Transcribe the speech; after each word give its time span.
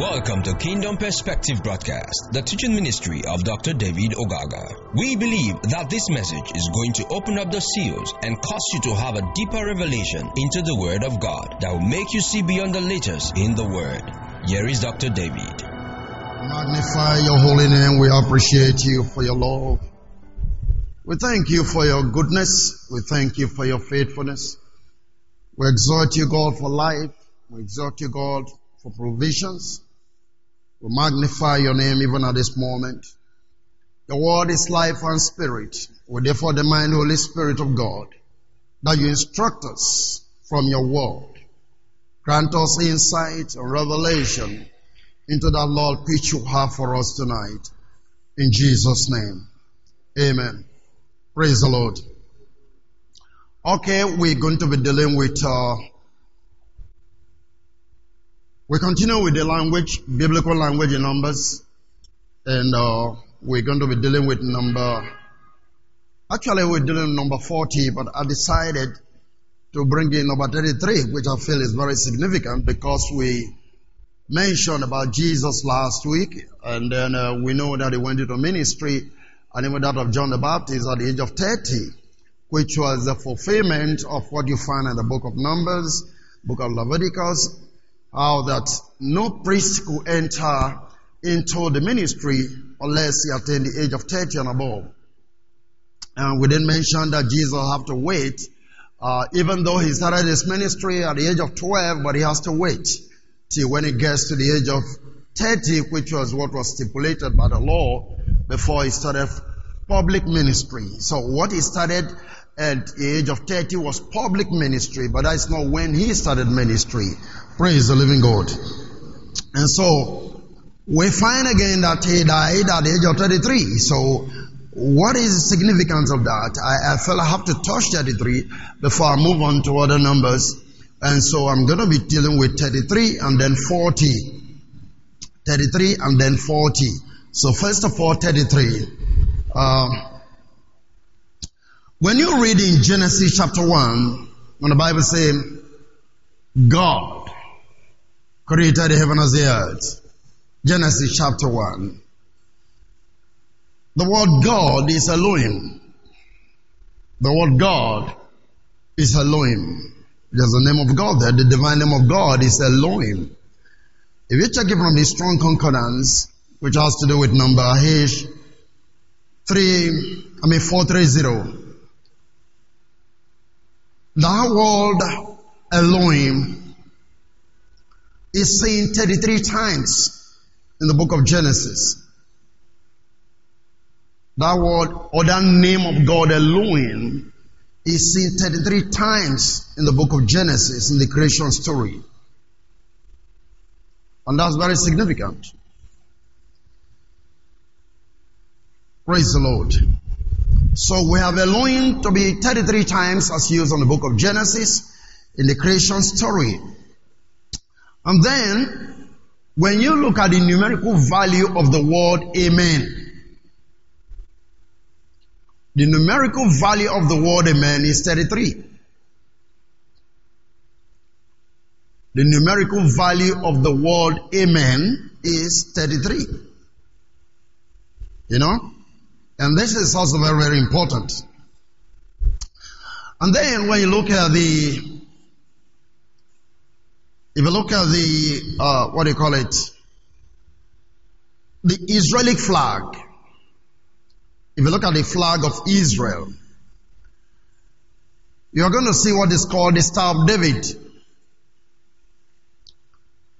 Welcome 0.00 0.42
to 0.44 0.54
Kingdom 0.54 0.96
Perspective 0.96 1.62
Broadcast, 1.62 2.32
the 2.32 2.40
teaching 2.40 2.74
ministry 2.74 3.20
of 3.28 3.44
Dr. 3.44 3.74
David 3.74 4.12
Ogaga. 4.16 4.94
We 4.94 5.14
believe 5.14 5.60
that 5.68 5.90
this 5.90 6.08
message 6.08 6.56
is 6.56 6.70
going 6.72 6.94
to 6.94 7.06
open 7.08 7.38
up 7.38 7.52
the 7.52 7.60
seals 7.60 8.14
and 8.22 8.40
cause 8.40 8.64
you 8.72 8.80
to 8.88 8.94
have 8.94 9.16
a 9.16 9.30
deeper 9.34 9.62
revelation 9.62 10.24
into 10.24 10.62
the 10.64 10.74
Word 10.74 11.04
of 11.04 11.20
God 11.20 11.60
that 11.60 11.70
will 11.70 11.84
make 11.86 12.14
you 12.14 12.22
see 12.22 12.40
beyond 12.40 12.74
the 12.74 12.80
letters 12.80 13.30
in 13.36 13.54
the 13.54 13.68
Word. 13.68 14.00
Here 14.48 14.64
is 14.66 14.80
Dr. 14.80 15.10
David. 15.10 15.60
Magnify 15.68 17.20
your 17.20 17.36
holy 17.44 17.68
name. 17.68 18.00
We 18.00 18.08
appreciate 18.08 18.80
you 18.82 19.04
for 19.04 19.22
your 19.22 19.36
love. 19.36 19.84
We 21.04 21.16
thank 21.20 21.50
you 21.50 21.62
for 21.62 21.84
your 21.84 22.08
goodness. 22.08 22.88
We 22.90 23.02
thank 23.06 23.36
you 23.36 23.48
for 23.48 23.66
your 23.66 23.80
faithfulness. 23.80 24.56
We 25.58 25.68
exhort 25.68 26.16
you, 26.16 26.26
God, 26.26 26.56
for 26.56 26.70
life. 26.70 27.12
We 27.50 27.60
exhort 27.60 28.00
you, 28.00 28.08
God, 28.08 28.48
for 28.82 28.90
provisions. 28.96 29.84
We 30.80 30.88
magnify 30.90 31.58
your 31.58 31.74
name 31.74 32.02
even 32.02 32.24
at 32.24 32.34
this 32.34 32.56
moment. 32.56 33.06
The 34.06 34.16
word 34.16 34.50
is 34.50 34.70
life 34.70 35.02
and 35.02 35.20
spirit. 35.20 35.76
We 36.06 36.22
therefore 36.22 36.54
demand, 36.54 36.94
Holy 36.94 37.16
Spirit 37.16 37.60
of 37.60 37.76
God, 37.76 38.08
that 38.82 38.98
you 38.98 39.08
instruct 39.08 39.64
us 39.64 40.24
from 40.48 40.66
your 40.66 40.86
word. 40.86 41.38
Grant 42.24 42.54
us 42.54 42.82
insight 42.82 43.54
and 43.54 43.70
revelation 43.70 44.66
into 45.28 45.50
that 45.50 45.66
Lord 45.66 46.00
which 46.06 46.32
you 46.32 46.44
have 46.44 46.74
for 46.74 46.96
us 46.96 47.14
tonight. 47.16 47.68
In 48.36 48.50
Jesus' 48.50 49.08
name. 49.10 49.46
Amen. 50.18 50.64
Praise 51.34 51.60
the 51.60 51.68
Lord. 51.68 52.00
Okay, 53.64 54.04
we're 54.04 54.40
going 54.40 54.58
to 54.58 54.66
be 54.66 54.78
dealing 54.78 55.16
with 55.16 55.44
uh, 55.44 55.76
we 58.70 58.78
continue 58.78 59.20
with 59.20 59.34
the 59.34 59.44
language, 59.44 59.98
biblical 60.06 60.56
language 60.56 60.92
in 60.92 61.02
Numbers, 61.02 61.60
and 62.46 62.72
uh, 62.72 63.16
we're 63.42 63.62
going 63.62 63.80
to 63.80 63.88
be 63.88 63.96
dealing 63.96 64.28
with 64.28 64.38
number. 64.42 65.10
Actually, 66.32 66.64
we're 66.66 66.78
dealing 66.78 67.08
with 67.08 67.16
number 67.16 67.38
40, 67.38 67.90
but 67.90 68.06
I 68.14 68.22
decided 68.22 68.90
to 69.72 69.84
bring 69.86 70.12
in 70.12 70.28
number 70.28 70.46
33, 70.46 71.10
which 71.12 71.24
I 71.26 71.34
feel 71.40 71.60
is 71.60 71.74
very 71.74 71.96
significant 71.96 72.64
because 72.64 73.10
we 73.12 73.52
mentioned 74.28 74.84
about 74.84 75.12
Jesus 75.12 75.64
last 75.64 76.06
week, 76.06 76.46
and 76.62 76.92
then 76.92 77.16
uh, 77.16 77.40
we 77.42 77.54
know 77.54 77.76
that 77.76 77.92
he 77.92 77.98
went 77.98 78.20
into 78.20 78.36
ministry, 78.36 79.10
and 79.52 79.66
even 79.66 79.82
that 79.82 79.96
of 79.96 80.12
John 80.12 80.30
the 80.30 80.38
Baptist 80.38 80.86
at 80.88 81.00
the 81.00 81.10
age 81.10 81.18
of 81.18 81.30
30, 81.30 81.90
which 82.50 82.78
was 82.78 83.04
the 83.04 83.16
fulfillment 83.16 84.04
of 84.08 84.30
what 84.30 84.46
you 84.46 84.56
find 84.56 84.86
in 84.86 84.94
the 84.94 85.02
book 85.02 85.24
of 85.24 85.32
Numbers, 85.34 86.04
book 86.44 86.60
of 86.60 86.70
Leviticus, 86.70 87.66
how 88.12 88.42
that 88.42 88.68
no 88.98 89.30
priest 89.30 89.86
could 89.86 90.08
enter 90.08 90.80
into 91.22 91.70
the 91.70 91.80
ministry 91.80 92.40
unless 92.80 93.24
he 93.24 93.30
attained 93.30 93.66
the 93.66 93.82
age 93.84 93.92
of 93.92 94.02
30 94.02 94.38
and 94.38 94.48
above. 94.48 94.84
And 96.16 96.40
we 96.40 96.48
didn't 96.48 96.66
mention 96.66 97.10
that 97.12 97.28
Jesus 97.30 97.70
have 97.72 97.86
to 97.86 97.94
wait, 97.94 98.40
uh, 99.00 99.26
even 99.32 99.64
though 99.64 99.78
he 99.78 99.92
started 99.92 100.26
his 100.26 100.46
ministry 100.46 101.04
at 101.04 101.16
the 101.16 101.28
age 101.28 101.40
of 101.40 101.54
12, 101.54 102.02
but 102.02 102.14
he 102.14 102.22
has 102.22 102.40
to 102.40 102.52
wait 102.52 102.88
till 103.48 103.70
when 103.70 103.84
he 103.84 103.92
gets 103.92 104.28
to 104.28 104.36
the 104.36 104.56
age 104.56 104.68
of 104.68 104.82
30, 105.36 105.90
which 105.90 106.12
was 106.12 106.34
what 106.34 106.52
was 106.52 106.74
stipulated 106.74 107.36
by 107.36 107.48
the 107.48 107.58
law 107.58 108.16
before 108.48 108.84
he 108.84 108.90
started 108.90 109.28
public 109.88 110.26
ministry. 110.26 110.86
So 110.98 111.20
what 111.20 111.52
he 111.52 111.60
started 111.60 112.06
at 112.58 112.86
the 112.88 113.18
age 113.18 113.28
of 113.28 113.40
30 113.40 113.76
was 113.76 114.00
public 114.00 114.50
ministry, 114.50 115.08
but 115.08 115.22
that's 115.22 115.48
not 115.48 115.66
when 115.66 115.94
he 115.94 116.12
started 116.14 116.46
ministry. 116.46 117.08
Praise 117.60 117.88
the 117.88 117.94
living 117.94 118.22
God. 118.22 118.50
And 119.52 119.68
so 119.68 120.40
we 120.86 121.10
find 121.10 121.46
again 121.46 121.82
that 121.82 122.02
he 122.06 122.24
died 122.24 122.64
at 122.64 122.84
the 122.84 122.96
age 122.96 123.04
of 123.04 123.20
33. 123.20 123.76
So 123.76 124.24
what 124.72 125.14
is 125.14 125.34
the 125.34 125.40
significance 125.56 126.10
of 126.10 126.24
that? 126.24 126.56
I, 126.56 126.94
I 126.94 126.96
felt 126.96 127.20
I 127.20 127.26
have 127.28 127.44
to 127.44 127.60
touch 127.60 127.92
33 127.92 128.48
before 128.80 129.08
I 129.08 129.16
move 129.16 129.42
on 129.42 129.62
to 129.64 129.76
other 129.76 129.98
numbers. 129.98 130.56
And 131.02 131.22
so 131.22 131.48
I'm 131.48 131.66
going 131.66 131.80
to 131.80 131.86
be 131.86 131.98
dealing 131.98 132.38
with 132.38 132.58
33 132.58 133.18
and 133.20 133.38
then 133.38 133.54
40. 133.54 134.08
33 135.46 135.96
and 136.00 136.18
then 136.18 136.38
40. 136.38 136.86
So 137.32 137.52
first 137.52 137.84
of 137.84 137.92
all, 138.00 138.14
33. 138.14 138.86
Uh, 139.54 139.88
when 141.98 142.16
you 142.16 142.40
read 142.40 142.58
in 142.58 142.82
Genesis 142.82 143.36
chapter 143.36 143.68
1, 143.68 144.28
when 144.60 144.70
the 144.70 144.76
Bible 144.76 145.02
says, 145.02 145.36
God 146.56 147.19
created 148.50 148.90
the 148.90 148.98
heaven 148.98 149.18
and 149.20 149.30
the 149.30 149.46
earth. 149.46 150.00
Genesis 150.66 151.16
chapter 151.16 151.48
1. 151.48 152.02
The 153.94 154.10
word 154.10 154.44
God 154.44 154.90
is 154.90 155.08
Elohim. 155.08 155.80
The 157.20 157.32
word 157.32 157.60
God 157.60 158.12
is 158.96 159.14
Elohim. 159.14 159.94
There's 160.32 160.50
the 160.50 160.62
name 160.66 160.88
of 160.88 160.96
God 160.96 161.20
there. 161.20 161.30
The 161.30 161.44
divine 161.44 161.78
name 161.78 161.92
of 161.92 162.08
God 162.08 162.42
is 162.42 162.60
Elohim. 162.60 163.36
If 164.28 164.40
you 164.40 164.48
check 164.52 164.66
it 164.66 164.76
from 164.76 164.96
the 164.96 165.04
strong 165.04 165.38
concordance, 165.38 166.26
which 166.58 166.74
has 166.74 166.96
to 166.96 167.06
do 167.06 167.18
with 167.18 167.32
number 167.32 167.62
H 167.78 168.26
three, 169.46 170.24
I 170.42 170.46
mean 170.48 170.60
four 170.60 170.84
three 170.84 171.04
zero. 171.04 171.54
That 174.16 174.50
word 174.50 175.38
Elohim 175.72 176.69
is 178.32 178.60
seen 178.60 178.94
33 178.94 179.40
times 179.40 180.38
in 180.80 180.88
the 180.88 180.94
book 180.94 181.12
of 181.12 181.24
Genesis. 181.24 182.06
That 184.36 184.58
word 184.58 184.90
or 185.12 185.24
that 185.24 185.42
name 185.42 185.84
of 185.84 186.06
God 186.06 186.30
Elohim 186.32 187.32
is 187.84 188.14
seen 188.14 188.38
33 188.38 188.90
times 188.90 189.72
in 189.76 189.84
the 189.84 189.92
book 189.92 190.12
of 190.12 190.26
Genesis 190.26 190.90
in 190.90 190.98
the 190.98 191.06
creation 191.06 191.50
story. 191.50 192.00
And 194.26 194.38
that's 194.38 194.56
very 194.56 194.76
significant. 194.76 195.46
Praise 199.04 199.32
the 199.32 199.40
Lord. 199.40 199.74
So 200.74 201.10
we 201.10 201.18
have 201.18 201.36
Elohim 201.36 202.00
to 202.02 202.12
be 202.12 202.34
33 202.34 202.84
times 202.84 203.30
as 203.30 203.50
used 203.50 203.72
in 203.72 203.80
the 203.80 203.86
book 203.86 204.04
of 204.04 204.16
Genesis 204.16 204.96
in 205.36 205.46
the 205.46 205.56
creation 205.56 206.00
story. 206.02 206.60
And 208.04 208.22
then, 208.22 209.08
when 209.56 209.80
you 209.80 209.94
look 209.94 210.18
at 210.18 210.30
the 210.30 210.40
numerical 210.40 210.94
value 210.94 211.46
of 211.58 211.70
the 211.70 211.82
word 211.82 212.36
amen, 212.36 212.96
the 215.74 215.86
numerical 215.86 216.46
value 216.48 216.90
of 216.90 217.08
the 217.08 217.16
word 217.16 217.48
amen 217.48 217.82
is 217.84 218.02
33. 218.04 218.64
The 222.12 222.24
numerical 222.24 222.82
value 222.96 223.34
of 223.44 223.62
the 223.62 223.70
word 223.70 224.18
amen 224.34 225.10
is 225.22 225.72
33. 225.76 226.26
You 228.28 228.38
know? 228.38 228.72
And 229.38 229.56
this 229.56 229.74
is 229.74 229.94
also 229.94 230.18
very, 230.18 230.42
very 230.42 230.58
important. 230.58 231.12
And 233.20 233.34
then 233.34 233.68
when 233.68 233.80
you 233.80 233.86
look 233.86 234.10
at 234.10 234.32
the 234.32 234.99
if 237.34 237.44
you 237.44 237.50
look 237.50 237.70
at 237.72 237.84
the, 237.86 238.56
uh, 238.58 238.88
what 238.90 239.04
do 239.04 239.10
you 239.10 239.16
call 239.16 239.34
it? 239.34 239.54
The 241.62 241.78
Israeli 241.88 242.34
flag. 242.34 242.82
If 244.56 244.64
you 244.64 244.70
look 244.70 244.84
at 244.84 244.94
the 244.94 245.04
flag 245.04 245.44
of 245.44 245.62
Israel, 245.68 246.28
you're 248.52 248.70
going 248.70 248.86
to 248.86 248.94
see 248.94 249.12
what 249.12 249.30
is 249.30 249.46
called 249.46 249.76
the 249.76 249.82
Star 249.82 250.14
of 250.16 250.26
David. 250.26 250.66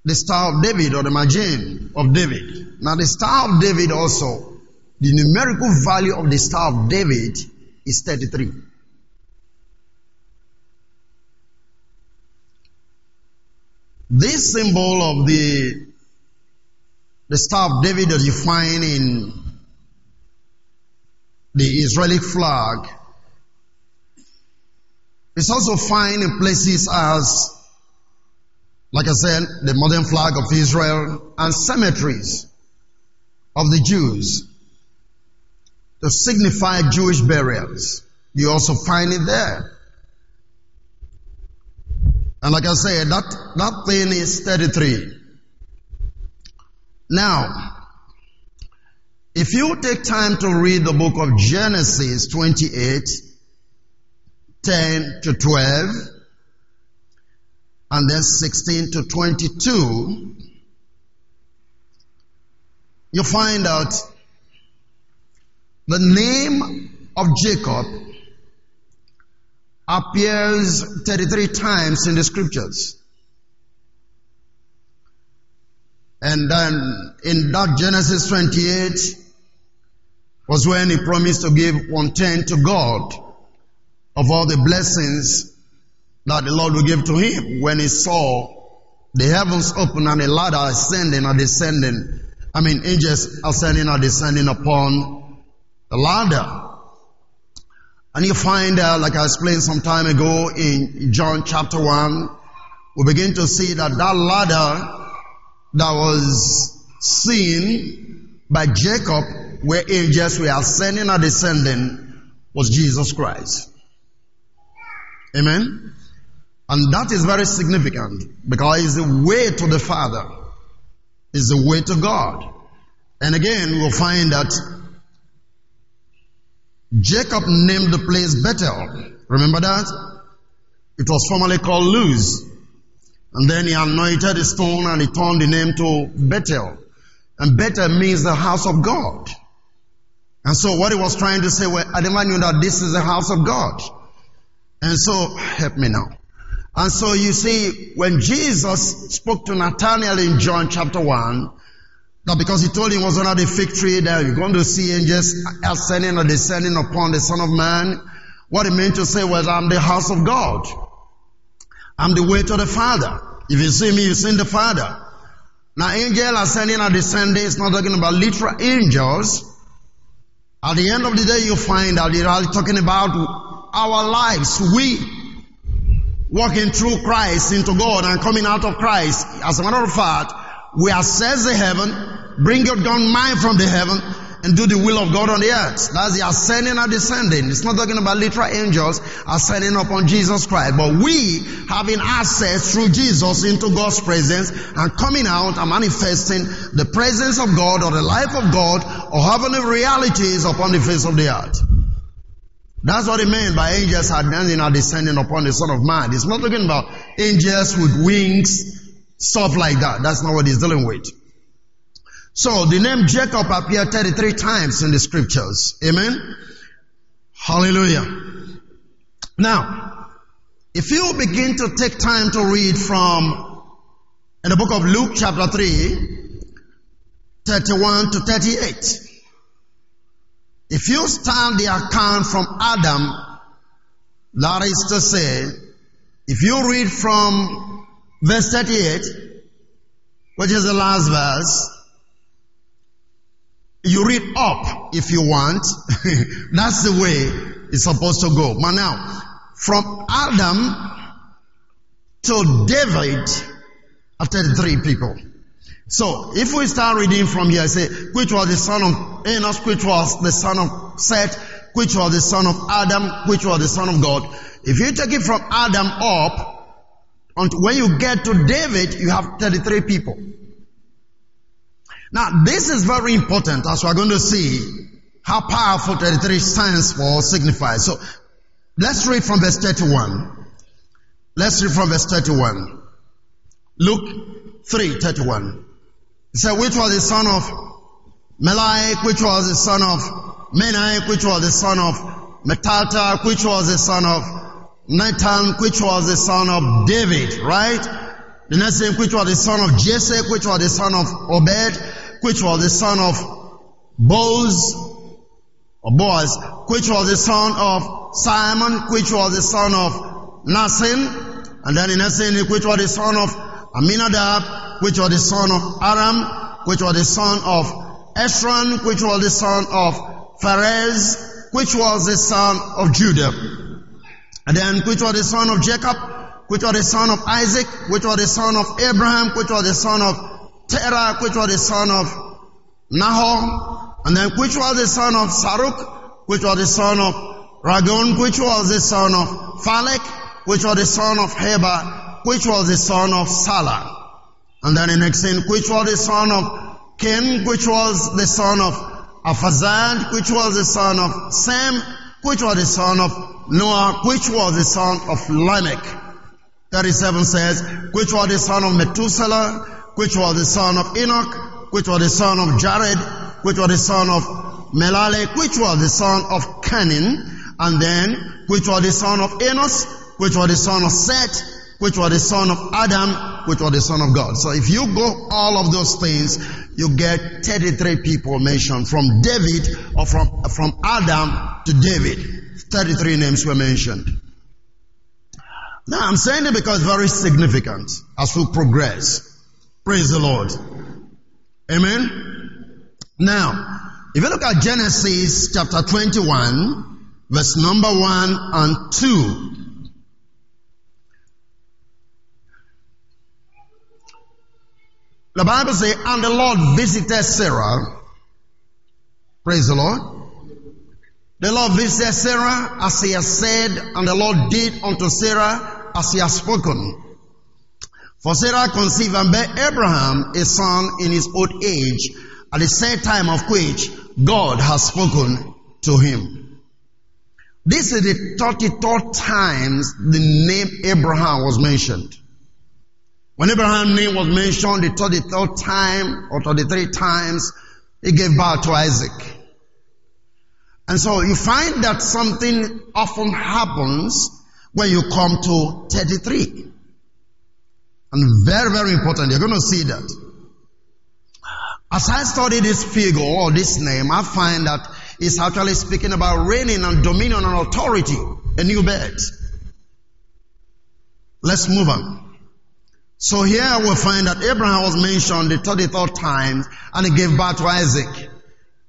The 0.04 0.14
Star 0.14 0.54
of 0.54 0.62
David 0.62 0.94
or 0.94 1.02
the 1.02 1.10
Magen 1.10 1.92
of 1.96 2.14
David. 2.14 2.80
Now 2.80 2.94
the 2.94 3.06
Star 3.06 3.52
of 3.52 3.60
David 3.60 3.90
also, 3.90 4.60
the 5.00 5.12
numerical 5.12 5.68
value 5.84 6.14
of 6.14 6.30
the 6.30 6.38
Star 6.38 6.72
of 6.72 6.88
David 6.88 7.36
is 7.84 8.02
33. 8.06 8.69
This 14.12 14.52
symbol 14.52 15.02
of 15.02 15.26
the, 15.28 15.86
the 17.28 17.38
Star 17.38 17.76
of 17.76 17.84
David 17.84 18.08
that 18.08 18.20
you 18.20 18.32
find 18.32 18.82
in 18.82 19.32
the 21.54 21.64
Israeli 21.64 22.18
flag 22.18 22.88
is 25.36 25.48
also 25.48 25.76
found 25.76 26.24
in 26.24 26.38
places 26.38 26.88
as, 26.92 27.56
like 28.92 29.06
I 29.06 29.12
said, 29.12 29.44
the 29.62 29.74
modern 29.74 30.04
flag 30.04 30.32
of 30.36 30.52
Israel 30.52 31.32
and 31.38 31.54
cemeteries 31.54 32.48
of 33.54 33.70
the 33.70 33.80
Jews 33.80 34.48
to 36.02 36.10
signify 36.10 36.82
Jewish 36.90 37.20
burials. 37.20 38.02
You 38.34 38.50
also 38.50 38.74
find 38.74 39.12
it 39.12 39.24
there. 39.24 39.70
And 42.42 42.52
like 42.52 42.66
I 42.66 42.74
said, 42.74 43.08
that, 43.08 43.52
that 43.56 43.84
thing 43.86 44.08
is 44.12 44.40
33. 44.44 45.18
Now, 47.10 47.76
if 49.34 49.52
you 49.52 49.80
take 49.80 50.02
time 50.04 50.38
to 50.38 50.60
read 50.60 50.84
the 50.84 50.92
book 50.92 51.14
of 51.18 51.36
Genesis 51.36 52.28
28, 52.28 53.02
10 54.62 55.20
to 55.24 55.34
12, 55.34 55.90
and 57.90 58.08
then 58.08 58.22
16 58.22 58.92
to 58.92 59.02
22, 59.04 60.36
you 63.12 63.22
find 63.22 63.66
out 63.66 63.92
the 65.88 65.98
name 65.98 67.10
of 67.16 67.26
Jacob 67.42 68.09
appears 69.90 71.02
33 71.04 71.48
times 71.48 72.06
in 72.06 72.14
the 72.14 72.22
scriptures. 72.22 72.96
And 76.22 76.50
then 76.50 77.14
in 77.24 77.52
that 77.52 77.76
Genesis 77.78 78.28
28 78.28 79.16
was 80.48 80.66
when 80.66 80.90
he 80.90 80.98
promised 80.98 81.42
to 81.42 81.50
give 81.50 81.88
one 81.88 82.12
tenth 82.12 82.46
to 82.46 82.62
God 82.62 83.14
of 84.16 84.30
all 84.30 84.46
the 84.46 84.62
blessings 84.64 85.56
that 86.26 86.44
the 86.44 86.52
Lord 86.52 86.74
would 86.74 86.86
give 86.86 87.04
to 87.06 87.16
him 87.16 87.60
when 87.60 87.80
he 87.80 87.88
saw 87.88 88.60
the 89.14 89.24
heavens 89.24 89.72
open 89.76 90.06
and 90.06 90.20
a 90.20 90.28
ladder 90.28 90.70
ascending 90.70 91.26
or 91.26 91.34
descending. 91.34 92.20
I 92.54 92.60
mean, 92.60 92.82
angels 92.84 93.40
ascending 93.44 93.88
or 93.88 93.98
descending 93.98 94.46
upon 94.46 95.42
the 95.90 95.96
ladder. 95.96 96.69
And 98.14 98.26
you 98.26 98.34
find 98.34 98.78
out, 98.80 99.00
like 99.00 99.14
I 99.14 99.24
explained 99.24 99.62
some 99.62 99.80
time 99.80 100.06
ago 100.06 100.50
in 100.56 101.12
John 101.12 101.44
chapter 101.44 101.82
1, 101.82 102.28
we 102.96 103.04
begin 103.04 103.34
to 103.34 103.46
see 103.46 103.74
that 103.74 103.92
that 103.96 104.16
ladder 104.16 105.06
that 105.74 105.92
was 105.92 106.84
seen 107.00 108.40
by 108.50 108.66
Jacob, 108.66 109.24
where 109.62 109.84
angels 109.88 110.40
were 110.40 110.48
ascending 110.48 111.08
or 111.08 111.18
descending, 111.18 112.30
was 112.52 112.70
Jesus 112.70 113.12
Christ. 113.12 113.70
Amen? 115.36 115.94
And 116.68 116.92
that 116.92 117.12
is 117.12 117.24
very 117.24 117.44
significant 117.44 118.24
because 118.48 118.84
it's 118.84 118.94
the 118.96 119.24
way 119.24 119.50
to 119.50 119.66
the 119.68 119.78
Father, 119.78 120.24
it's 121.32 121.48
the 121.48 121.64
way 121.64 121.80
to 121.80 121.94
God. 122.00 122.44
And 123.20 123.36
again, 123.36 123.70
we'll 123.78 123.92
find 123.92 124.32
that 124.32 124.79
Jacob 126.98 127.44
named 127.46 127.92
the 127.92 127.98
place 127.98 128.42
Bethel. 128.42 129.12
Remember 129.28 129.60
that? 129.60 129.86
It 130.98 131.08
was 131.08 131.26
formerly 131.28 131.58
called 131.58 131.84
Luz. 131.84 132.46
And 133.32 133.48
then 133.48 133.66
he 133.66 133.74
anointed 133.74 134.36
a 134.36 134.44
stone 134.44 134.86
and 134.86 135.00
he 135.00 135.06
turned 135.06 135.40
the 135.40 135.46
name 135.46 135.74
to 135.76 136.10
Bethel. 136.14 136.78
And 137.38 137.56
Bethel 137.56 137.88
means 137.88 138.24
the 138.24 138.34
house 138.34 138.66
of 138.66 138.82
God. 138.82 139.30
And 140.44 140.56
so 140.56 140.76
what 140.76 140.92
he 140.92 140.98
was 140.98 141.16
trying 141.16 141.42
to 141.42 141.50
say, 141.50 141.66
well, 141.66 141.84
I 141.94 142.00
never 142.00 142.24
knew 142.24 142.38
that 142.38 142.60
this 142.60 142.82
is 142.82 142.92
the 142.92 143.00
house 143.00 143.30
of 143.30 143.44
God. 143.44 143.80
And 144.82 144.98
so, 144.98 145.36
help 145.36 145.76
me 145.76 145.88
now. 145.90 146.06
And 146.74 146.90
so 146.90 147.12
you 147.12 147.32
see, 147.32 147.92
when 147.96 148.20
Jesus 148.20 149.14
spoke 149.14 149.46
to 149.46 149.54
Nathanael 149.54 150.18
in 150.18 150.40
John 150.40 150.70
chapter 150.70 151.00
1, 151.00 151.50
that 152.30 152.38
because 152.38 152.62
he 152.62 152.68
told 152.68 152.92
him 152.92 153.02
was 153.02 153.18
under 153.18 153.34
the 153.34 153.46
fig 153.46 153.70
tree 153.74 153.98
that 154.00 154.24
you're 154.24 154.36
going 154.36 154.52
to 154.52 154.64
see 154.64 154.92
angels 154.92 155.34
ascending 155.64 156.16
or 156.16 156.24
descending 156.24 156.76
upon 156.76 157.10
the 157.10 157.18
Son 157.18 157.40
of 157.40 157.50
Man, 157.50 158.00
what 158.48 158.66
he 158.66 158.72
meant 158.72 158.94
to 158.96 159.06
say 159.06 159.24
was, 159.24 159.48
I'm 159.48 159.68
the 159.68 159.80
house 159.80 160.10
of 160.10 160.24
God. 160.24 160.66
I'm 161.98 162.14
the 162.14 162.22
way 162.22 162.42
to 162.42 162.56
the 162.56 162.66
Father. 162.66 163.20
If 163.48 163.58
you 163.58 163.70
see 163.70 163.90
me, 163.90 164.06
you 164.06 164.14
see 164.14 164.36
the 164.36 164.44
Father. 164.44 164.96
Now, 165.76 165.90
angel 165.90 166.36
ascending 166.36 166.80
or 166.80 166.90
descending 166.90 167.42
is 167.42 167.58
not 167.58 167.72
talking 167.72 167.94
about 167.94 168.14
literal 168.14 168.54
angels. 168.60 169.46
At 170.62 170.76
the 170.76 170.90
end 170.90 171.06
of 171.06 171.16
the 171.16 171.24
day, 171.24 171.44
you 171.44 171.56
find 171.56 171.98
out 171.98 172.12
they're 172.12 172.24
talking 172.24 172.78
about 172.78 173.10
our 173.74 174.08
lives. 174.08 174.60
We 174.74 174.98
walking 176.30 176.70
through 176.70 177.02
Christ 177.02 177.52
into 177.52 177.76
God 177.76 178.04
and 178.04 178.20
coming 178.20 178.46
out 178.46 178.64
of 178.64 178.76
Christ. 178.76 179.26
As 179.42 179.58
a 179.58 179.62
matter 179.64 179.82
of 179.82 179.92
fact, 179.92 180.32
we 180.76 180.90
access 180.90 181.44
the 181.44 181.54
heaven, 181.54 182.44
bring 182.44 182.66
your 182.66 182.76
God 182.76 183.00
mind 183.00 183.38
from 183.40 183.58
the 183.58 183.66
heaven, 183.66 183.98
and 184.42 184.56
do 184.56 184.66
the 184.66 184.78
will 184.78 184.98
of 184.98 185.12
God 185.12 185.28
on 185.28 185.40
the 185.40 185.52
earth. 185.52 185.92
That's 185.92 186.16
the 186.16 186.26
ascending 186.26 186.78
and 186.78 186.90
descending. 186.90 187.50
It's 187.50 187.64
not 187.64 187.76
talking 187.76 187.98
about 187.98 188.16
literal 188.16 188.46
angels 188.46 189.00
ascending 189.28 189.76
upon 189.76 190.08
Jesus 190.08 190.46
Christ, 190.46 190.76
but 190.76 190.96
we 190.96 191.44
having 191.68 192.00
access 192.00 192.72
through 192.72 192.88
Jesus 192.88 193.44
into 193.44 193.74
God's 193.74 194.00
presence 194.00 194.50
and 194.50 194.96
coming 194.96 195.26
out 195.26 195.58
and 195.58 195.68
manifesting 195.68 196.44
the 196.72 196.88
presence 196.92 197.38
of 197.38 197.54
God 197.54 197.82
or 197.82 197.90
the 197.90 198.02
life 198.02 198.32
of 198.32 198.52
God 198.52 198.80
or 199.12 199.20
heavenly 199.20 199.60
realities 199.60 200.44
upon 200.44 200.72
the 200.72 200.80
face 200.80 201.04
of 201.04 201.16
the 201.16 201.28
earth. 201.28 201.60
That's 202.82 203.06
what 203.08 203.20
it 203.20 203.28
meant 203.28 203.56
by 203.56 203.72
angels 203.76 204.08
ascending 204.08 204.60
and 204.60 204.74
descending 204.74 205.18
upon 205.18 205.44
the 205.44 205.52
Son 205.52 205.68
of 205.68 205.84
Man. 205.84 206.14
It's 206.14 206.24
not 206.24 206.40
talking 206.40 206.64
about 206.64 206.88
angels 207.18 207.76
with 207.76 208.06
wings, 208.06 208.79
stuff 209.20 209.56
like 209.56 209.78
that. 209.80 210.02
That's 210.02 210.22
not 210.24 210.34
what 210.34 210.46
he's 210.46 210.58
dealing 210.58 210.84
with. 210.84 211.06
So 212.32 212.64
the 212.64 212.80
name 212.80 213.06
Jacob 213.06 213.46
appeared 213.50 213.92
33 213.92 214.32
times 214.32 214.82
in 214.82 214.90
the 214.90 214.98
scriptures. 214.98 215.78
Amen. 215.84 216.36
Hallelujah. 217.34 218.04
Now, 219.38 220.08
if 220.74 220.90
you 220.90 221.12
begin 221.16 221.56
to 221.56 221.74
take 221.76 221.98
time 221.98 222.32
to 222.32 222.52
read 222.52 222.76
from 222.76 223.62
in 224.42 224.50
the 224.50 224.56
book 224.56 224.72
of 224.72 224.84
Luke 224.84 225.12
chapter 225.14 225.46
3, 225.46 226.20
31 227.46 228.12
to 228.12 228.20
38. 228.20 229.08
If 230.70 230.88
you 230.88 231.08
start 231.08 231.58
the 231.58 231.66
account 231.66 232.26
from 232.26 232.46
Adam, 232.60 233.10
that 234.34 234.62
is 234.62 234.86
to 234.90 235.00
say, 235.00 235.46
if 236.28 236.42
you 236.42 236.70
read 236.70 236.88
from 236.90 237.69
verse 238.22 238.52
38, 238.52 239.02
which 240.36 240.50
is 240.50 240.64
the 240.64 240.72
last 240.72 241.08
verse, 241.08 241.76
you 243.82 244.06
read 244.06 244.22
up 244.36 244.94
if 244.94 245.10
you 245.10 245.22
want. 245.22 245.64
That's 246.52 246.84
the 246.84 247.00
way 247.00 247.68
it's 247.72 247.84
supposed 247.84 248.20
to 248.20 248.28
go. 248.28 248.54
But 248.60 248.72
now, 248.72 249.22
from 249.54 250.06
Adam 250.08 250.74
to 252.22 252.66
David 252.66 253.28
are 254.18 254.26
33 254.26 254.82
people. 254.82 255.16
So, 255.88 256.32
if 256.36 256.54
we 256.54 256.66
start 256.66 256.98
reading 256.98 257.26
from 257.26 257.50
here, 257.50 257.62
I 257.62 257.66
say, 257.66 257.88
which 258.12 258.32
was 258.32 258.46
the 258.48 258.56
son 258.56 258.82
of 258.82 259.26
Enos, 259.26 259.64
which 259.66 259.84
was 259.84 260.20
the 260.20 260.30
son 260.30 260.58
of 260.58 261.00
Seth, 261.00 261.36
which 261.72 261.96
was 261.96 262.12
the 262.12 262.20
son 262.20 262.46
of 262.46 262.56
Adam, 262.70 263.28
which 263.28 263.44
was 263.44 263.58
the 263.58 263.68
son 263.68 263.88
of 263.88 264.00
God. 264.00 264.22
If 264.62 264.78
you 264.78 264.92
take 264.92 265.12
it 265.12 265.22
from 265.22 265.40
Adam 265.50 265.86
up, 265.86 266.59
until 267.40 267.62
when 267.62 267.76
you 267.76 267.98
get 267.98 268.24
to 268.26 268.46
David, 268.46 268.94
you 268.94 269.10
have 269.10 269.38
33 269.38 269.80
people. 269.82 270.16
Now, 272.12 272.42
this 272.44 272.68
is 272.68 272.84
very 272.84 273.14
important 273.14 273.64
as 273.66 273.82
we're 273.84 273.94
going 273.94 274.10
to 274.10 274.18
see 274.18 274.88
how 275.22 275.40
powerful 275.40 275.96
33 275.96 276.38
stands 276.38 276.92
for 276.92 277.02
or 277.02 277.22
signifies. 277.22 277.86
So, 277.86 277.98
let's 278.76 279.06
read 279.06 279.24
from 279.24 279.40
verse 279.40 279.58
31. 279.58 280.46
Let's 281.36 281.62
read 281.62 281.72
from 281.72 281.88
verse 281.88 282.06
31. 282.06 282.82
Luke 283.78 284.66
3, 284.66 285.00
31. 285.00 285.64
It 286.34 286.38
said, 286.38 286.58
which 286.58 286.76
was 286.76 286.94
the 286.94 287.00
son 287.00 287.26
of 287.26 287.50
Melech, 288.38 289.02
which 289.04 289.22
was 289.22 289.48
the 289.48 289.54
son 289.54 289.82
of 289.82 290.00
Menai, 290.52 291.08
which 291.08 291.24
was 291.24 291.40
the 291.40 291.50
son 291.50 291.78
of 291.78 291.94
Mattatha, 292.44 293.24
which 293.24 293.44
was 293.44 293.70
the 293.70 293.78
son 293.78 294.04
of 294.04 294.49
Nathan, 294.92 295.54
which 295.60 295.80
was 295.80 296.08
the 296.08 296.16
son 296.16 296.50
of 296.50 296.88
David, 296.88 297.38
right? 297.38 297.80
The 298.48 298.56
next 298.56 298.80
name, 298.80 298.94
which 298.98 299.14
was 299.14 299.24
the 299.24 299.36
son 299.36 299.60
of 299.60 299.78
Jesse, 299.78 300.28
which 300.32 300.44
was 300.44 300.58
the 300.58 300.68
son 300.68 300.94
of 300.94 301.06
Obed, 301.30 301.78
which 302.22 302.42
was 302.42 302.60
the 302.60 302.68
son 302.68 302.98
of 302.98 303.14
Boaz, 303.96 304.74
or 305.82 305.92
Boaz, 305.96 306.36
which 306.66 306.90
was 306.90 307.08
the 307.08 307.16
son 307.16 307.52
of 307.54 308.16
Simon, 308.16 308.90
which 308.90 309.12
was 309.12 309.36
the 309.36 309.42
son 309.42 309.72
of 309.74 309.92
Nasim, 310.42 311.62
and 311.62 311.76
then 311.76 311.90
the 311.90 311.96
next 311.96 312.18
name, 312.18 312.50
which 312.50 312.66
was 312.66 312.78
the 312.78 312.88
son 312.88 313.14
of 313.16 313.30
Aminadab, 313.72 314.82
which 314.82 314.98
was 314.98 315.10
the 315.10 315.18
son 315.18 315.52
of 315.52 315.62
Aram, 315.80 316.66
which 316.66 316.82
was 316.82 316.94
the 316.94 317.04
son 317.04 317.38
of 317.46 317.66
Esron, 318.16 318.84
which 318.84 319.02
was 319.02 319.22
the 319.22 319.30
son 319.30 319.66
of 319.70 319.94
Pharez, 320.42 321.52
which 321.52 321.76
was 321.76 322.06
the 322.06 322.16
son 322.16 322.58
of 322.76 322.92
Judah. 322.92 323.59
And 324.46 324.56
then 324.56 324.80
which 324.86 325.02
was 325.02 325.12
the 325.12 325.24
son 325.24 325.50
of 325.50 325.62
Jacob, 325.62 325.96
which 326.48 326.62
was 326.62 326.72
the 326.72 326.82
son 326.82 327.10
of 327.10 327.22
Isaac, 327.26 327.66
which 327.90 328.04
was 328.04 328.16
the 328.16 328.26
son 328.26 328.56
of 328.56 328.66
Abraham, 328.80 329.36
which 329.36 329.50
was 329.50 329.62
the 329.62 329.74
son 329.74 330.02
of 330.02 330.16
Terah, 330.68 331.18
which 331.20 331.36
was 331.36 331.46
the 331.48 331.58
son 331.58 331.90
of 331.90 332.06
Nahor, 332.90 333.96
and 334.04 334.16
then 334.16 334.30
which 334.36 334.56
was 334.56 334.76
the 334.76 334.86
son 334.86 335.14
of 335.14 335.28
Saruk, 335.30 336.26
which 336.26 336.42
was 336.42 336.56
the 336.56 336.66
son 336.66 336.98
of 336.98 337.14
Ragon, 337.62 338.18
which 338.18 338.40
was 338.40 338.68
the 338.68 338.80
son 338.80 339.14
of 339.14 339.28
Phalek, 339.62 340.00
which 340.46 340.64
was 340.64 340.76
the 340.76 340.86
son 340.86 341.18
of 341.18 341.32
Heber, 341.36 342.20
which 342.24 342.46
was 342.46 342.68
the 342.68 342.76
son 342.76 343.12
of 343.12 343.28
Salah. 343.28 343.96
And 344.62 344.76
then 344.76 344.88
the 344.88 344.96
next 344.96 345.22
thing, 345.22 345.42
which 345.46 345.68
was 345.70 345.90
the 345.90 345.96
son 345.96 346.32
of 346.32 346.96
Cain, 346.98 347.44
which 347.44 347.66
was 347.66 348.16
the 348.16 348.26
son 348.26 348.60
of 348.60 348.74
Arphaxad, 349.24 350.12
which 350.12 350.30
was 350.30 350.56
the 350.56 350.64
son 350.64 350.98
of 350.98 351.32
Sem, 351.32 351.82
which 352.22 352.42
was 352.42 352.56
the 352.56 352.66
son 352.66 353.00
of 353.00 353.10
Noah, 353.50 354.00
which 354.04 354.28
was 354.28 354.56
the 354.56 354.64
son 354.64 355.00
of 355.08 355.28
Lamech. 355.30 355.84
37 356.70 357.24
says, 357.24 357.62
which 357.92 358.12
was 358.12 358.28
the 358.28 358.38
son 358.38 358.64
of 358.64 358.76
Methuselah, 358.76 359.92
which 359.96 360.16
was 360.16 360.36
the 360.36 360.44
son 360.44 360.78
of 360.78 360.96
Enoch, 360.96 361.72
which 361.72 361.88
was 361.88 361.98
the 361.98 362.08
son 362.08 362.38
of 362.38 362.60
Jared, 362.60 362.98
which 363.42 363.58
was 363.58 363.68
the 363.68 363.76
son 363.76 364.08
of 364.08 364.22
Melalek, 364.72 365.34
which 365.36 365.58
was 365.58 365.80
the 365.80 365.88
son 365.88 366.22
of 366.30 366.62
Cainan, 366.62 367.16
and 367.58 367.82
then 367.82 368.44
which 368.46 368.68
was 368.68 368.82
the 368.82 368.92
son 368.92 369.20
of 369.20 369.42
Enos, 369.42 369.84
which 370.18 370.36
was 370.36 370.48
the 370.48 370.56
son 370.56 370.84
of 370.84 370.92
Seth, 370.92 371.42
which 371.78 371.98
was 371.98 372.10
the 372.10 372.20
son 372.20 372.50
of 372.50 372.70
Adam, 372.72 373.10
which 373.46 373.60
was 373.60 373.70
the 373.72 373.80
son 373.80 374.00
of 374.00 374.14
God. 374.14 374.36
So 374.36 374.50
if 374.50 374.68
you 374.68 374.94
go 374.94 375.28
all 375.30 375.58
of 375.58 375.72
those 375.72 375.96
things, 375.96 376.38
you 376.76 376.96
get 376.96 377.44
33 377.44 378.02
people 378.02 378.38
mentioned 378.38 378.88
from 378.88 379.22
David 379.22 379.68
or 379.96 380.06
from, 380.06 380.42
from 380.44 380.80
Adam 380.84 381.62
to 381.66 381.72
David. 381.72 382.18
33 382.70 383.16
names 383.16 383.44
were 383.44 383.54
mentioned. 383.54 384.06
Now 385.86 385.98
I'm 386.02 386.16
saying 386.16 386.46
it 386.46 386.54
because 386.54 386.78
it's 386.78 386.90
very 386.90 387.08
significant 387.08 387.90
as 388.18 388.36
we 388.36 388.46
progress. 388.52 389.26
Praise 389.84 390.10
the 390.10 390.18
Lord. 390.18 390.52
Amen. 391.70 392.90
Now, 393.18 393.80
if 394.14 394.22
you 394.22 394.28
look 394.28 394.42
at 394.42 394.62
Genesis 394.62 395.52
chapter 395.52 395.82
21, 395.82 397.08
verse 397.28 397.56
number 397.56 397.88
1 397.88 398.38
and 398.52 398.92
2, 398.92 399.59
the 405.34 405.44
Bible 405.44 405.72
says, 405.72 405.96
and 406.04 406.24
the 406.24 406.30
Lord 406.30 406.58
visited 406.76 407.22
Sarah. 407.22 408.00
Praise 409.44 409.68
the 409.68 409.74
Lord. 409.74 410.00
The 411.38 411.52
Lord 411.52 411.72
visited 411.72 412.12
Sarah 412.12 412.78
as 412.82 413.00
he 413.00 413.12
has 413.12 413.38
said, 413.38 413.70
and 413.70 414.06
the 414.06 414.14
Lord 414.14 414.50
did 414.50 414.82
unto 414.82 415.08
Sarah 415.08 415.90
as 415.94 416.12
he 416.12 416.18
has 416.18 416.34
spoken. 416.36 417.16
For 418.18 418.34
Sarah 418.34 418.68
conceived 418.68 419.14
and 419.14 419.32
bare 419.32 419.68
Abraham 419.68 420.32
a 420.34 420.44
son 420.44 420.90
in 421.00 421.10
his 421.10 421.28
old 421.34 421.64
age, 421.64 422.10
at 422.52 422.60
the 422.60 422.66
same 422.66 422.98
time 422.98 423.30
of 423.30 423.48
which 423.48 423.90
God 424.22 424.60
has 424.60 424.88
spoken 424.88 425.54
to 425.82 425.96
him. 425.96 426.60
This 427.64 427.92
is 427.92 428.02
the 428.02 428.36
33rd 428.36 429.16
times 429.16 429.94
the 429.94 430.18
name 430.18 430.68
Abraham 430.84 431.44
was 431.44 431.58
mentioned. 431.58 432.16
When 433.40 433.48
Abraham's 433.48 433.98
name 433.98 434.16
was 434.16 434.26
mentioned 434.28 434.84
the 434.84 434.90
33rd 434.90 435.64
time 435.64 436.28
or 436.30 436.42
33 436.42 436.90
times, 436.90 437.50
he 438.02 438.12
gave 438.12 438.36
birth 438.36 438.64
to 438.64 438.72
Isaac. 438.72 439.12
And 440.86 441.00
so 441.00 441.22
you 441.22 441.34
find 441.34 441.82
that 441.82 442.02
something 442.02 442.82
often 442.94 443.32
happens 443.32 444.28
when 444.74 444.90
you 444.90 445.04
come 445.08 445.38
to 445.42 445.86
33. 445.90 446.66
And 448.12 448.44
very, 448.44 448.72
very 448.72 448.92
important. 448.92 449.30
You're 449.30 449.40
going 449.40 449.54
to 449.54 449.60
see 449.62 449.84
that. 449.84 450.04
As 451.90 452.10
I 452.10 452.24
study 452.24 452.60
this 452.60 452.84
figure 452.84 453.22
or 453.22 453.50
this 453.52 453.80
name, 453.80 454.10
I 454.12 454.22
find 454.22 454.66
that 454.66 454.86
it's 455.18 455.40
actually 455.40 455.72
speaking 455.72 456.12
about 456.12 456.44
reigning 456.44 456.84
and 456.84 457.02
dominion 457.02 457.42
and 457.42 457.66
authority, 457.66 458.18
a 458.58 458.64
new 458.64 458.82
birth. 458.82 459.30
Let's 461.40 461.70
move 461.70 461.88
on. 461.88 462.29
So 463.22 463.42
here 463.42 463.76
we 463.80 463.94
find 463.96 464.26
that 464.28 464.38
Abraham 464.42 464.82
was 464.82 464.96
mentioned 464.96 465.50
the 465.50 465.56
33rd 465.56 466.18
time 466.18 466.64
and 466.94 467.06
he 467.06 467.14
gave 467.14 467.36
birth 467.36 467.58
to 467.58 467.64
Isaac. 467.64 468.30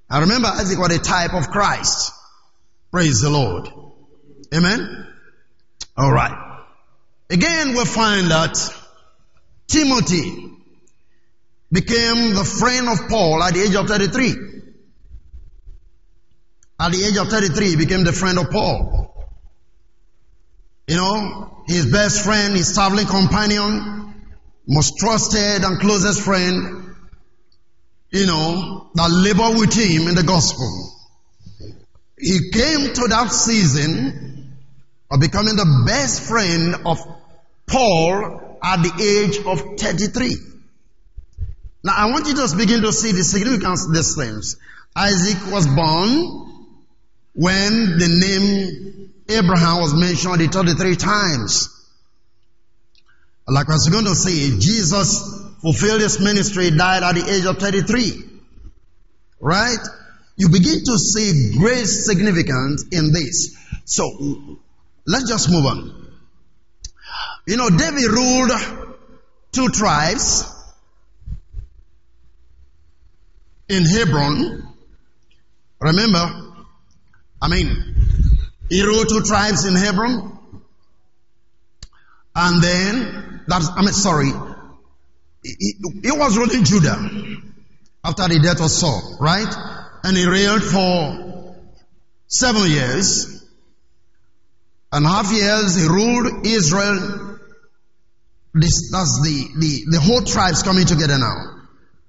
I 0.09 0.21
remember 0.21 0.47
Isaac 0.47 0.79
was 0.79 0.95
a 0.95 1.00
type 1.00 1.33
of 1.33 1.50
Christ. 1.50 2.13
Praise 2.91 3.19
the 3.19 3.29
Lord. 3.29 3.67
Amen. 4.53 5.05
All 5.97 6.13
right. 6.13 6.65
Again, 7.29 7.75
we 7.75 7.83
find 7.83 8.31
that 8.31 8.57
Timothy 9.67 10.53
became 11.69 12.33
the 12.33 12.45
friend 12.45 12.88
of 12.88 13.09
Paul 13.09 13.43
at 13.43 13.53
the 13.53 13.63
age 13.63 13.75
of 13.75 13.85
33. 13.88 14.33
At 16.79 16.91
the 16.93 17.03
age 17.03 17.17
of 17.17 17.27
33, 17.27 17.67
he 17.71 17.75
became 17.75 18.05
the 18.05 18.13
friend 18.13 18.39
of 18.39 18.50
Paul. 18.50 19.29
You 20.88 20.95
know, 20.95 21.63
his 21.67 21.91
best 21.91 22.23
friend, 22.23 22.55
his 22.55 22.73
traveling 22.73 23.07
companion, 23.07 24.00
most 24.68 24.98
trusted 24.98 25.63
and 25.63 25.80
closest 25.80 26.22
friend, 26.22 26.96
you 28.12 28.25
know, 28.25 28.89
that 28.96 29.10
labored 29.10 29.58
with 29.58 29.74
him 29.74 30.08
in 30.08 30.15
the 30.15 30.24
gospel. 30.24 30.91
He 32.18 32.51
came 32.51 32.94
to 32.94 33.08
that 33.10 33.32
season 33.32 34.58
of 35.10 35.20
becoming 35.20 35.56
the 35.56 35.84
best 35.86 36.24
friend 36.24 36.75
of 36.86 37.00
Paul 37.68 38.60
at 38.63 38.77
the 38.84 38.94
age 39.01 39.38
of 39.46 39.80
33. 39.80 40.36
Now 41.84 41.94
I 41.98 42.12
want 42.12 42.27
you 42.27 42.36
to 42.36 42.56
begin 42.56 42.82
to 42.84 42.94
see 42.94 43.12
the 43.12 43.24
significance 43.24 43.88
of 43.88 43.94
these 43.94 44.15
things. 44.15 44.58
Isaac 44.96 45.51
was 45.51 45.65
born 45.68 46.70
when 47.34 47.98
the 47.98 48.08
name 48.08 49.13
Abraham 49.30 49.82
was 49.82 49.94
mentioned 49.94 50.53
33 50.53 50.96
times. 50.96 51.80
Like 53.51 53.67
I 53.70 53.74
was 53.74 53.89
going 53.89 54.05
to 54.05 54.15
say, 54.15 54.58
Jesus 54.60 55.60
fulfilled 55.62 56.00
his 56.00 56.22
ministry, 56.22 56.72
died 56.72 57.03
at 57.03 57.15
the 57.15 57.29
age 57.29 57.46
of 57.46 57.58
33. 57.58 58.24
Right? 59.41 59.77
You 60.38 60.48
begin 60.48 60.86
to 60.86 60.98
see 60.98 61.58
great 61.58 61.86
significance 61.86 62.86
in 62.93 63.12
this. 63.12 63.58
So, 63.84 64.58
let's 65.05 65.27
just 65.27 65.50
move 65.50 65.65
on. 65.65 66.08
You 67.46 67.58
know, 67.58 67.70
David 67.70 68.10
ruled 68.10 68.51
two 69.51 69.67
tribes 69.67 70.50
in 73.67 73.84
Hebron. 73.84 74.63
Remember, 75.81 76.53
I 77.41 77.50
mean, 77.50 77.67
he 78.70 78.81
ruled 78.84 79.10
two 79.10 79.22
tribes 79.24 79.65
in 79.65 79.75
Hebron. 79.75 80.39
And 82.34 82.63
then, 82.63 83.30
that's, 83.51 83.70
I 83.75 83.81
mean, 83.81 83.93
sorry, 83.93 84.31
he, 85.43 85.74
he 86.03 86.12
was 86.12 86.38
ruling 86.38 86.63
Judah 86.63 86.98
after 88.03 88.27
the 88.29 88.39
death 88.41 88.62
of 88.62 88.72
Saul, 88.72 89.17
right? 89.20 89.53
And 90.03 90.15
he 90.15 90.25
reigned 90.25 90.63
for 90.63 91.55
seven 92.27 92.70
years 92.72 93.43
and 94.91 95.05
half 95.05 95.31
years. 95.31 95.75
He 95.75 95.88
ruled 95.88 96.46
Israel 96.46 97.39
this, 98.53 98.91
that's 98.91 99.22
the, 99.22 99.48
the, 99.60 99.98
the 99.98 100.00
whole 100.00 100.22
tribes 100.22 100.63
coming 100.63 100.86
together 100.86 101.17
now. 101.17 101.36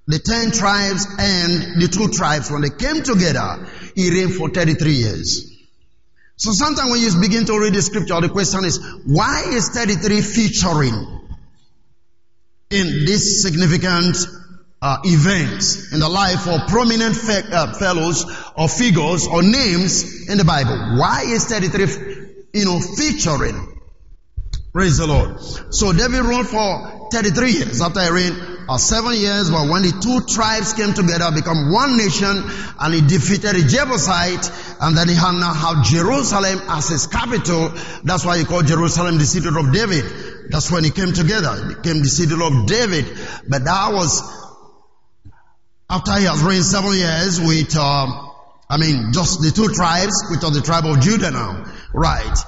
The 0.08 0.18
ten 0.18 0.50
tribes 0.50 1.06
and 1.18 1.80
the 1.80 1.88
two 1.88 2.08
tribes, 2.08 2.50
when 2.50 2.62
they 2.62 2.70
came 2.70 3.02
together, 3.02 3.66
he 3.94 4.10
reigned 4.10 4.34
for 4.34 4.48
33 4.50 4.92
years. 4.92 5.48
So 6.36 6.50
sometimes 6.50 6.90
when 6.90 7.00
you 7.00 7.20
begin 7.20 7.44
to 7.46 7.58
read 7.58 7.74
the 7.74 7.82
scripture, 7.82 8.20
the 8.20 8.28
question 8.28 8.64
is, 8.64 8.80
why 9.06 9.44
is 9.46 9.68
33 9.68 10.20
featuring 10.22 11.21
in 12.72 13.04
this 13.04 13.42
significant 13.42 14.16
uh, 14.80 14.98
event 15.04 15.62
in 15.92 16.00
the 16.00 16.08
life 16.08 16.48
of 16.48 16.68
prominent 16.68 17.14
fe- 17.16 17.42
uh, 17.52 17.72
fellows 17.74 18.24
or 18.56 18.68
figures 18.68 19.26
or 19.26 19.42
names 19.42 20.28
in 20.28 20.38
the 20.38 20.44
Bible? 20.44 20.98
Why 20.98 21.22
is 21.26 21.44
33, 21.44 22.48
you 22.54 22.64
know, 22.64 22.80
featuring? 22.80 23.68
Praise 24.72 24.96
the 24.96 25.06
Lord. 25.06 25.38
So 25.74 25.92
David 25.92 26.22
ruled 26.22 26.48
for 26.48 27.10
33 27.12 27.52
years. 27.52 27.82
After 27.82 28.00
he 28.00 28.10
reigned 28.10 28.40
uh, 28.68 28.78
seven 28.78 29.12
years, 29.14 29.50
but 29.50 29.68
when 29.68 29.82
the 29.82 29.92
two 30.00 30.24
tribes 30.32 30.72
came 30.72 30.94
together, 30.94 31.30
become 31.30 31.70
one 31.70 31.98
nation, 31.98 32.42
and 32.80 32.94
he 32.94 33.02
defeated 33.02 33.54
the 33.54 33.68
Jebusite, 33.68 34.50
and 34.80 34.96
then 34.96 35.08
he 35.08 35.14
had 35.14 35.32
now 35.36 35.52
have 35.52 35.84
Jerusalem 35.84 36.58
as 36.68 36.88
his 36.88 37.06
capital. 37.06 37.68
That's 38.02 38.24
why 38.24 38.38
he 38.38 38.44
called 38.44 38.66
Jerusalem 38.66 39.18
the 39.18 39.26
city 39.26 39.48
of 39.48 39.72
David. 39.72 40.08
That's 40.52 40.70
when 40.70 40.84
he 40.84 40.90
came 40.90 41.14
together. 41.14 41.48
It 41.56 41.82
became 41.82 42.02
the 42.02 42.10
city 42.10 42.34
of 42.34 42.66
David. 42.66 43.06
But 43.48 43.64
that 43.64 43.92
was 43.94 44.20
after 45.88 46.12
he 46.18 46.24
has 46.26 46.42
reigned 46.42 46.64
seven 46.64 46.92
years 46.92 47.40
with, 47.40 47.74
uh, 47.74 48.06
I 48.68 48.76
mean, 48.76 49.12
just 49.14 49.40
the 49.40 49.50
two 49.50 49.72
tribes, 49.72 50.12
which 50.30 50.44
are 50.44 50.50
the 50.50 50.60
tribe 50.60 50.84
of 50.84 51.00
Judah 51.00 51.30
now. 51.30 51.64
Right. 51.94 52.38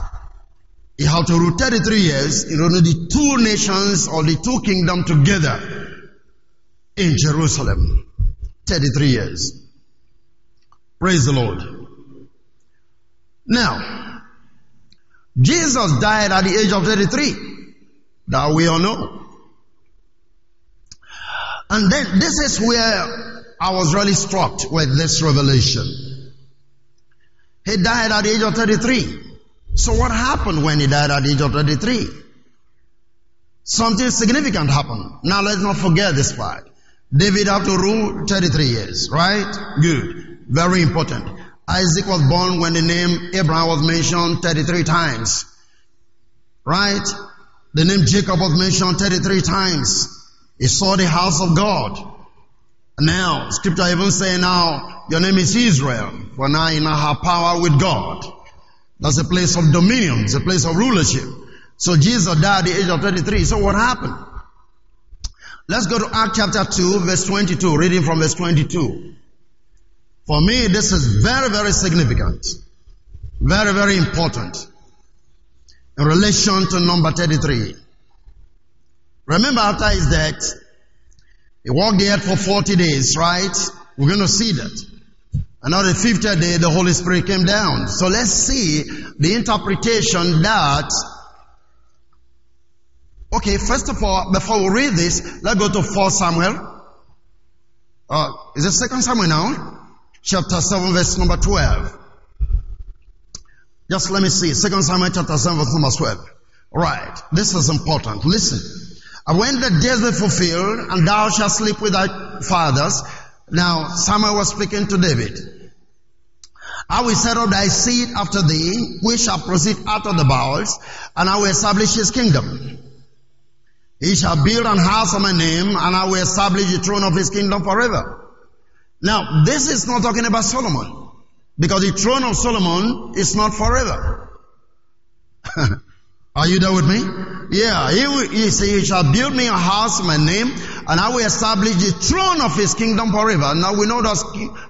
He 0.98 1.06
had 1.06 1.26
to 1.26 1.32
rule 1.32 1.56
33 1.56 2.00
years 2.00 2.44
in 2.44 2.60
order 2.60 2.82
the 2.82 3.08
two 3.10 3.42
nations 3.42 4.06
or 4.06 4.22
the 4.22 4.36
two 4.36 4.60
kingdoms 4.60 5.06
together 5.06 6.12
in 6.96 7.16
Jerusalem. 7.16 8.06
33 8.66 9.06
years. 9.06 9.62
Praise 10.98 11.24
the 11.24 11.32
Lord. 11.32 11.62
Now, 13.46 14.20
Jesus 15.40 16.00
died 16.00 16.32
at 16.32 16.44
the 16.44 16.54
age 16.54 16.72
of 16.72 16.84
33. 16.84 17.53
That 18.28 18.54
we 18.54 18.66
all 18.66 18.78
know. 18.78 19.20
And 21.70 21.90
then 21.90 22.18
this 22.18 22.38
is 22.40 22.60
where 22.60 23.44
I 23.60 23.72
was 23.72 23.94
really 23.94 24.12
struck 24.12 24.70
with 24.70 24.96
this 24.96 25.22
revelation. 25.22 26.32
He 27.64 27.76
died 27.76 28.12
at 28.12 28.24
the 28.24 28.30
age 28.30 28.42
of 28.42 28.54
33. 28.54 29.20
So 29.74 29.94
what 29.94 30.10
happened 30.10 30.62
when 30.64 30.78
he 30.78 30.86
died 30.86 31.10
at 31.10 31.22
the 31.22 31.32
age 31.32 31.40
of 31.40 31.52
33? 31.52 32.08
Something 33.64 34.10
significant 34.10 34.70
happened. 34.70 35.20
Now 35.24 35.40
let's 35.40 35.62
not 35.62 35.76
forget 35.76 36.14
this 36.14 36.32
part. 36.32 36.70
David 37.16 37.46
had 37.46 37.64
to 37.64 37.76
rule 37.76 38.26
33 38.26 38.64
years, 38.66 39.08
right? 39.10 39.50
Good. 39.80 40.40
Very 40.48 40.82
important. 40.82 41.40
Isaac 41.66 42.06
was 42.06 42.22
born 42.28 42.60
when 42.60 42.74
the 42.74 42.82
name 42.82 43.30
Abraham 43.34 43.68
was 43.68 43.86
mentioned 43.86 44.42
33 44.42 44.84
times. 44.84 45.46
Right? 46.64 47.06
The 47.74 47.84
name 47.84 48.06
Jacob 48.06 48.38
was 48.38 48.58
mentioned 48.58 48.98
33 48.98 49.42
times. 49.42 50.32
He 50.58 50.68
saw 50.68 50.94
the 50.96 51.08
house 51.08 51.42
of 51.42 51.56
God. 51.56 52.12
Now, 53.00 53.50
scripture 53.50 53.88
even 53.88 54.12
say 54.12 54.38
now, 54.38 55.06
your 55.10 55.20
name 55.20 55.36
is 55.36 55.56
Israel, 55.56 56.12
for 56.36 56.48
now 56.48 56.68
you 56.68 56.80
now 56.80 56.94
have 56.96 57.20
power 57.20 57.60
with 57.60 57.80
God. 57.80 58.24
That's 59.00 59.18
a 59.18 59.24
place 59.24 59.56
of 59.56 59.72
dominion. 59.72 60.20
It's 60.24 60.34
a 60.34 60.40
place 60.40 60.64
of 60.64 60.76
rulership. 60.76 61.28
So 61.76 61.96
Jesus 61.96 62.40
died 62.40 62.60
at 62.60 62.64
the 62.66 62.78
age 62.80 62.88
of 62.88 63.00
33. 63.00 63.44
So 63.44 63.58
what 63.58 63.74
happened? 63.74 64.14
Let's 65.66 65.86
go 65.86 65.98
to 65.98 66.08
Act 66.12 66.36
chapter 66.36 66.64
2, 66.64 67.00
verse 67.00 67.26
22, 67.26 67.76
reading 67.76 68.02
from 68.02 68.20
verse 68.20 68.34
22. 68.34 69.14
For 70.26 70.40
me, 70.40 70.68
this 70.68 70.92
is 70.92 71.22
very, 71.24 71.50
very 71.50 71.72
significant. 71.72 72.46
Very, 73.40 73.72
very 73.72 73.96
important. 73.96 74.68
In 75.98 76.04
relation 76.04 76.66
to 76.68 76.80
number 76.80 77.12
33. 77.12 77.74
Remember 79.26 79.60
after 79.60 79.88
his 79.90 80.10
death, 80.10 80.42
he 81.62 81.70
walked 81.70 81.98
the 81.98 82.10
earth 82.10 82.24
for 82.24 82.36
40 82.36 82.76
days, 82.76 83.16
right? 83.16 83.56
We're 83.96 84.08
going 84.08 84.20
to 84.20 84.28
see 84.28 84.52
that. 84.52 84.86
And 85.62 85.74
on 85.74 85.86
the 85.86 85.94
fifth 85.94 86.20
day, 86.20 86.58
the 86.58 86.68
Holy 86.68 86.92
Spirit 86.92 87.26
came 87.26 87.44
down. 87.44 87.88
So 87.88 88.08
let's 88.08 88.30
see 88.30 88.82
the 89.18 89.34
interpretation 89.34 90.42
that 90.42 90.90
Okay, 93.34 93.58
first 93.58 93.88
of 93.88 94.00
all, 94.04 94.30
before 94.32 94.60
we 94.60 94.68
read 94.68 94.92
this, 94.94 95.42
let's 95.42 95.58
go 95.58 95.68
to 95.68 95.82
4 95.82 96.10
Samuel. 96.10 96.82
Uh, 98.08 98.30
is 98.54 98.64
it 98.64 98.88
2 98.88 99.02
Samuel 99.02 99.26
now? 99.26 99.88
Chapter 100.22 100.60
7, 100.60 100.92
verse 100.92 101.18
number 101.18 101.36
12. 101.36 101.98
Just 103.90 104.10
let 104.10 104.22
me 104.22 104.28
see. 104.28 104.48
2 104.48 104.82
Samuel 104.82 105.10
chapter 105.10 105.36
7, 105.36 105.58
verse 105.58 105.72
number 105.72 105.90
12. 105.90 106.30
Right. 106.72 107.18
This 107.32 107.54
is 107.54 107.68
important. 107.68 108.24
Listen. 108.24 108.60
And 109.26 109.38
when 109.38 109.60
the 109.60 109.70
days 109.80 110.02
were 110.02 110.12
fulfilled, 110.12 110.90
and 110.90 111.06
thou 111.06 111.28
shalt 111.28 111.52
sleep 111.52 111.80
with 111.80 111.92
thy 111.92 112.40
fathers. 112.40 113.02
Now, 113.50 113.88
Samuel 113.88 114.36
was 114.36 114.50
speaking 114.50 114.86
to 114.88 114.98
David. 114.98 115.38
I 116.88 117.02
will 117.02 117.14
set 117.14 117.36
up 117.36 117.50
thy 117.50 117.68
seed 117.68 118.08
after 118.16 118.42
thee, 118.42 118.98
which 119.02 119.20
shall 119.20 119.38
proceed 119.38 119.76
out 119.86 120.06
of 120.06 120.16
the 120.16 120.24
bowels, 120.24 120.78
and 121.16 121.28
I 121.28 121.36
will 121.38 121.46
establish 121.46 121.94
his 121.94 122.10
kingdom. 122.10 122.78
He 124.00 124.14
shall 124.14 124.44
build 124.44 124.66
an 124.66 124.78
house 124.78 125.14
of 125.14 125.22
my 125.22 125.32
name 125.32 125.68
and 125.68 125.96
I 125.96 126.04
will 126.06 126.20
establish 126.20 126.70
the 126.70 126.78
throne 126.78 127.04
of 127.04 127.14
his 127.14 127.30
kingdom 127.30 127.62
forever. 127.62 128.28
Now, 129.00 129.44
this 129.44 129.70
is 129.70 129.86
not 129.86 130.02
talking 130.02 130.26
about 130.26 130.44
Solomon 130.44 131.03
because 131.58 131.82
the 131.82 131.92
throne 131.96 132.24
of 132.24 132.36
Solomon 132.36 133.14
is 133.16 133.34
not 133.36 133.54
forever. 133.54 134.40
Are 136.36 136.48
you 136.48 136.58
there 136.58 136.72
with 136.72 136.88
me? 136.88 137.00
Yeah, 137.56 137.90
he, 137.90 138.26
he, 138.28 138.50
he 138.50 138.84
shall 138.84 139.12
build 139.12 139.36
me 139.36 139.46
a 139.46 139.52
house 139.52 140.02
my 140.02 140.16
name 140.16 140.48
and 140.88 141.00
I 141.00 141.10
will 141.10 141.24
establish 141.24 141.74
the 141.74 141.92
throne 141.92 142.40
of 142.40 142.56
his 142.56 142.74
kingdom 142.74 143.12
forever. 143.12 143.54
Now 143.54 143.78
we 143.78 143.86
know 143.86 144.02
that 144.02 144.16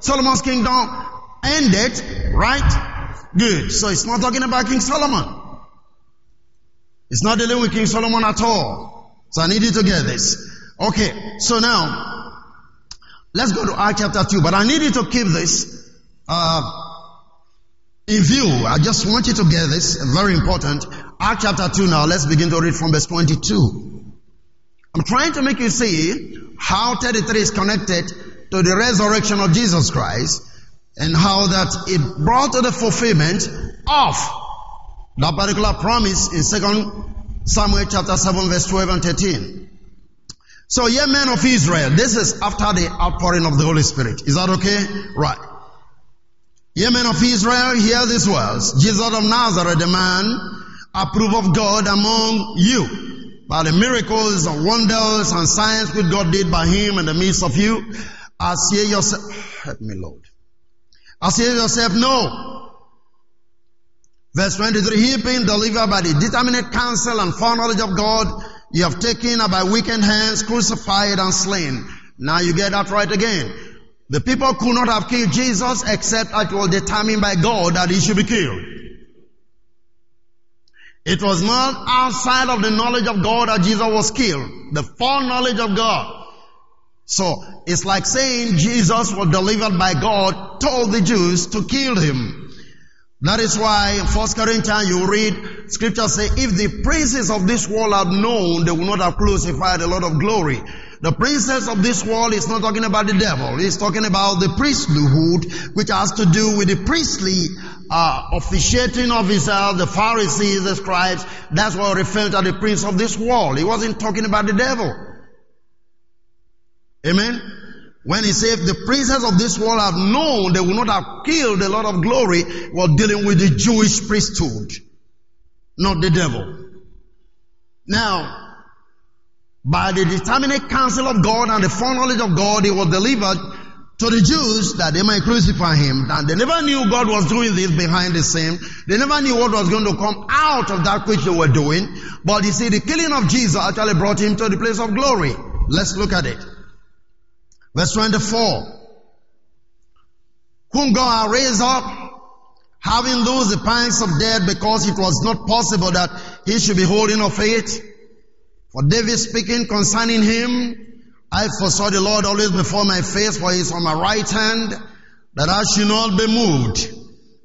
Solomon's 0.00 0.42
kingdom 0.42 0.74
ended, 1.42 2.34
right? 2.34 3.28
Good. 3.36 3.72
So 3.72 3.88
it's 3.88 4.04
not 4.04 4.20
talking 4.20 4.42
about 4.42 4.66
King 4.66 4.80
Solomon. 4.80 5.42
It's 7.10 7.22
not 7.22 7.38
dealing 7.38 7.60
with 7.60 7.72
King 7.72 7.86
Solomon 7.86 8.24
at 8.24 8.42
all. 8.42 9.24
So 9.30 9.42
I 9.42 9.46
need 9.46 9.62
you 9.62 9.72
to 9.72 9.82
get 9.82 10.02
this. 10.02 10.54
Okay, 10.80 11.38
so 11.38 11.60
now, 11.60 12.42
let's 13.32 13.52
go 13.52 13.64
to 13.64 13.80
Acts 13.80 14.00
chapter 14.00 14.24
2, 14.24 14.42
but 14.42 14.54
I 14.54 14.66
need 14.66 14.82
you 14.82 14.90
to 14.90 15.06
keep 15.06 15.28
this, 15.28 15.90
uh, 16.28 16.62
in 18.06 18.22
view. 18.22 18.46
I 18.66 18.78
just 18.78 19.06
want 19.06 19.26
you 19.26 19.34
to 19.34 19.44
get 19.44 19.66
this, 19.68 19.96
very 20.14 20.34
important. 20.34 20.84
Acts 21.20 21.44
chapter 21.44 21.68
2 21.68 21.86
now, 21.86 22.06
let's 22.06 22.26
begin 22.26 22.50
to 22.50 22.60
read 22.60 22.74
from 22.74 22.92
verse 22.92 23.06
22. 23.06 24.12
I'm 24.94 25.02
trying 25.04 25.32
to 25.32 25.42
make 25.42 25.58
you 25.58 25.70
see 25.70 26.38
how 26.58 26.96
33 26.96 27.40
is 27.40 27.50
connected 27.50 28.06
to 28.50 28.62
the 28.62 28.76
resurrection 28.76 29.40
of 29.40 29.52
Jesus 29.52 29.90
Christ 29.90 30.42
and 30.96 31.16
how 31.16 31.46
that 31.48 31.74
it 31.88 32.24
brought 32.24 32.52
to 32.52 32.60
the 32.60 32.70
fulfillment 32.70 33.48
of 33.88 34.14
that 35.16 35.34
particular 35.36 35.72
promise 35.74 36.32
in 36.32 36.42
second 36.42 37.14
Samuel 37.44 37.86
chapter 37.90 38.16
7 38.16 38.48
verse 38.48 38.66
12 38.66 38.88
and 38.88 39.02
13. 39.02 39.70
So 40.68 40.86
ye 40.86 41.04
men 41.06 41.28
of 41.28 41.44
Israel, 41.44 41.90
this 41.90 42.16
is 42.16 42.40
after 42.40 42.72
the 42.80 42.88
outpouring 42.88 43.46
of 43.46 43.58
the 43.58 43.64
Holy 43.64 43.82
Spirit. 43.82 44.22
Is 44.26 44.36
that 44.36 44.48
okay? 44.50 44.86
Right. 45.16 45.38
Ye 46.74 46.90
men 46.90 47.06
of 47.06 47.22
Israel, 47.22 47.76
hear 47.76 48.06
these 48.06 48.28
words. 48.28 48.82
Jesus 48.82 49.06
of 49.06 49.24
Nazareth, 49.24 49.78
the 49.78 49.86
man 49.86 50.24
approved 50.94 51.34
of 51.34 51.54
God 51.54 51.86
among 51.86 52.54
you 52.58 53.44
by 53.48 53.62
the 53.62 53.72
miracles 53.72 54.46
and 54.46 54.64
wonders 54.64 55.32
and 55.32 55.48
signs 55.48 55.94
which 55.94 56.10
God 56.10 56.32
did 56.32 56.50
by 56.50 56.66
him 56.66 56.98
in 56.98 57.06
the 57.06 57.14
midst 57.14 57.42
of 57.42 57.56
you. 57.56 57.92
As 58.40 58.70
ye 58.72 58.90
yourself, 58.90 59.62
help 59.62 59.80
me 59.80 59.94
Lord. 59.94 60.22
As 61.22 61.38
ye 61.38 61.46
yourself 61.46 61.94
know 61.94 62.54
Verse 64.34 64.56
23, 64.56 64.96
he 64.96 65.22
being 65.22 65.46
delivered 65.46 65.88
by 65.88 66.00
the 66.00 66.12
determinate 66.18 66.72
counsel 66.72 67.20
and 67.20 67.32
foreknowledge 67.32 67.80
of 67.80 67.96
God, 67.96 68.26
you 68.72 68.82
have 68.82 68.98
taken 68.98 69.38
by 69.48 69.62
wicked 69.62 70.02
hands, 70.02 70.42
crucified 70.42 71.20
and 71.20 71.32
slain. 71.32 71.86
Now 72.18 72.40
you 72.40 72.52
get 72.52 72.72
that 72.72 72.90
right 72.90 73.10
again. 73.10 73.54
The 74.10 74.20
people 74.20 74.52
could 74.54 74.74
not 74.74 74.88
have 74.88 75.08
killed 75.08 75.32
Jesus 75.32 75.82
except 75.88 76.30
it 76.32 76.52
was 76.52 76.68
determined 76.68 77.22
by 77.22 77.34
God 77.36 77.74
that 77.74 77.90
he 77.90 78.00
should 78.00 78.16
be 78.16 78.24
killed. 78.24 78.60
It 81.04 81.22
was 81.22 81.42
not 81.42 81.84
outside 81.86 82.48
of 82.48 82.62
the 82.62 82.70
knowledge 82.70 83.06
of 83.06 83.22
God 83.22 83.48
that 83.48 83.62
Jesus 83.62 83.80
was 83.80 84.10
killed. 84.10 84.48
The 84.72 84.82
foreknowledge 84.82 85.58
of 85.58 85.76
God. 85.76 86.26
So 87.06 87.44
it's 87.66 87.84
like 87.84 88.06
saying 88.06 88.56
Jesus 88.56 89.14
was 89.14 89.28
delivered 89.30 89.78
by 89.78 89.92
God, 89.92 90.60
told 90.60 90.92
the 90.92 91.02
Jews 91.02 91.48
to 91.48 91.64
kill 91.64 91.96
him. 91.96 92.50
That 93.20 93.40
is 93.40 93.58
why 93.58 93.96
in 93.98 94.06
1 94.06 94.28
Corinthians 94.34 94.88
you 94.88 95.06
read 95.10 95.70
scripture 95.72 96.08
say, 96.08 96.26
if 96.26 96.56
the 96.56 96.82
princes 96.82 97.30
of 97.30 97.46
this 97.46 97.68
world 97.68 97.94
had 97.94 98.08
known, 98.08 98.64
they 98.64 98.72
would 98.72 98.86
not 98.86 99.00
have 99.00 99.16
crucified 99.16 99.80
a 99.80 99.86
lot 99.86 100.04
of 100.04 100.18
glory. 100.18 100.60
The 101.00 101.12
princess 101.12 101.68
of 101.68 101.82
this 101.82 102.04
world 102.04 102.34
is 102.34 102.48
not 102.48 102.62
talking 102.62 102.84
about 102.84 103.06
the 103.06 103.14
devil. 103.14 103.56
He's 103.58 103.76
talking 103.76 104.04
about 104.04 104.40
the 104.40 104.54
priesthood, 104.56 105.74
which 105.74 105.90
has 105.90 106.12
to 106.12 106.26
do 106.26 106.56
with 106.56 106.68
the 106.68 106.84
priestly 106.84 107.46
uh, 107.90 108.28
officiating 108.32 109.10
officers, 109.10 109.78
the 109.78 109.86
Pharisees, 109.86 110.64
the 110.64 110.76
scribes. 110.76 111.24
That's 111.50 111.76
what 111.76 111.96
referred 111.96 112.32
to 112.32 112.42
the 112.42 112.54
prince 112.54 112.84
of 112.84 112.98
this 112.98 113.18
world. 113.18 113.58
He 113.58 113.64
wasn't 113.64 114.00
talking 114.00 114.24
about 114.24 114.46
the 114.46 114.52
devil. 114.52 114.92
Amen. 117.06 117.40
When 118.04 118.22
he 118.22 118.32
said, 118.32 118.58
the 118.60 118.82
princes 118.86 119.24
of 119.24 119.38
this 119.38 119.58
world 119.58 119.80
have 119.80 119.94
known 119.96 120.52
they 120.52 120.60
will 120.60 120.84
not 120.84 120.88
have 120.88 121.24
killed 121.24 121.62
a 121.62 121.68
lot 121.68 121.86
of 121.86 122.02
glory 122.02 122.42
while 122.72 122.94
dealing 122.96 123.24
with 123.26 123.38
the 123.38 123.56
Jewish 123.56 124.06
priesthood, 124.06 124.72
not 125.78 126.00
the 126.02 126.10
devil. 126.10 126.70
Now, 127.86 128.43
by 129.64 129.92
the 129.92 130.04
determinate 130.04 130.68
counsel 130.68 131.06
of 131.08 131.22
God 131.22 131.48
and 131.48 131.64
the 131.64 131.70
foreknowledge 131.70 132.20
of 132.20 132.36
God, 132.36 132.64
he 132.64 132.70
was 132.70 132.88
delivered 132.88 133.38
to 133.96 134.06
the 134.10 134.20
Jews 134.20 134.74
that 134.74 134.92
they 134.92 135.02
might 135.02 135.22
crucify 135.22 135.76
him. 135.76 136.04
And 136.10 136.28
they 136.28 136.34
never 136.34 136.60
knew 136.62 136.90
God 136.90 137.08
was 137.08 137.28
doing 137.28 137.54
this 137.54 137.70
behind 137.70 138.14
the 138.14 138.22
scene. 138.22 138.58
They 138.86 138.98
never 138.98 139.22
knew 139.22 139.36
what 139.36 139.52
was 139.52 139.70
going 139.70 139.86
to 139.86 139.96
come 139.96 140.26
out 140.28 140.70
of 140.70 140.84
that 140.84 141.06
which 141.06 141.24
they 141.24 141.30
were 141.30 141.48
doing. 141.48 141.88
But 142.24 142.44
you 142.44 142.52
see, 142.52 142.68
the 142.68 142.80
killing 142.80 143.12
of 143.12 143.30
Jesus 143.30 143.56
actually 143.56 143.94
brought 143.94 144.20
him 144.20 144.36
to 144.36 144.48
the 144.48 144.58
place 144.58 144.78
of 144.80 144.92
glory. 144.92 145.32
Let's 145.68 145.96
look 145.96 146.12
at 146.12 146.26
it. 146.26 146.38
Verse 147.74 147.92
24. 147.92 148.80
Whom 150.72 150.92
God 150.92 151.30
raised 151.30 151.62
up, 151.62 151.84
having 152.80 153.14
loosed 153.24 153.56
the 153.56 153.62
pangs 153.64 154.02
of 154.02 154.10
death 154.18 154.42
because 154.46 154.88
it 154.88 154.98
was 154.98 155.22
not 155.24 155.46
possible 155.46 155.92
that 155.92 156.10
he 156.44 156.58
should 156.58 156.76
be 156.76 156.82
holding 156.82 157.20
of 157.22 157.32
faith. 157.32 157.93
For 158.74 158.82
David 158.82 159.16
speaking 159.20 159.68
concerning 159.68 160.20
him, 160.20 161.04
I 161.30 161.46
foresaw 161.60 161.90
the 161.90 162.00
Lord 162.00 162.24
always 162.24 162.50
before 162.50 162.84
my 162.84 163.02
face, 163.02 163.38
for 163.38 163.52
he 163.52 163.60
is 163.60 163.70
on 163.70 163.84
my 163.84 163.94
right 163.94 164.28
hand, 164.28 164.72
that 165.34 165.48
I 165.48 165.62
should 165.62 165.86
not 165.86 166.18
be 166.18 166.26
moved. 166.26 166.90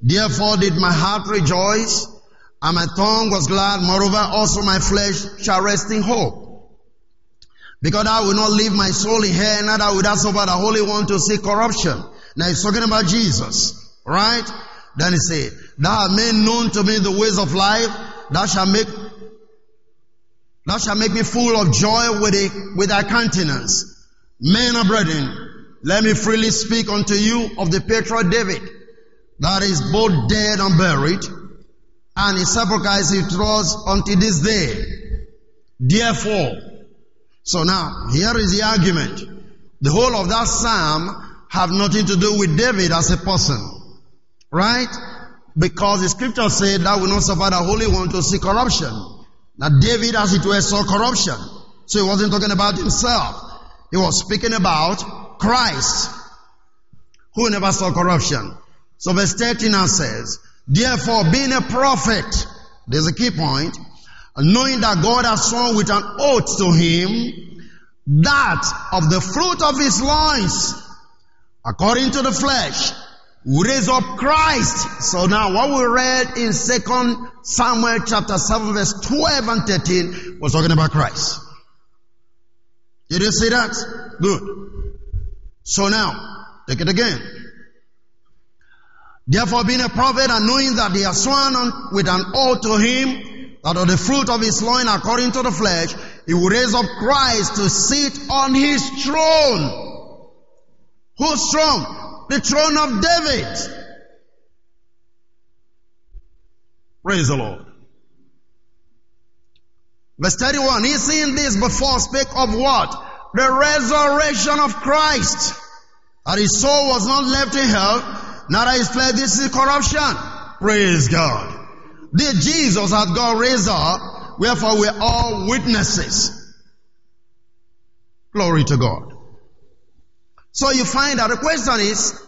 Therefore 0.02 0.58
did 0.58 0.74
my 0.74 0.92
heart 0.92 1.28
rejoice, 1.28 2.08
and 2.64 2.74
my 2.74 2.88
tongue 2.96 3.30
was 3.30 3.46
glad. 3.46 3.84
Moreover, 3.84 4.18
also 4.18 4.64
my 4.64 4.80
flesh 4.80 5.44
shall 5.44 5.62
rest 5.62 5.92
in 5.92 6.02
hope. 6.02 6.50
Because 7.80 8.08
I 8.08 8.22
will 8.22 8.34
not 8.34 8.52
leave 8.52 8.74
my 8.74 8.90
soul 8.90 9.24
in 9.24 9.32
hell, 9.32 9.66
neither 9.66 9.96
will 9.96 10.08
I 10.08 10.16
suffer 10.16 10.48
the 10.48 10.58
Holy 10.58 10.82
One 10.82 11.06
to 11.08 11.20
see 11.20 11.38
corruption. 11.38 12.04
Now 12.38 12.48
he's 12.48 12.64
talking 12.64 12.82
about 12.82 13.06
Jesus, 13.06 13.96
right? 14.04 14.50
Then 14.98 15.14
he 15.14 15.20
said, 15.20 15.54
Thou 15.78 16.08
hast 16.08 16.16
made 16.16 16.44
known 16.44 16.72
to 16.72 16.84
me 16.84 16.98
the 16.98 17.12
ways 17.12 17.38
of 17.38 17.54
life, 17.54 17.90
thou 18.32 18.48
shalt 18.48 18.70
make 18.70 18.88
Thou 20.70 20.78
shalt 20.78 21.00
make 21.00 21.14
me 21.14 21.24
full 21.24 21.60
of 21.60 21.74
joy 21.74 22.22
with, 22.22 22.76
with 22.76 22.90
thy 22.90 23.02
countenance. 23.02 24.06
Men 24.40 24.76
and 24.76 24.88
brethren, 24.88 25.76
let 25.82 26.04
me 26.04 26.14
freely 26.14 26.52
speak 26.52 26.88
unto 26.90 27.16
you 27.16 27.50
of 27.58 27.72
the 27.72 27.82
patriarch 27.82 28.30
David, 28.30 28.62
that 29.40 29.64
is 29.64 29.82
both 29.92 30.30
dead 30.30 30.60
and 30.60 30.78
buried, 30.78 31.26
and 32.16 32.38
his 32.38 32.54
sepulchre 32.54 33.00
is 33.00 33.12
with 33.12 33.42
us 33.42 33.84
unto 33.88 34.16
this 34.16 34.42
day. 34.42 34.86
Therefore, 35.80 36.52
so 37.42 37.64
now, 37.64 38.10
here 38.14 38.38
is 38.38 38.56
the 38.56 38.64
argument. 38.64 39.24
The 39.82 39.90
whole 39.90 40.16
of 40.16 40.30
that 40.30 40.48
psalm 40.48 41.48
have 41.50 41.72
nothing 41.72 42.06
to 42.06 42.16
do 42.16 42.38
with 42.38 42.56
David 42.56 42.92
as 42.92 43.10
a 43.10 43.18
person. 43.18 43.58
Right? 44.52 44.96
Because 45.58 46.02
the 46.02 46.10
scripture 46.10 46.48
said 46.50 46.82
that 46.82 47.02
will 47.02 47.08
not 47.08 47.24
suffer 47.24 47.50
the 47.50 47.58
Holy 47.58 47.88
One 47.88 48.10
to 48.10 48.22
see 48.22 48.38
corruption. 48.38 49.19
Now 49.60 49.68
David, 49.68 50.16
as 50.16 50.34
it 50.34 50.46
were, 50.46 50.62
saw 50.62 50.84
corruption. 50.84 51.36
So 51.86 52.00
he 52.00 52.08
wasn't 52.08 52.32
talking 52.32 52.52
about 52.52 52.78
himself. 52.78 53.36
He 53.92 53.98
was 53.98 54.20
speaking 54.20 54.54
about 54.54 55.38
Christ, 55.40 56.12
who 57.36 57.50
never 57.50 57.72
saw 57.74 57.94
corruption. 57.94 58.56
So 58.98 59.12
verse 59.12 59.34
13 59.34 59.72
now 59.72 59.88
says, 59.88 60.40
Therefore, 60.68 61.30
being 61.30 61.52
a 61.52 61.62
prophet, 61.62 62.48
there's 62.88 63.08
a 63.08 63.14
key 63.14 63.32
point, 63.32 63.78
knowing 64.38 64.80
that 64.80 65.04
God 65.04 65.26
has 65.26 65.50
sworn 65.50 65.76
with 65.76 65.90
an 65.90 66.04
oath 66.20 66.58
to 66.60 66.72
him 66.72 67.50
that 68.24 68.64
of 68.94 69.10
the 69.10 69.20
fruit 69.20 69.62
of 69.62 69.78
his 69.78 70.02
loins, 70.02 70.74
according 71.66 72.12
to 72.12 72.22
the 72.22 72.32
flesh, 72.32 72.92
raise 73.46 73.90
up 73.90 74.04
Christ. 74.18 75.04
So 75.12 75.26
now 75.26 75.54
what 75.54 75.70
we 75.70 75.86
read 75.86 76.38
in 76.38 76.54
second 76.54 77.28
Samuel 77.50 78.06
chapter 78.06 78.38
7 78.38 78.74
verse 78.76 78.94
12 79.08 79.48
and 79.48 79.68
13 79.68 80.38
was 80.40 80.54
talking 80.54 80.70
about 80.72 80.92
Christ. 80.92 81.42
Did 83.10 83.24
you 83.24 83.32
see 83.32 83.50
that? 83.50 83.74
Good. 84.22 84.94
So 85.64 85.88
now, 85.88 86.46
take 86.68 86.80
it 86.82 86.90
again. 86.90 87.20
Therefore 89.26 89.64
being 89.64 89.82
a 89.82 89.90
prophet 89.90 90.30
and 90.30 90.46
knowing 90.46 90.76
that 90.76 90.94
they 90.94 91.06
are 91.06 91.14
sworn 91.16 91.56
on, 91.56 91.90
with 91.92 92.08
an 92.08 92.22
oath 92.36 92.62
to 92.62 92.78
him 92.78 93.58
that 93.64 93.78
of 93.78 93.88
the 93.88 93.98
fruit 93.98 94.30
of 94.30 94.42
his 94.42 94.62
loin 94.62 94.88
according 94.88 95.32
to 95.32 95.42
the 95.42 95.52
flesh, 95.52 95.96
he 96.28 96.36
will 96.36 96.50
raise 96.50 96.76
up 96.76 96.86
Christ 97.00 97.56
to 97.56 97.68
sit 97.68 98.30
on 98.30 98.54
his 98.54 98.88
throne. 99.04 100.30
Whose 101.18 101.50
throne? 101.52 102.28
The 102.30 102.42
throne 102.42 102.78
of 102.78 103.02
David. 103.02 103.79
Praise 107.10 107.30
the 107.30 107.38
Lord. 107.38 107.66
Verse 110.20 110.36
31, 110.36 110.84
he 110.84 110.94
seeing 110.94 111.34
this 111.34 111.56
before 111.56 111.98
spake 111.98 112.28
of 112.36 112.54
what? 112.54 112.92
The 113.34 113.52
resurrection 113.52 114.60
of 114.60 114.76
Christ. 114.76 115.60
That 116.28 116.38
his 116.38 116.62
soul 116.62 116.90
was 116.90 117.08
not 117.08 117.24
left 117.24 117.56
in 117.56 117.68
hell, 117.68 118.46
neither 118.52 118.78
his 118.78 118.90
flesh 118.90 119.14
this 119.14 119.40
is 119.40 119.52
corruption. 119.52 120.00
Praise 120.60 121.08
God. 121.08 121.68
The 122.12 122.32
Jesus 122.44 122.92
had 122.92 123.16
God 123.16 123.40
raised 123.40 123.68
up, 123.68 124.38
wherefore 124.38 124.80
we're 124.80 125.00
all 125.02 125.50
witnesses. 125.50 126.30
Glory 128.34 128.66
to 128.66 128.78
God. 128.78 129.14
So 130.52 130.70
you 130.70 130.86
find 130.86 131.18
that 131.18 131.32
the 131.32 131.38
question 131.38 131.80
is, 131.80 132.24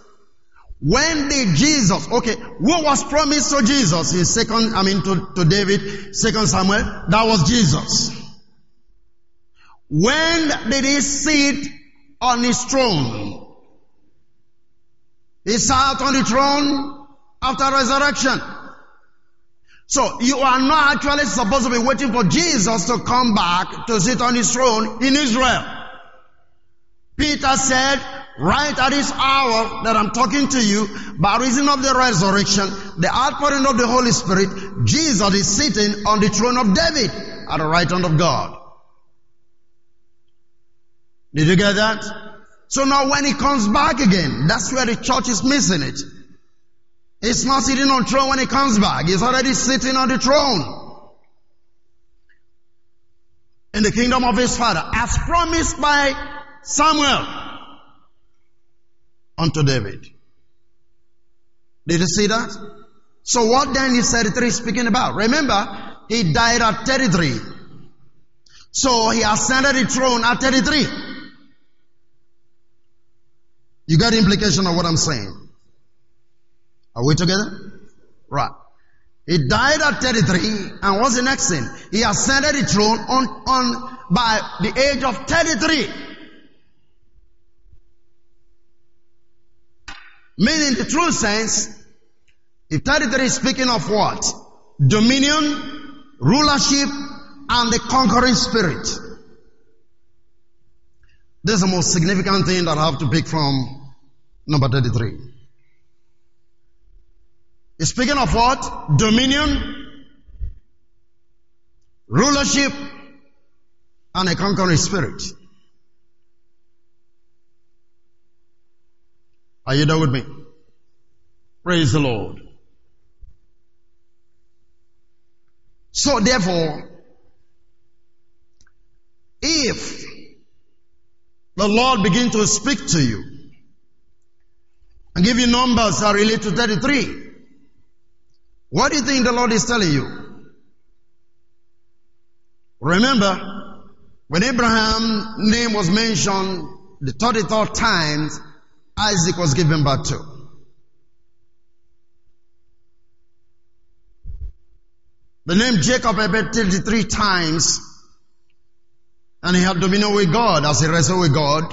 when 0.82 1.28
did 1.30 1.56
Jesus, 1.56 2.12
okay, 2.12 2.36
what 2.60 2.84
was 2.84 3.04
promised 3.04 3.56
to 3.56 3.64
Jesus 3.64 4.14
in 4.14 4.26
second, 4.26 4.74
I 4.74 4.82
mean 4.82 5.04
to, 5.04 5.30
to 5.36 5.46
David, 5.46 6.16
second 6.16 6.48
Samuel? 6.48 7.06
That 7.10 7.28
was 7.28 7.48
Jesus. 7.48 8.10
When 9.90 10.70
did 10.70 10.84
he 10.84 11.02
sit 11.02 11.72
on 12.20 12.44
his 12.44 12.64
throne? 12.64 13.46
He 15.46 15.58
sat 15.58 16.02
on 16.02 16.14
the 16.14 16.24
throne 16.24 17.08
after 17.42 17.72
resurrection. 17.72 18.42
So 19.86 20.22
you 20.22 20.38
are 20.38 20.60
not 20.60 20.96
actually 20.96 21.26
supposed 21.26 21.66
to 21.66 21.72
be 21.72 21.78
waiting 21.78 22.12
for 22.12 22.24
Jesus 22.24 22.86
to 22.86 23.00
come 23.00 23.36
back 23.36 23.86
to 23.88 24.00
sit 24.00 24.22
on 24.22 24.34
his 24.34 24.52
throne 24.52 25.04
in 25.04 25.16
Israel. 25.16 25.64
Peter 27.18 27.56
said, 27.58 28.00
right 28.42 28.78
at 28.78 28.90
this 28.90 29.12
hour 29.12 29.84
that 29.84 29.96
I'm 29.96 30.12
talking 30.12 30.48
to 30.50 30.66
you, 30.66 30.88
by 31.20 31.38
reason 31.38 31.70
of 31.70 31.84
the 31.84 31.94
resurrection, 31.94 32.66
the 33.00 33.10
outpouring 33.14 33.66
of 33.66 33.78
the 33.78 33.88
Holy 33.88 34.12
Spirit, 34.12 34.86
Jesus 34.86 35.34
is 35.34 35.48
sitting 35.48 36.06
on 36.08 36.20
the 36.20 36.30
throne 36.30 36.58
of 36.58 36.74
David 36.74 37.12
at 37.50 37.58
the 37.58 37.66
right 37.66 37.90
hand 37.90 38.04
of 38.04 38.18
God. 38.18 38.58
Did 41.34 41.48
you 41.48 41.56
get 41.56 41.76
that? 41.76 42.04
So 42.68 42.84
now 42.84 43.10
when 43.10 43.26
he 43.26 43.34
comes 43.34 43.68
back 43.68 44.00
again, 44.00 44.48
that's 44.48 44.74
where 44.74 44.86
the 44.86 44.96
church 44.96 45.30
is 45.30 45.44
missing 45.44 45.84
it. 45.84 46.00
He's 47.22 47.46
not 47.46 47.64
sitting 47.64 47.88
on 47.88 48.04
the 48.04 48.10
throne 48.10 48.30
when 48.30 48.40
he 48.40 48.48
comes 48.48 48.80
back. 48.80 49.06
He's 49.06 49.22
already 49.22 49.54
sitting 49.54 49.96
on 49.96 50.10
the 50.10 50.18
throne. 50.18 50.90
In 53.74 53.84
the 53.84 53.92
kingdom 53.92 54.24
of 54.24 54.36
his 54.36 54.58
father, 54.58 54.84
as 54.94 55.18
promised 55.20 55.80
by 55.80 56.14
Samuel 56.64 57.41
unto 59.42 59.64
David. 59.64 60.06
Did 61.88 62.00
you 62.00 62.08
see 62.08 62.28
that? 62.28 62.52
So 63.24 63.46
what 63.46 63.74
then 63.74 63.96
is 63.96 64.12
33 64.12 64.50
speaking 64.52 64.88
about? 64.88 65.16
Remember, 65.16 65.98
he 66.10 66.32
died 66.32 66.62
at 66.62 66.86
33. 66.86 67.40
So 68.72 69.10
he 69.10 69.22
ascended 69.24 69.76
the 69.76 69.90
throne 69.90 70.24
at 70.24 70.40
33. 70.42 70.86
You 73.88 73.98
got 73.98 74.12
the 74.12 74.20
implication 74.20 74.68
of 74.68 74.76
what 74.76 74.86
I'm 74.86 74.98
saying? 74.98 75.50
Are 76.96 77.06
we 77.06 77.16
together? 77.16 77.82
Right. 78.30 78.52
He 79.28 79.48
died 79.48 79.82
at 79.82 80.02
33 80.02 80.80
and 80.82 81.02
what's 81.02 81.16
the 81.16 81.22
next 81.24 81.50
thing? 81.50 81.68
He 81.92 82.04
ascended 82.04 82.56
the 82.56 82.66
throne 82.68 83.00
on, 83.00 83.28
on 83.48 83.98
by 84.10 84.40
the 84.62 84.70
age 84.70 85.04
of 85.04 85.28
33. 85.28 86.11
Meaning 90.42 90.74
the 90.74 90.86
true 90.86 91.12
sense, 91.12 91.70
if 92.68 92.82
33 92.82 93.26
is 93.26 93.36
speaking 93.36 93.70
of 93.70 93.88
what? 93.92 94.26
Dominion, 94.84 95.44
rulership, 96.20 96.90
and 97.48 97.72
the 97.72 97.80
conquering 97.88 98.34
spirit. 98.34 98.88
This 101.44 101.56
is 101.56 101.62
the 101.62 101.68
most 101.68 101.92
significant 101.94 102.48
thing 102.48 102.66
that 102.66 102.76
I 102.76 102.86
have 102.86 102.98
to 103.00 103.10
pick 103.10 103.28
from 103.28 103.94
number 104.48 104.68
33. 104.68 105.20
He's 107.78 107.90
speaking 107.90 108.18
of 108.18 108.34
what? 108.34 108.98
Dominion, 108.98 110.02
rulership, 112.08 112.74
and 114.16 114.28
a 114.28 114.36
conquering 114.36 114.78
spirit. 114.78 115.22
Are 119.72 119.76
you 119.76 119.86
there 119.86 119.98
with 119.98 120.12
me? 120.12 120.22
Praise 121.64 121.94
the 121.94 122.00
Lord. 122.02 122.42
So 125.94 126.20
therefore, 126.20 126.90
if 129.42 130.04
the 131.56 131.70
Lord 131.70 132.04
begin 132.04 132.32
to 132.32 132.46
speak 132.48 132.86
to 132.88 133.02
you 133.02 133.24
and 135.16 135.24
give 135.24 135.40
you 135.40 135.48
numbers 135.48 136.02
that 136.02 136.16
relate 136.16 136.42
to 136.42 136.52
33, 136.52 137.32
what 138.72 138.92
do 138.92 138.98
you 138.98 139.04
think 139.04 139.24
the 139.24 139.32
Lord 139.32 139.54
is 139.54 139.64
telling 139.64 139.94
you? 139.94 140.06
Remember, 142.82 143.40
when 144.28 144.44
Abraham's 144.44 145.50
name 145.50 145.72
was 145.72 145.90
mentioned 145.90 146.68
the 147.00 147.14
33rd 147.14 147.74
times, 147.74 148.38
Isaac 149.02 149.38
was 149.38 149.54
given 149.54 149.84
birth 149.84 150.10
to. 150.10 150.20
The 155.46 155.56
name 155.56 155.82
Jacob 155.82 156.20
appeared 156.20 156.54
33 156.54 157.04
times 157.06 157.80
and 159.44 159.58
he 159.58 159.64
had 159.64 159.80
dominion 159.80 160.14
with 160.14 160.32
God 160.32 160.66
as 160.66 160.82
he 160.82 160.88
wrestled 160.88 161.22
with 161.22 161.34
God. 161.34 161.64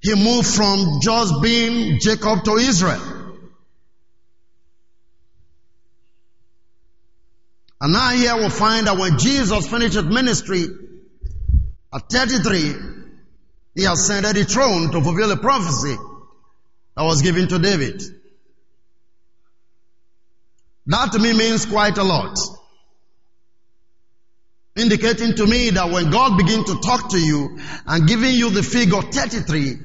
He 0.00 0.14
moved 0.16 0.48
from 0.48 0.98
just 1.00 1.40
being 1.40 2.00
Jacob 2.00 2.42
to 2.44 2.56
Israel. 2.56 3.00
And 7.80 7.92
now 7.92 8.10
here 8.10 8.36
we 8.36 8.48
find 8.48 8.88
that 8.88 8.96
when 8.96 9.18
Jesus 9.18 9.68
finished 9.68 9.94
his 9.94 10.04
ministry 10.04 10.66
at 11.94 12.08
33, 12.10 13.01
he 13.74 13.84
ascended 13.84 14.36
the 14.36 14.44
throne 14.44 14.90
to 14.92 15.00
fulfill 15.00 15.30
a 15.30 15.36
prophecy 15.36 15.96
that 16.96 17.02
was 17.02 17.22
given 17.22 17.48
to 17.48 17.58
David. 17.58 18.02
That 20.86 21.12
to 21.12 21.18
me 21.18 21.32
means 21.32 21.66
quite 21.66 21.96
a 21.98 22.02
lot. 22.02 22.36
Indicating 24.74 25.34
to 25.36 25.46
me 25.46 25.70
that 25.70 25.90
when 25.90 26.10
God 26.10 26.36
begins 26.36 26.66
to 26.66 26.80
talk 26.80 27.10
to 27.10 27.18
you 27.18 27.58
and 27.86 28.08
giving 28.08 28.34
you 28.34 28.50
the 28.50 28.62
figure 28.62 29.02
33, 29.02 29.76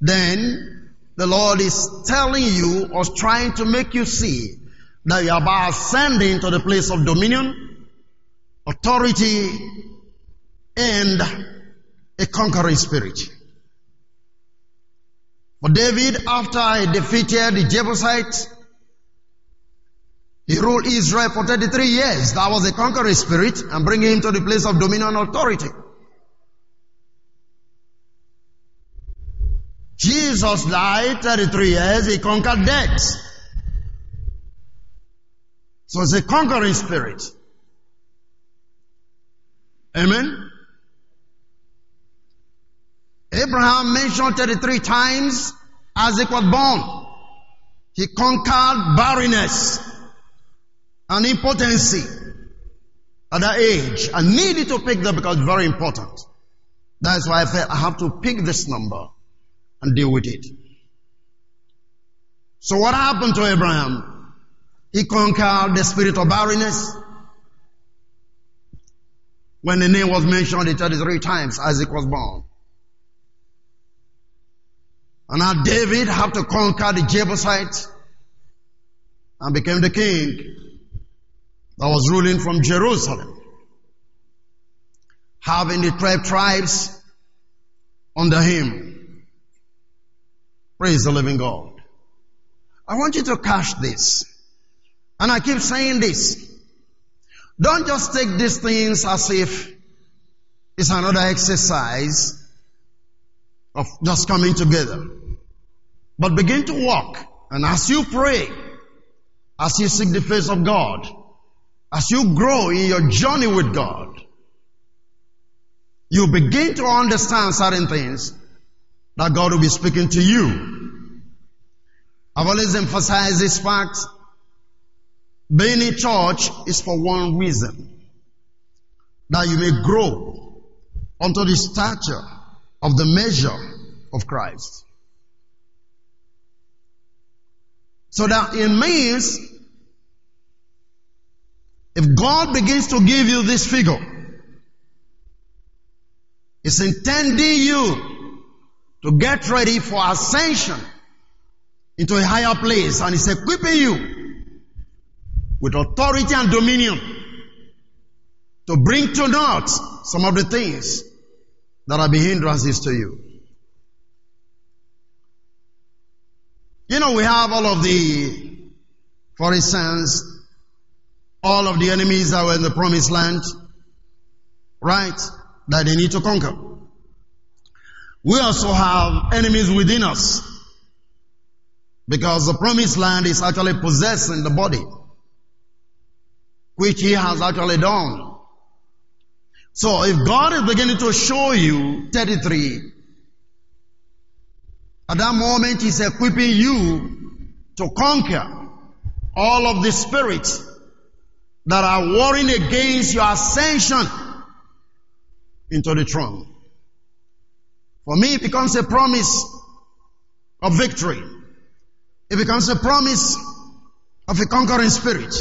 then 0.00 0.92
the 1.16 1.26
Lord 1.26 1.60
is 1.60 2.04
telling 2.06 2.44
you 2.44 2.88
or 2.92 3.04
trying 3.04 3.52
to 3.54 3.64
make 3.64 3.94
you 3.94 4.04
see 4.04 4.56
that 5.04 5.24
you 5.24 5.30
are 5.30 5.42
about 5.42 5.70
ascending 5.70 6.40
to 6.40 6.50
the 6.50 6.60
place 6.60 6.90
of 6.90 7.04
dominion, 7.04 7.86
authority, 8.66 9.48
and 10.76 11.20
a 12.20 12.26
conquering 12.26 12.76
spirit. 12.76 13.18
For 15.60 15.70
David, 15.70 16.24
after 16.26 16.80
he 16.80 16.92
defeated 16.92 17.54
the 17.54 17.66
Jebusites, 17.68 18.48
he 20.46 20.58
ruled 20.58 20.86
Israel 20.86 21.30
for 21.30 21.46
33 21.46 21.86
years. 21.86 22.32
That 22.34 22.50
was 22.50 22.68
a 22.68 22.72
conquering 22.72 23.14
spirit 23.14 23.60
and 23.62 23.84
bringing 23.84 24.12
him 24.12 24.20
to 24.22 24.32
the 24.32 24.40
place 24.40 24.66
of 24.66 24.80
dominion 24.80 25.14
and 25.16 25.28
authority. 25.28 25.68
Jesus 29.96 30.64
died 30.64 31.22
33 31.22 31.68
years. 31.68 32.06
He 32.06 32.18
conquered 32.18 32.64
death. 32.64 33.00
So 35.86 36.00
it's 36.00 36.14
a 36.14 36.22
conquering 36.22 36.72
spirit. 36.72 37.22
Amen. 39.96 40.49
Abraham 43.32 43.92
mentioned 43.92 44.36
33 44.36 44.78
times 44.80 45.52
Isaac 45.96 46.30
was 46.30 46.44
born. 46.44 47.06
He 47.94 48.06
conquered 48.06 48.96
barrenness 48.96 49.78
and 51.08 51.26
impotency 51.26 52.02
at 53.32 53.40
that 53.40 53.58
age. 53.58 54.10
I 54.12 54.22
needed 54.22 54.68
to 54.68 54.78
pick 54.80 55.00
that 55.00 55.14
because 55.14 55.36
it's 55.36 55.46
very 55.46 55.66
important. 55.66 56.20
That's 57.00 57.28
why 57.28 57.42
I 57.42 57.44
felt 57.46 57.70
I 57.70 57.76
have 57.76 57.98
to 57.98 58.10
pick 58.22 58.44
this 58.44 58.68
number 58.68 59.08
and 59.82 59.96
deal 59.96 60.10
with 60.12 60.26
it. 60.26 60.46
So 62.60 62.76
what 62.78 62.94
happened 62.94 63.34
to 63.36 63.44
Abraham? 63.46 64.34
He 64.92 65.04
conquered 65.04 65.76
the 65.76 65.84
spirit 65.84 66.18
of 66.18 66.28
barrenness. 66.28 66.94
When 69.62 69.78
the 69.78 69.88
name 69.88 70.10
was 70.10 70.24
mentioned 70.24 70.78
33 70.78 71.18
times, 71.20 71.58
Isaac 71.58 71.90
was 71.90 72.06
born. 72.06 72.44
And 75.30 75.38
now 75.38 75.62
David 75.62 76.08
had 76.08 76.34
to 76.34 76.42
conquer 76.42 76.92
the 76.92 77.06
Jebusites 77.08 77.88
and 79.40 79.54
became 79.54 79.80
the 79.80 79.88
king 79.88 80.56
that 81.78 81.86
was 81.86 82.10
ruling 82.10 82.40
from 82.40 82.62
Jerusalem, 82.62 83.40
having 85.38 85.82
the 85.82 85.92
12 85.92 86.24
tribes 86.24 87.00
under 88.16 88.42
him. 88.42 89.24
Praise 90.78 91.04
the 91.04 91.12
living 91.12 91.36
God. 91.36 91.80
I 92.88 92.96
want 92.96 93.14
you 93.14 93.22
to 93.22 93.36
catch 93.36 93.80
this. 93.80 94.24
And 95.20 95.30
I 95.30 95.38
keep 95.38 95.60
saying 95.60 96.00
this. 96.00 96.44
Don't 97.60 97.86
just 97.86 98.14
take 98.14 98.36
these 98.36 98.58
things 98.58 99.04
as 99.04 99.30
if 99.30 99.72
it's 100.76 100.90
another 100.90 101.20
exercise 101.20 102.36
of 103.76 103.86
just 104.02 104.26
coming 104.26 104.54
together. 104.54 105.19
But 106.20 106.36
begin 106.36 106.66
to 106.66 106.84
walk. 106.84 107.16
And 107.50 107.64
as 107.64 107.88
you 107.88 108.04
pray, 108.04 108.46
as 109.58 109.78
you 109.80 109.88
seek 109.88 110.12
the 110.12 110.20
face 110.20 110.50
of 110.50 110.62
God, 110.64 111.08
as 111.90 112.10
you 112.10 112.34
grow 112.34 112.68
in 112.68 112.84
your 112.84 113.08
journey 113.08 113.46
with 113.46 113.74
God, 113.74 114.20
you 116.10 116.26
begin 116.26 116.74
to 116.74 116.84
understand 116.84 117.54
certain 117.54 117.86
things 117.88 118.34
that 119.16 119.32
God 119.32 119.52
will 119.52 119.60
be 119.60 119.68
speaking 119.68 120.10
to 120.10 120.20
you. 120.20 121.22
I've 122.36 122.46
always 122.46 122.74
emphasized 122.74 123.40
this 123.40 123.58
fact. 123.58 123.98
Being 125.54 125.80
in 125.80 125.96
church 125.96 126.50
is 126.66 126.82
for 126.82 127.02
one 127.02 127.38
reason. 127.38 128.04
That 129.30 129.48
you 129.48 129.58
may 129.58 129.82
grow 129.82 130.62
unto 131.18 131.44
the 131.46 131.56
stature 131.56 132.22
of 132.82 132.96
the 132.96 133.06
measure 133.06 133.56
of 134.12 134.26
Christ. 134.26 134.84
So 138.20 138.26
that 138.26 138.54
it 138.54 138.68
means 138.68 139.38
if 141.96 142.14
God 142.14 142.52
begins 142.52 142.88
to 142.88 143.00
give 143.00 143.28
you 143.28 143.44
this 143.44 143.66
figure, 143.66 143.96
it's 146.62 146.82
intending 146.82 147.62
you 147.62 148.36
to 149.04 149.16
get 149.16 149.48
ready 149.48 149.78
for 149.78 150.02
ascension 150.04 150.78
into 151.96 152.14
a 152.18 152.22
higher 152.22 152.54
place 152.56 153.00
and 153.00 153.14
it's 153.14 153.26
equipping 153.26 153.78
you 153.78 154.44
with 155.58 155.74
authority 155.74 156.34
and 156.34 156.50
dominion 156.50 157.00
to 158.66 158.76
bring 158.76 159.14
to 159.14 159.28
naught 159.28 159.70
some 160.04 160.26
of 160.26 160.34
the 160.34 160.44
things 160.44 161.04
that 161.86 161.98
are 161.98 162.10
being 162.10 162.24
hindrances 162.24 162.80
to 162.80 162.92
you. 162.92 163.29
You 166.90 166.98
know, 166.98 167.12
we 167.12 167.22
have 167.22 167.52
all 167.52 167.66
of 167.66 167.84
the, 167.84 168.58
for 169.36 169.54
instance, 169.54 170.24
all 171.40 171.68
of 171.68 171.78
the 171.78 171.90
enemies 171.90 172.32
that 172.32 172.44
were 172.44 172.56
in 172.56 172.62
the 172.62 172.72
promised 172.72 173.12
land, 173.12 173.42
right? 174.80 175.16
That 175.68 175.86
they 175.86 175.94
need 175.94 176.10
to 176.10 176.20
conquer. 176.20 176.52
We 178.24 178.40
also 178.40 178.72
have 178.72 179.32
enemies 179.32 179.70
within 179.70 180.02
us. 180.02 180.42
Because 182.08 182.46
the 182.46 182.54
promised 182.54 182.96
land 182.96 183.26
is 183.26 183.40
actually 183.40 183.74
possessing 183.74 184.42
the 184.42 184.50
body. 184.50 184.82
Which 186.74 187.00
he 187.00 187.12
has 187.12 187.40
actually 187.40 187.76
done. 187.76 188.34
So 189.74 190.02
if 190.02 190.26
God 190.26 190.54
is 190.54 190.62
beginning 190.62 190.98
to 190.98 191.12
show 191.12 191.52
you 191.52 192.10
33, 192.12 192.99
at 195.10 195.18
that 195.18 195.34
moment 195.34 195.82
he's 195.82 195.98
equipping 195.98 196.50
you 196.50 197.18
to 197.76 197.90
conquer 197.98 198.46
all 199.34 199.66
of 199.66 199.82
the 199.82 199.90
spirits 199.90 200.64
that 201.66 201.82
are 201.82 202.06
warring 202.06 202.48
against 202.48 203.12
your 203.14 203.24
ascension 203.24 204.06
into 205.68 205.94
the 205.96 206.04
throne. 206.04 206.46
For 208.04 208.16
me, 208.16 208.34
it 208.34 208.42
becomes 208.42 208.76
a 208.76 208.84
promise 208.84 209.46
of 210.62 210.78
victory. 210.78 211.20
It 212.30 212.36
becomes 212.36 212.68
a 212.68 212.76
promise 212.76 213.36
of 214.28 214.38
a 214.38 214.46
conquering 214.46 214.90
spirit. 214.90 215.34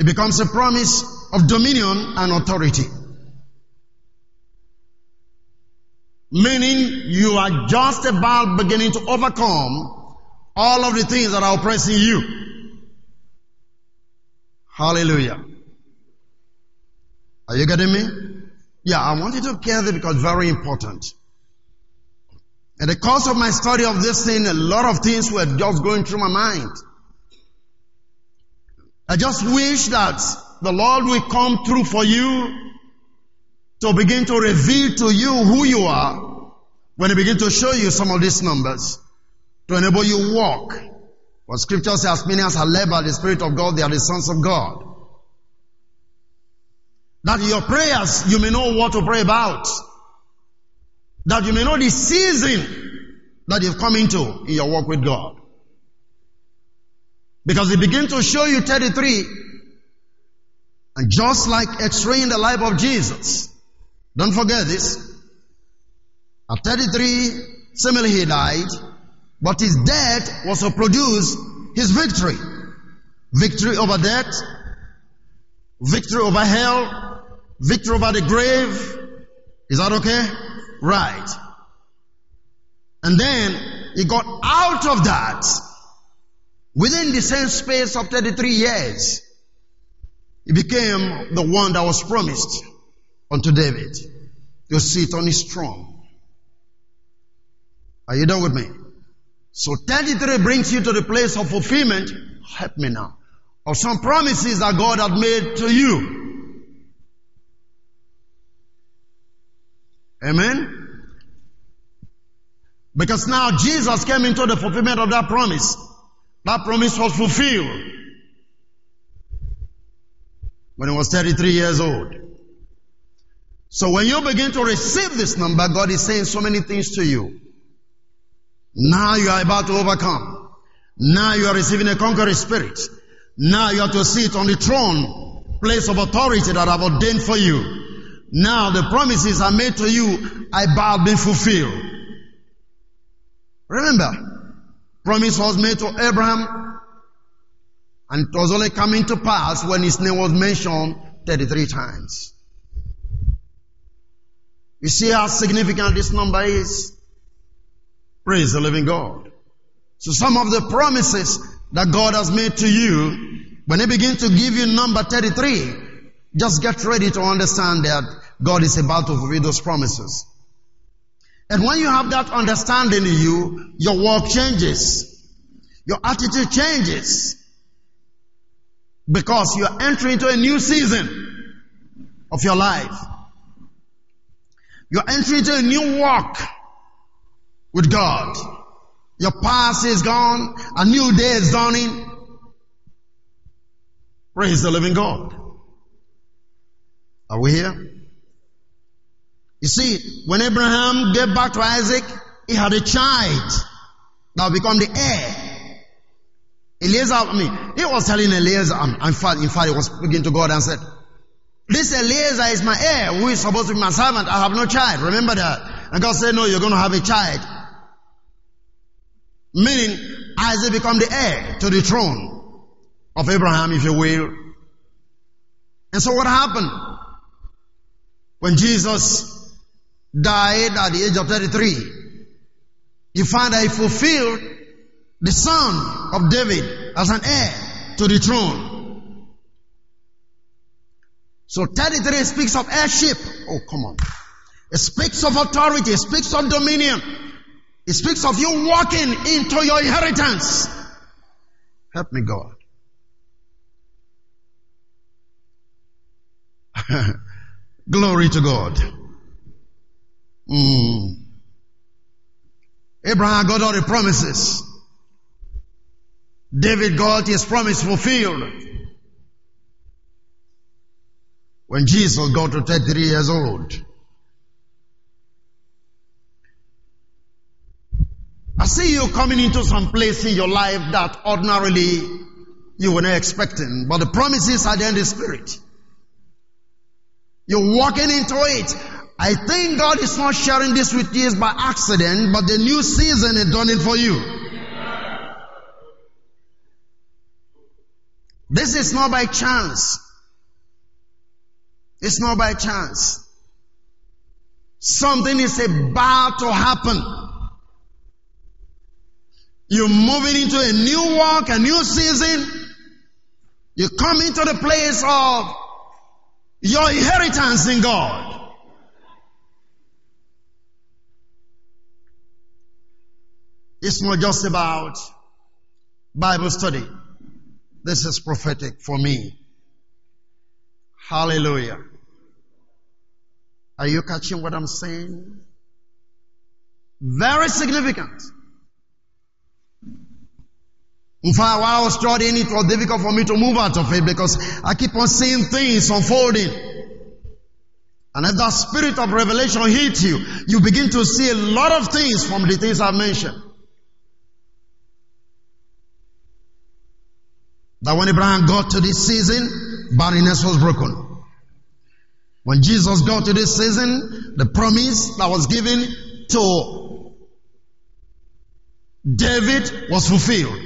It 0.00 0.04
becomes 0.04 0.40
a 0.40 0.46
promise 0.46 1.04
of 1.32 1.46
dominion 1.46 2.14
and 2.16 2.32
authority. 2.32 2.84
Meaning 6.30 7.02
you 7.06 7.32
are 7.32 7.66
just 7.68 8.04
about 8.04 8.56
beginning 8.58 8.92
to 8.92 9.00
overcome 9.08 10.16
all 10.56 10.84
of 10.84 10.94
the 10.94 11.04
things 11.04 11.32
that 11.32 11.42
are 11.42 11.58
oppressing 11.58 11.96
you. 11.98 12.22
Hallelujah. 14.72 15.42
Are 17.48 17.56
you 17.56 17.66
getting 17.66 17.92
me? 17.92 18.04
Yeah, 18.82 19.00
I 19.00 19.18
want 19.20 19.34
you 19.34 19.40
to 19.42 19.58
get 19.62 19.82
this 19.82 19.92
because 19.92 20.16
very 20.16 20.48
important. 20.48 21.06
In 22.78 22.88
the 22.88 22.96
course 22.96 23.26
of 23.26 23.36
my 23.36 23.50
study 23.50 23.84
of 23.84 24.02
this 24.02 24.26
thing, 24.26 24.46
a 24.46 24.52
lot 24.52 24.84
of 24.84 25.02
things 25.02 25.30
were 25.30 25.46
just 25.56 25.82
going 25.82 26.04
through 26.04 26.18
my 26.18 26.28
mind. 26.28 26.70
I 29.08 29.16
just 29.16 29.44
wish 29.44 29.86
that 29.86 30.20
the 30.60 30.72
Lord 30.72 31.04
will 31.04 31.22
come 31.22 31.64
through 31.64 31.84
for 31.84 32.04
you 32.04 32.74
to 33.80 33.92
begin 33.92 34.24
to 34.26 34.38
reveal 34.38 34.94
to 34.94 35.14
you 35.14 35.32
who 35.32 35.64
you 35.64 35.80
are 35.80 36.52
when 36.96 37.10
He 37.10 37.16
begin 37.16 37.38
to 37.38 37.50
show 37.50 37.72
you 37.72 37.90
some 37.90 38.10
of 38.10 38.20
these 38.20 38.42
numbers 38.42 38.98
to 39.68 39.76
enable 39.76 40.04
you 40.04 40.34
walk. 40.34 40.74
What 41.46 41.58
scripture 41.58 41.96
says, 41.96 42.26
many 42.26 42.42
as 42.42 42.56
are 42.56 42.66
led 42.66 42.90
by 42.90 43.02
the 43.02 43.12
Spirit 43.12 43.42
of 43.42 43.54
God, 43.56 43.76
they 43.76 43.82
are 43.82 43.88
the 43.88 43.98
sons 43.98 44.28
of 44.28 44.42
God. 44.42 44.82
That 47.24 47.40
your 47.40 47.62
prayers, 47.62 48.30
you 48.30 48.38
may 48.38 48.50
know 48.50 48.76
what 48.76 48.92
to 48.92 49.02
pray 49.02 49.20
about. 49.20 49.66
That 51.26 51.44
you 51.44 51.52
may 51.52 51.64
know 51.64 51.76
the 51.76 51.90
season 51.90 53.42
that 53.48 53.62
you've 53.62 53.78
come 53.78 53.96
into 53.96 54.44
in 54.46 54.54
your 54.54 54.70
walk 54.70 54.86
with 54.86 55.04
God. 55.04 55.36
Because 57.44 57.70
he 57.70 57.76
begins 57.76 58.12
to 58.12 58.22
show 58.22 58.44
you 58.44 58.60
33. 58.60 59.24
And 60.96 61.10
just 61.10 61.48
like 61.48 61.80
x-ray 61.80 62.22
in 62.22 62.28
the 62.28 62.38
life 62.38 62.60
of 62.60 62.78
Jesus, 62.78 63.52
don't 64.16 64.32
forget 64.32 64.66
this. 64.66 65.14
At 66.50 66.64
33, 66.64 67.30
similarly 67.74 68.10
he 68.10 68.24
died, 68.24 68.68
but 69.42 69.60
his 69.60 69.76
death 69.84 70.46
was 70.46 70.60
to 70.60 70.70
produce 70.70 71.36
his 71.74 71.90
victory. 71.90 72.36
Victory 73.32 73.76
over 73.76 73.98
death, 73.98 74.32
victory 75.80 76.20
over 76.20 76.44
hell, 76.44 77.26
victory 77.60 77.94
over 77.96 78.12
the 78.12 78.22
grave. 78.22 78.98
Is 79.68 79.78
that 79.78 79.92
okay? 79.92 80.26
Right. 80.80 81.28
And 83.02 83.18
then 83.18 83.92
he 83.96 84.04
got 84.04 84.24
out 84.42 84.86
of 84.86 85.04
that 85.04 85.44
within 86.74 87.12
the 87.12 87.20
same 87.20 87.48
space 87.48 87.96
of 87.96 88.08
33 88.08 88.50
years. 88.50 89.22
He 90.46 90.52
became 90.52 91.34
the 91.34 91.42
one 91.42 91.72
that 91.72 91.82
was 91.82 92.02
promised 92.02 92.64
unto 93.30 93.52
David 93.52 93.96
to 94.70 94.80
sit 94.80 95.14
on 95.14 95.26
his 95.26 95.42
throne. 95.44 96.00
Are 98.08 98.16
you 98.16 98.26
done 98.26 98.42
with 98.42 98.52
me? 98.52 98.64
So 99.52 99.74
33 99.74 100.38
brings 100.38 100.72
you 100.72 100.82
to 100.82 100.92
the 100.92 101.02
place 101.02 101.36
of 101.36 101.48
fulfillment. 101.48 102.10
Help 102.46 102.76
me 102.76 102.90
now. 102.90 103.16
Of 103.64 103.76
some 103.76 103.98
promises 103.98 104.60
that 104.60 104.76
God 104.76 104.98
had 105.00 105.12
made 105.12 105.56
to 105.56 105.72
you. 105.72 106.16
Amen? 110.22 110.86
Because 112.96 113.26
now 113.26 113.56
Jesus 113.56 114.04
came 114.04 114.24
into 114.24 114.46
the 114.46 114.56
fulfillment 114.56 115.00
of 115.00 115.10
that 115.10 115.26
promise. 115.26 115.76
That 116.44 116.64
promise 116.64 116.98
was 116.98 117.14
fulfilled 117.14 117.92
when 120.76 120.88
he 120.88 120.96
was 120.96 121.08
33 121.08 121.50
years 121.50 121.80
old. 121.80 122.25
So 123.76 123.90
when 123.90 124.06
you 124.06 124.22
begin 124.22 124.52
to 124.52 124.64
receive 124.64 125.18
this 125.18 125.36
number, 125.36 125.68
God 125.68 125.90
is 125.90 126.00
saying 126.00 126.24
so 126.24 126.40
many 126.40 126.60
things 126.60 126.92
to 126.92 127.04
you. 127.04 127.42
Now 128.74 129.16
you 129.16 129.28
are 129.28 129.42
about 129.42 129.66
to 129.66 129.74
overcome. 129.74 130.48
Now 130.96 131.34
you 131.34 131.44
are 131.44 131.54
receiving 131.54 131.86
a 131.88 131.94
conquering 131.94 132.32
spirit. 132.32 132.80
Now 133.36 133.72
you 133.72 133.82
are 133.82 133.92
to 133.92 134.02
sit 134.02 134.34
on 134.34 134.46
the 134.46 134.54
throne, 134.56 135.58
place 135.62 135.90
of 135.90 135.98
authority 135.98 136.52
that 136.52 136.66
I've 136.66 136.80
ordained 136.80 137.22
for 137.22 137.36
you. 137.36 138.22
Now 138.32 138.70
the 138.70 138.84
promises 138.88 139.42
are 139.42 139.52
made 139.52 139.76
to 139.76 139.92
you 139.92 140.48
are 140.54 140.64
about 140.64 141.04
being 141.04 141.18
fulfilled. 141.18 141.82
Remember, 143.68 144.10
promise 145.04 145.38
was 145.38 145.58
made 145.58 145.78
to 145.80 145.88
Abraham 146.00 146.80
and 148.08 148.26
it 148.26 148.38
was 148.38 148.52
only 148.52 148.70
coming 148.70 149.04
to 149.04 149.18
pass 149.18 149.66
when 149.66 149.82
his 149.82 150.00
name 150.00 150.16
was 150.16 150.32
mentioned 150.32 150.96
33 151.26 151.66
times. 151.66 152.32
You 154.86 154.90
see 154.90 155.10
how 155.10 155.26
significant 155.26 155.96
this 155.96 156.12
number 156.12 156.44
is? 156.44 156.96
Praise 158.24 158.52
the 158.52 158.60
living 158.60 158.84
God. 158.84 159.32
So 159.98 160.12
some 160.12 160.36
of 160.36 160.52
the 160.52 160.68
promises 160.70 161.40
that 161.72 161.90
God 161.90 162.14
has 162.14 162.30
made 162.30 162.56
to 162.58 162.68
you, 162.68 163.56
when 163.66 163.80
He 163.80 163.86
begins 163.86 164.18
to 164.18 164.28
give 164.28 164.54
you 164.54 164.66
number 164.66 165.02
33, 165.02 165.72
just 166.36 166.62
get 166.62 166.84
ready 166.84 167.10
to 167.10 167.20
understand 167.20 167.84
that 167.84 168.04
God 168.40 168.62
is 168.62 168.78
about 168.78 169.08
to 169.08 169.16
fulfill 169.16 169.42
those 169.42 169.60
promises. 169.60 170.24
And 171.50 171.64
when 171.64 171.80
you 171.80 171.88
have 171.88 172.10
that 172.10 172.30
understanding 172.30 173.04
in 173.04 173.14
you, 173.14 173.74
your 173.78 173.98
walk 173.98 174.30
changes. 174.30 175.28
Your 175.84 175.98
attitude 176.04 176.52
changes. 176.52 177.44
Because 179.10 179.56
you 179.56 179.66
are 179.66 179.82
entering 179.82 180.12
into 180.12 180.28
a 180.28 180.36
new 180.36 180.60
season 180.60 181.08
of 182.30 182.44
your 182.44 182.54
life. 182.54 182.96
You're 184.90 185.08
entering 185.08 185.38
into 185.38 185.56
a 185.56 185.62
new 185.62 186.00
walk 186.00 186.38
with 187.72 187.90
God. 187.90 188.36
Your 189.18 189.32
past 189.42 189.84
is 189.84 190.02
gone. 190.02 190.54
A 190.76 190.84
new 190.84 191.16
day 191.16 191.32
is 191.32 191.52
dawning. 191.52 192.10
Praise 194.34 194.62
the 194.62 194.70
living 194.70 194.94
God. 194.94 195.34
Are 197.28 197.40
we 197.40 197.52
here? 197.52 197.74
You 199.60 199.68
see, 199.68 200.22
when 200.26 200.42
Abraham 200.42 201.12
gave 201.12 201.34
back 201.34 201.54
to 201.54 201.60
Isaac, 201.60 202.04
he 202.46 202.54
had 202.54 202.72
a 202.72 202.80
child 202.80 203.52
that 204.36 204.52
become 204.52 204.78
the 204.78 204.88
heir. 204.94 205.52
Eliezer, 206.82 207.14
I 207.14 207.32
mean, 207.36 207.72
he 207.76 207.84
was 207.86 208.06
telling 208.06 208.30
Eliezer, 208.30 208.76
in 209.02 209.12
fact, 209.14 209.40
in 209.40 209.48
fact, 209.48 209.68
he 209.68 209.74
was 209.74 209.86
speaking 209.86 210.22
to 210.22 210.30
God 210.30 210.50
and 210.50 210.62
said, 210.62 210.78
this 211.68 211.92
Eliezer 211.92 212.52
is 212.52 212.62
my 212.62 212.76
heir, 212.78 213.12
who 213.12 213.28
is 213.28 213.40
supposed 213.40 213.68
to 213.68 213.74
be 213.74 213.80
my 213.80 213.90
servant. 213.90 214.28
I 214.28 214.42
have 214.42 214.52
no 214.52 214.66
child. 214.66 215.02
Remember 215.02 215.34
that. 215.34 215.90
And 215.92 216.02
God 216.02 216.14
said, 216.14 216.34
no, 216.34 216.44
you're 216.44 216.60
going 216.60 216.72
to 216.72 216.78
have 216.78 216.92
a 216.92 217.00
child. 217.00 217.40
Meaning, 219.52 219.98
Isaac 220.38 220.72
become 220.72 220.98
the 220.98 221.08
heir 221.10 221.58
to 221.60 221.70
the 221.70 221.80
throne 221.80 222.62
of 223.16 223.28
Abraham, 223.28 223.72
if 223.72 223.82
you 223.84 223.94
will. 223.94 224.30
And 225.92 226.02
so 226.02 226.12
what 226.12 226.26
happened? 226.26 226.70
When 228.38 228.56
Jesus 228.56 229.56
died 230.18 230.72
at 230.76 230.92
the 230.92 231.02
age 231.02 231.16
of 231.16 231.26
33, 231.26 231.74
you 233.14 233.24
find 233.24 233.54
that 233.54 233.62
he 233.62 233.68
fulfilled 233.68 234.40
the 235.22 235.32
son 235.32 236.12
of 236.12 236.30
David 236.30 236.92
as 236.96 237.08
an 237.10 237.20
heir 237.24 237.94
to 237.96 238.06
the 238.06 238.18
throne. 238.18 238.65
So 241.46 241.66
33 241.66 242.24
speaks 242.24 242.56
of 242.56 242.68
heirship. 242.70 243.18
Oh, 243.48 243.60
come 243.70 243.84
on. 243.84 243.96
It 244.72 244.78
speaks 244.78 245.22
of 245.24 245.36
authority. 245.36 245.92
It 245.92 245.98
speaks 245.98 246.34
of 246.34 246.48
dominion. 246.50 247.00
It 247.86 247.92
speaks 247.92 248.24
of 248.24 248.38
you 248.38 248.66
walking 248.66 249.12
into 249.12 249.64
your 249.64 249.80
inheritance. 249.80 250.68
Help 251.94 252.12
me, 252.12 252.22
God. 252.22 252.54
Glory 257.90 258.28
to 258.28 258.40
God. 258.40 258.76
Mm. 260.50 261.14
Abraham 263.04 263.46
got 263.46 263.62
all 263.62 263.72
the 263.72 263.82
promises. 263.82 264.62
David 266.56 266.96
got 266.98 267.26
his 267.28 267.44
promise 267.44 267.82
fulfilled. 267.82 268.65
When 271.66 271.86
Jesus 271.86 272.28
got 272.30 272.52
to 272.52 272.62
33 272.62 273.02
years 273.02 273.28
old, 273.28 273.72
I 278.58 278.66
see 278.66 278.92
you 278.92 279.08
coming 279.08 279.40
into 279.40 279.64
some 279.64 279.90
place 279.90 280.24
in 280.24 280.34
your 280.34 280.48
life 280.48 280.80
that 280.92 281.18
ordinarily 281.26 282.00
you 282.78 282.92
were 282.92 283.02
not 283.02 283.14
expecting, 283.14 283.86
but 283.88 283.98
the 283.98 284.06
promises 284.06 284.66
are 284.66 284.76
there 284.76 284.88
in 284.88 284.94
the 284.94 285.04
spirit. 285.04 285.58
You're 287.46 287.76
walking 287.76 288.10
into 288.10 288.34
it. 288.34 288.74
I 289.18 289.34
think 289.34 289.78
God 289.78 289.98
is 290.00 290.16
not 290.18 290.34
sharing 290.34 290.74
this 290.74 290.92
with 290.92 291.14
you 291.14 291.34
by 291.36 291.54
accident, 291.56 292.32
but 292.32 292.46
the 292.46 292.58
new 292.58 292.82
season 292.82 293.36
is 293.36 293.50
done 293.50 293.70
it 293.70 293.78
for 293.80 293.96
you. 293.96 294.14
This 298.48 298.74
is 298.76 298.92
not 298.92 299.10
by 299.10 299.26
chance. 299.26 300.05
It's 302.06 302.20
not 302.20 302.38
by 302.38 302.54
chance. 302.54 303.28
Something 304.78 305.40
is 305.40 305.58
about 305.58 306.38
to 306.38 306.52
happen. 306.52 307.02
You're 309.68 309.88
moving 309.88 310.40
into 310.42 310.56
a 310.56 310.72
new 310.72 311.16
walk, 311.16 311.48
a 311.48 311.58
new 311.58 311.82
season. 311.82 312.70
You 313.74 313.88
come 313.88 314.20
into 314.20 314.44
the 314.44 314.54
place 314.54 315.02
of 315.04 315.52
your 316.60 316.88
inheritance 316.92 317.66
in 317.66 317.82
God. 317.82 318.52
It's 323.82 324.00
not 324.00 324.20
just 324.20 324.44
about 324.46 324.96
Bible 326.14 326.50
study. 326.50 326.86
This 327.82 328.04
is 328.04 328.20
prophetic 328.20 328.80
for 328.80 328.96
me. 328.96 329.40
Hallelujah. 331.08 331.78
Are 333.78 333.86
you 333.86 334.02
catching 334.02 334.42
what 334.42 334.54
I'm 334.54 334.66
saying? 334.66 335.40
Very 337.00 337.48
significant. 337.48 338.22
In 341.22 341.34
fact, 341.34 341.60
while 341.60 341.80
I 341.80 341.82
was 341.82 341.94
studying, 341.94 342.36
it 342.36 342.46
was 342.48 342.66
difficult 342.66 343.00
for 343.00 343.12
me 343.12 343.24
to 343.24 343.36
move 343.36 343.56
out 343.56 343.76
of 343.76 343.92
it 343.92 344.06
because 344.06 344.38
I 344.62 344.74
keep 344.74 344.94
on 344.94 345.08
seeing 345.08 345.44
things 345.44 345.90
unfolding. 345.90 346.48
And 348.14 348.24
if 348.24 348.36
that 348.36 348.50
spirit 348.50 348.98
of 348.98 349.12
revelation 349.12 349.62
hits 349.68 350.02
you, 350.02 350.18
you 350.48 350.60
begin 350.60 350.88
to 350.90 351.04
see 351.04 351.30
a 351.30 351.34
lot 351.34 351.72
of 351.72 351.88
things 351.88 352.26
from 352.26 352.42
the 352.42 352.56
things 352.56 352.80
I 352.80 352.86
have 352.86 352.94
mentioned. 352.94 353.34
That 357.82 357.94
when 357.96 358.08
Abraham 358.08 358.46
got 358.46 358.70
to 358.70 358.80
this 358.80 359.06
season, 359.06 359.96
barrenness 359.96 360.44
was 360.44 360.56
broken. 360.58 361.05
When 362.46 362.62
Jesus 362.62 363.00
got 363.00 363.24
to 363.24 363.32
this 363.32 363.56
season, 363.56 364.34
the 364.36 364.46
promise 364.46 365.16
that 365.16 365.28
was 365.28 365.48
given 365.48 365.84
to 366.28 367.12
David 369.04 369.90
was 369.90 370.08
fulfilled. 370.08 370.56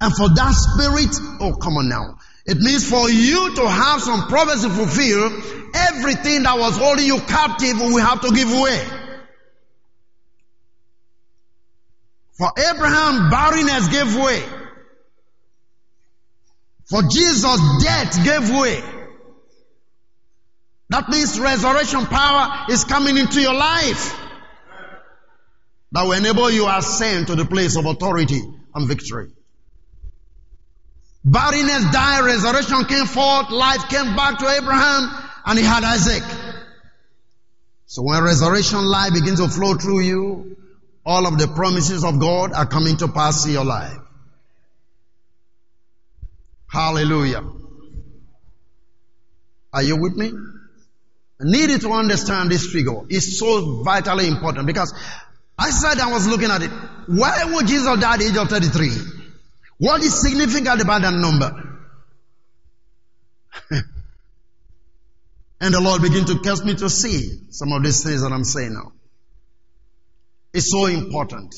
And 0.00 0.14
for 0.14 0.28
that 0.28 0.52
spirit, 0.52 1.10
oh 1.40 1.56
come 1.60 1.78
on 1.78 1.88
now. 1.88 2.18
It 2.46 2.58
means 2.58 2.88
for 2.88 3.10
you 3.10 3.56
to 3.56 3.68
have 3.68 4.00
some 4.00 4.28
prophecy 4.28 4.68
fulfilled, 4.68 5.32
everything 5.74 6.44
that 6.44 6.56
was 6.56 6.76
holding 6.76 7.04
you 7.04 7.18
captive, 7.18 7.80
we 7.80 8.00
have 8.00 8.20
to 8.20 8.30
give 8.30 8.52
away. 8.52 8.80
For 12.34 12.52
Abraham, 12.56 13.30
barrenness 13.30 13.88
gave 13.88 14.14
way. 14.14 14.44
For 16.84 17.02
Jesus, 17.02 17.60
death 17.82 18.24
gave 18.24 18.48
way. 18.56 18.97
That 20.90 21.08
means 21.08 21.38
resurrection 21.38 22.06
power 22.06 22.66
is 22.70 22.84
coming 22.84 23.18
into 23.18 23.40
your 23.40 23.54
life. 23.54 24.18
That 25.92 26.02
will 26.04 26.12
enable 26.12 26.50
you 26.50 26.68
ascend 26.68 27.28
to 27.28 27.34
the 27.34 27.44
place 27.44 27.76
of 27.76 27.86
authority 27.86 28.40
and 28.74 28.88
victory. 28.88 29.30
Barrenness 31.24 31.92
died, 31.92 32.24
resurrection 32.24 32.84
came 32.84 33.06
forth, 33.06 33.50
life 33.50 33.88
came 33.88 34.16
back 34.16 34.38
to 34.38 34.48
Abraham, 34.48 35.10
and 35.44 35.58
he 35.58 35.64
had 35.64 35.84
Isaac. 35.84 36.22
So 37.86 38.02
when 38.02 38.22
resurrection 38.22 38.84
life 38.84 39.12
begins 39.12 39.40
to 39.40 39.48
flow 39.48 39.74
through 39.74 40.00
you, 40.00 40.56
all 41.04 41.26
of 41.26 41.38
the 41.38 41.48
promises 41.48 42.04
of 42.04 42.18
God 42.20 42.52
are 42.52 42.66
coming 42.66 42.98
to 42.98 43.08
pass 43.08 43.46
in 43.46 43.52
your 43.52 43.64
life. 43.64 43.96
Hallelujah. 46.70 47.42
Are 49.72 49.82
you 49.82 49.96
with 49.96 50.14
me? 50.16 50.32
Needed 51.40 51.82
to 51.82 51.92
understand 51.92 52.50
this 52.50 52.66
figure. 52.66 53.02
It's 53.08 53.38
so 53.38 53.82
vitally 53.82 54.26
important 54.26 54.66
because 54.66 54.92
I 55.56 55.70
said 55.70 55.98
I 55.98 56.10
was 56.10 56.26
looking 56.26 56.50
at 56.50 56.62
it. 56.62 56.70
Why 57.06 57.44
would 57.44 57.66
Jesus 57.66 57.98
die 58.00 58.14
at 58.14 58.18
the 58.18 58.26
age 58.26 58.36
of 58.36 58.48
33? 58.48 58.90
What 59.78 60.02
is 60.02 60.20
significant 60.20 60.82
about 60.82 61.02
that 61.02 61.14
number? 61.14 61.78
and 65.60 65.74
the 65.74 65.80
Lord 65.80 66.02
began 66.02 66.24
to 66.26 66.40
cast 66.40 66.64
me 66.64 66.74
to 66.74 66.90
see 66.90 67.30
some 67.50 67.72
of 67.72 67.84
these 67.84 68.02
things 68.02 68.22
that 68.22 68.32
I'm 68.32 68.44
saying 68.44 68.74
now. 68.74 68.92
It's 70.52 70.70
so 70.72 70.86
important. 70.86 71.54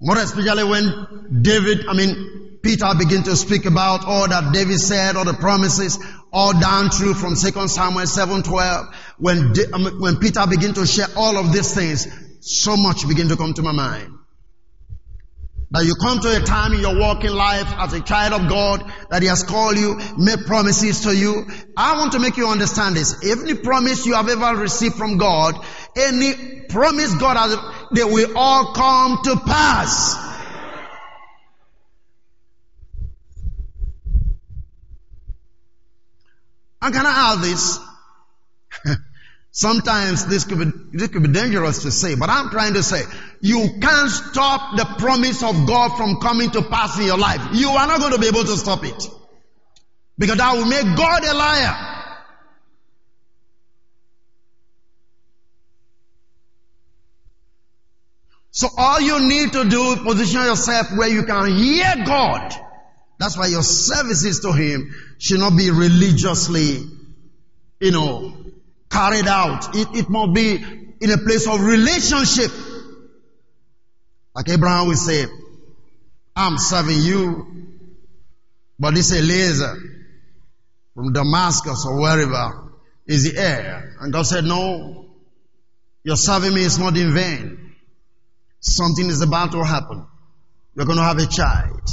More 0.00 0.18
especially 0.18 0.64
when 0.64 1.42
David, 1.42 1.86
I 1.88 1.94
mean, 1.94 2.58
Peter 2.62 2.88
began 2.98 3.22
to 3.22 3.36
speak 3.36 3.64
about 3.64 4.04
all 4.04 4.28
that 4.28 4.52
David 4.52 4.78
said, 4.78 5.16
all 5.16 5.24
the 5.24 5.34
promises, 5.34 5.98
all 6.32 6.52
down 6.58 6.90
through 6.90 7.14
from 7.14 7.36
2 7.36 7.68
Samuel 7.68 8.06
7:12. 8.06 8.88
When, 9.18 9.54
um, 9.72 10.00
when 10.00 10.16
Peter 10.16 10.46
began 10.46 10.74
to 10.74 10.86
share 10.86 11.08
all 11.16 11.38
of 11.38 11.52
these 11.52 11.72
things, 11.72 12.06
so 12.40 12.76
much 12.76 13.06
began 13.08 13.28
to 13.28 13.36
come 13.36 13.54
to 13.54 13.62
my 13.62 13.72
mind. 13.72 14.12
That 15.72 15.84
you 15.84 15.94
come 15.96 16.20
to 16.20 16.36
a 16.36 16.40
time 16.40 16.74
in 16.74 16.80
your 16.80 16.96
walking 16.96 17.32
life 17.32 17.66
as 17.78 17.92
a 17.92 18.00
child 18.00 18.40
of 18.40 18.48
God 18.48 18.84
that 19.10 19.22
He 19.22 19.28
has 19.28 19.42
called 19.42 19.76
you, 19.76 19.98
made 20.16 20.46
promises 20.46 21.00
to 21.02 21.14
you. 21.14 21.44
I 21.76 21.98
want 21.98 22.12
to 22.12 22.20
make 22.20 22.36
you 22.36 22.48
understand 22.48 22.94
this. 22.94 23.24
Every 23.24 23.56
promise 23.56 24.06
you 24.06 24.14
have 24.14 24.28
ever 24.28 24.60
received 24.60 24.94
from 24.94 25.18
God, 25.18 25.56
any 25.96 26.62
promise 26.68 27.14
God 27.14 27.36
has, 27.36 27.58
they 27.92 28.04
will 28.04 28.36
all 28.36 28.74
come 28.74 29.18
to 29.24 29.36
pass. 29.44 30.25
And 36.82 36.94
can 36.94 37.06
I 37.06 37.32
add 37.32 37.42
this? 37.42 37.78
Sometimes 39.50 40.26
this 40.26 40.44
could 40.44 40.58
be, 40.58 40.98
this 40.98 41.08
could 41.08 41.22
be 41.22 41.32
dangerous 41.32 41.82
to 41.82 41.90
say, 41.90 42.14
but 42.14 42.28
I'm 42.28 42.50
trying 42.50 42.74
to 42.74 42.82
say, 42.82 43.02
you 43.40 43.78
can't 43.80 44.10
stop 44.10 44.76
the 44.76 44.84
promise 44.98 45.42
of 45.42 45.66
God 45.66 45.96
from 45.96 46.16
coming 46.20 46.50
to 46.50 46.62
pass 46.62 46.98
in 46.98 47.06
your 47.06 47.16
life. 47.16 47.40
You 47.54 47.70
are 47.70 47.86
not 47.86 48.00
going 48.00 48.12
to 48.12 48.18
be 48.18 48.26
able 48.26 48.44
to 48.44 48.56
stop 48.56 48.84
it. 48.84 49.08
Because 50.18 50.36
that 50.36 50.54
will 50.54 50.66
make 50.66 50.96
God 50.96 51.24
a 51.24 51.34
liar. 51.34 51.92
So 58.50 58.68
all 58.76 59.00
you 59.00 59.20
need 59.20 59.52
to 59.52 59.68
do 59.68 59.92
is 59.92 59.98
position 59.98 60.42
yourself 60.42 60.86
where 60.96 61.08
you 61.08 61.24
can 61.24 61.54
hear 61.54 61.94
God. 62.06 62.54
That's 63.18 63.36
why 63.36 63.46
your 63.48 63.62
services 63.62 64.40
to 64.40 64.52
Him 64.52 64.94
should 65.18 65.38
not 65.40 65.56
be 65.56 65.70
religiously, 65.70 66.84
you 67.80 67.90
know, 67.90 68.36
carried 68.90 69.26
out. 69.26 69.74
It, 69.74 69.88
it 69.94 70.08
must 70.08 70.34
be 70.34 70.56
in 71.00 71.10
a 71.10 71.18
place 71.18 71.46
of 71.48 71.60
relationship. 71.60 72.50
Like 74.34 74.48
Abraham 74.48 74.88
will 74.88 74.96
say, 74.96 75.24
I'm 76.34 76.58
serving 76.58 77.00
you, 77.00 77.46
but 78.78 78.94
this 78.94 79.12
Eliezer 79.12 79.76
from 80.94 81.12
Damascus 81.12 81.86
or 81.86 82.00
wherever 82.00 82.72
is 83.06 83.32
the 83.32 83.40
heir. 83.40 83.96
And 84.00 84.12
God 84.12 84.22
said, 84.26 84.44
no, 84.44 85.06
you're 86.02 86.16
serving 86.16 86.54
me 86.54 86.62
is 86.62 86.78
not 86.78 86.96
in 86.96 87.14
vain. 87.14 87.74
Something 88.60 89.06
is 89.06 89.22
about 89.22 89.52
to 89.52 89.64
happen. 89.64 90.06
You're 90.74 90.86
going 90.86 90.98
to 90.98 91.04
have 91.04 91.18
a 91.18 91.26
child. 91.26 91.88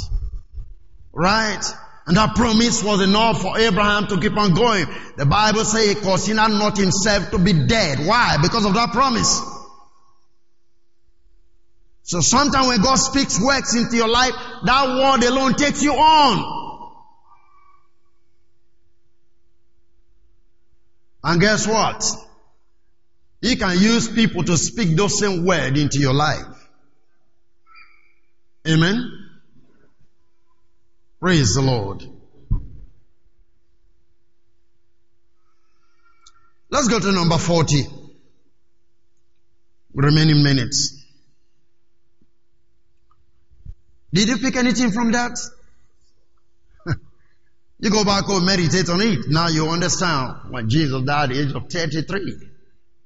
Right? 1.12 1.64
And 2.06 2.16
that 2.18 2.34
promise 2.34 2.84
was 2.84 3.00
enough 3.00 3.40
for 3.40 3.58
Abraham 3.58 4.06
to 4.08 4.20
keep 4.20 4.36
on 4.36 4.54
going. 4.54 4.86
The 5.16 5.24
Bible 5.24 5.64
says 5.64 5.88
he 5.88 5.94
considered 5.94 6.50
not 6.50 6.76
himself 6.76 7.30
to 7.30 7.38
be 7.38 7.66
dead. 7.66 8.06
Why? 8.06 8.36
Because 8.42 8.66
of 8.66 8.74
that 8.74 8.90
promise. 8.90 9.40
So 12.02 12.20
sometimes 12.20 12.66
when 12.66 12.82
God 12.82 12.96
speaks 12.96 13.40
words 13.40 13.74
into 13.74 13.96
your 13.96 14.08
life, 14.08 14.32
that 14.64 14.86
word 14.86 15.26
alone 15.26 15.54
takes 15.54 15.82
you 15.82 15.94
on. 15.94 16.62
And 21.22 21.40
guess 21.40 21.66
what? 21.66 22.04
He 23.40 23.56
can 23.56 23.78
use 23.78 24.08
people 24.08 24.44
to 24.44 24.58
speak 24.58 24.94
those 24.94 25.18
same 25.18 25.46
words 25.46 25.80
into 25.80 25.98
your 25.98 26.12
life. 26.12 26.44
Amen. 28.68 29.23
Praise 31.24 31.54
the 31.54 31.62
Lord. 31.62 32.04
Let's 36.68 36.88
go 36.88 37.00
to 37.00 37.12
number 37.12 37.38
40. 37.38 37.86
Remaining 39.94 40.42
minutes. 40.42 41.02
Did 44.12 44.28
you 44.28 44.36
pick 44.36 44.56
anything 44.56 44.90
from 44.90 45.12
that? 45.12 45.38
you 47.78 47.88
go 47.88 48.04
back 48.04 48.24
home, 48.24 48.44
meditate 48.44 48.90
on 48.90 49.00
it. 49.00 49.20
Now 49.26 49.48
you 49.48 49.70
understand 49.70 50.50
when 50.50 50.68
Jesus 50.68 51.02
died 51.04 51.30
at 51.30 51.36
the 51.36 51.40
age 51.40 51.54
of 51.54 51.70
33. 51.70 52.50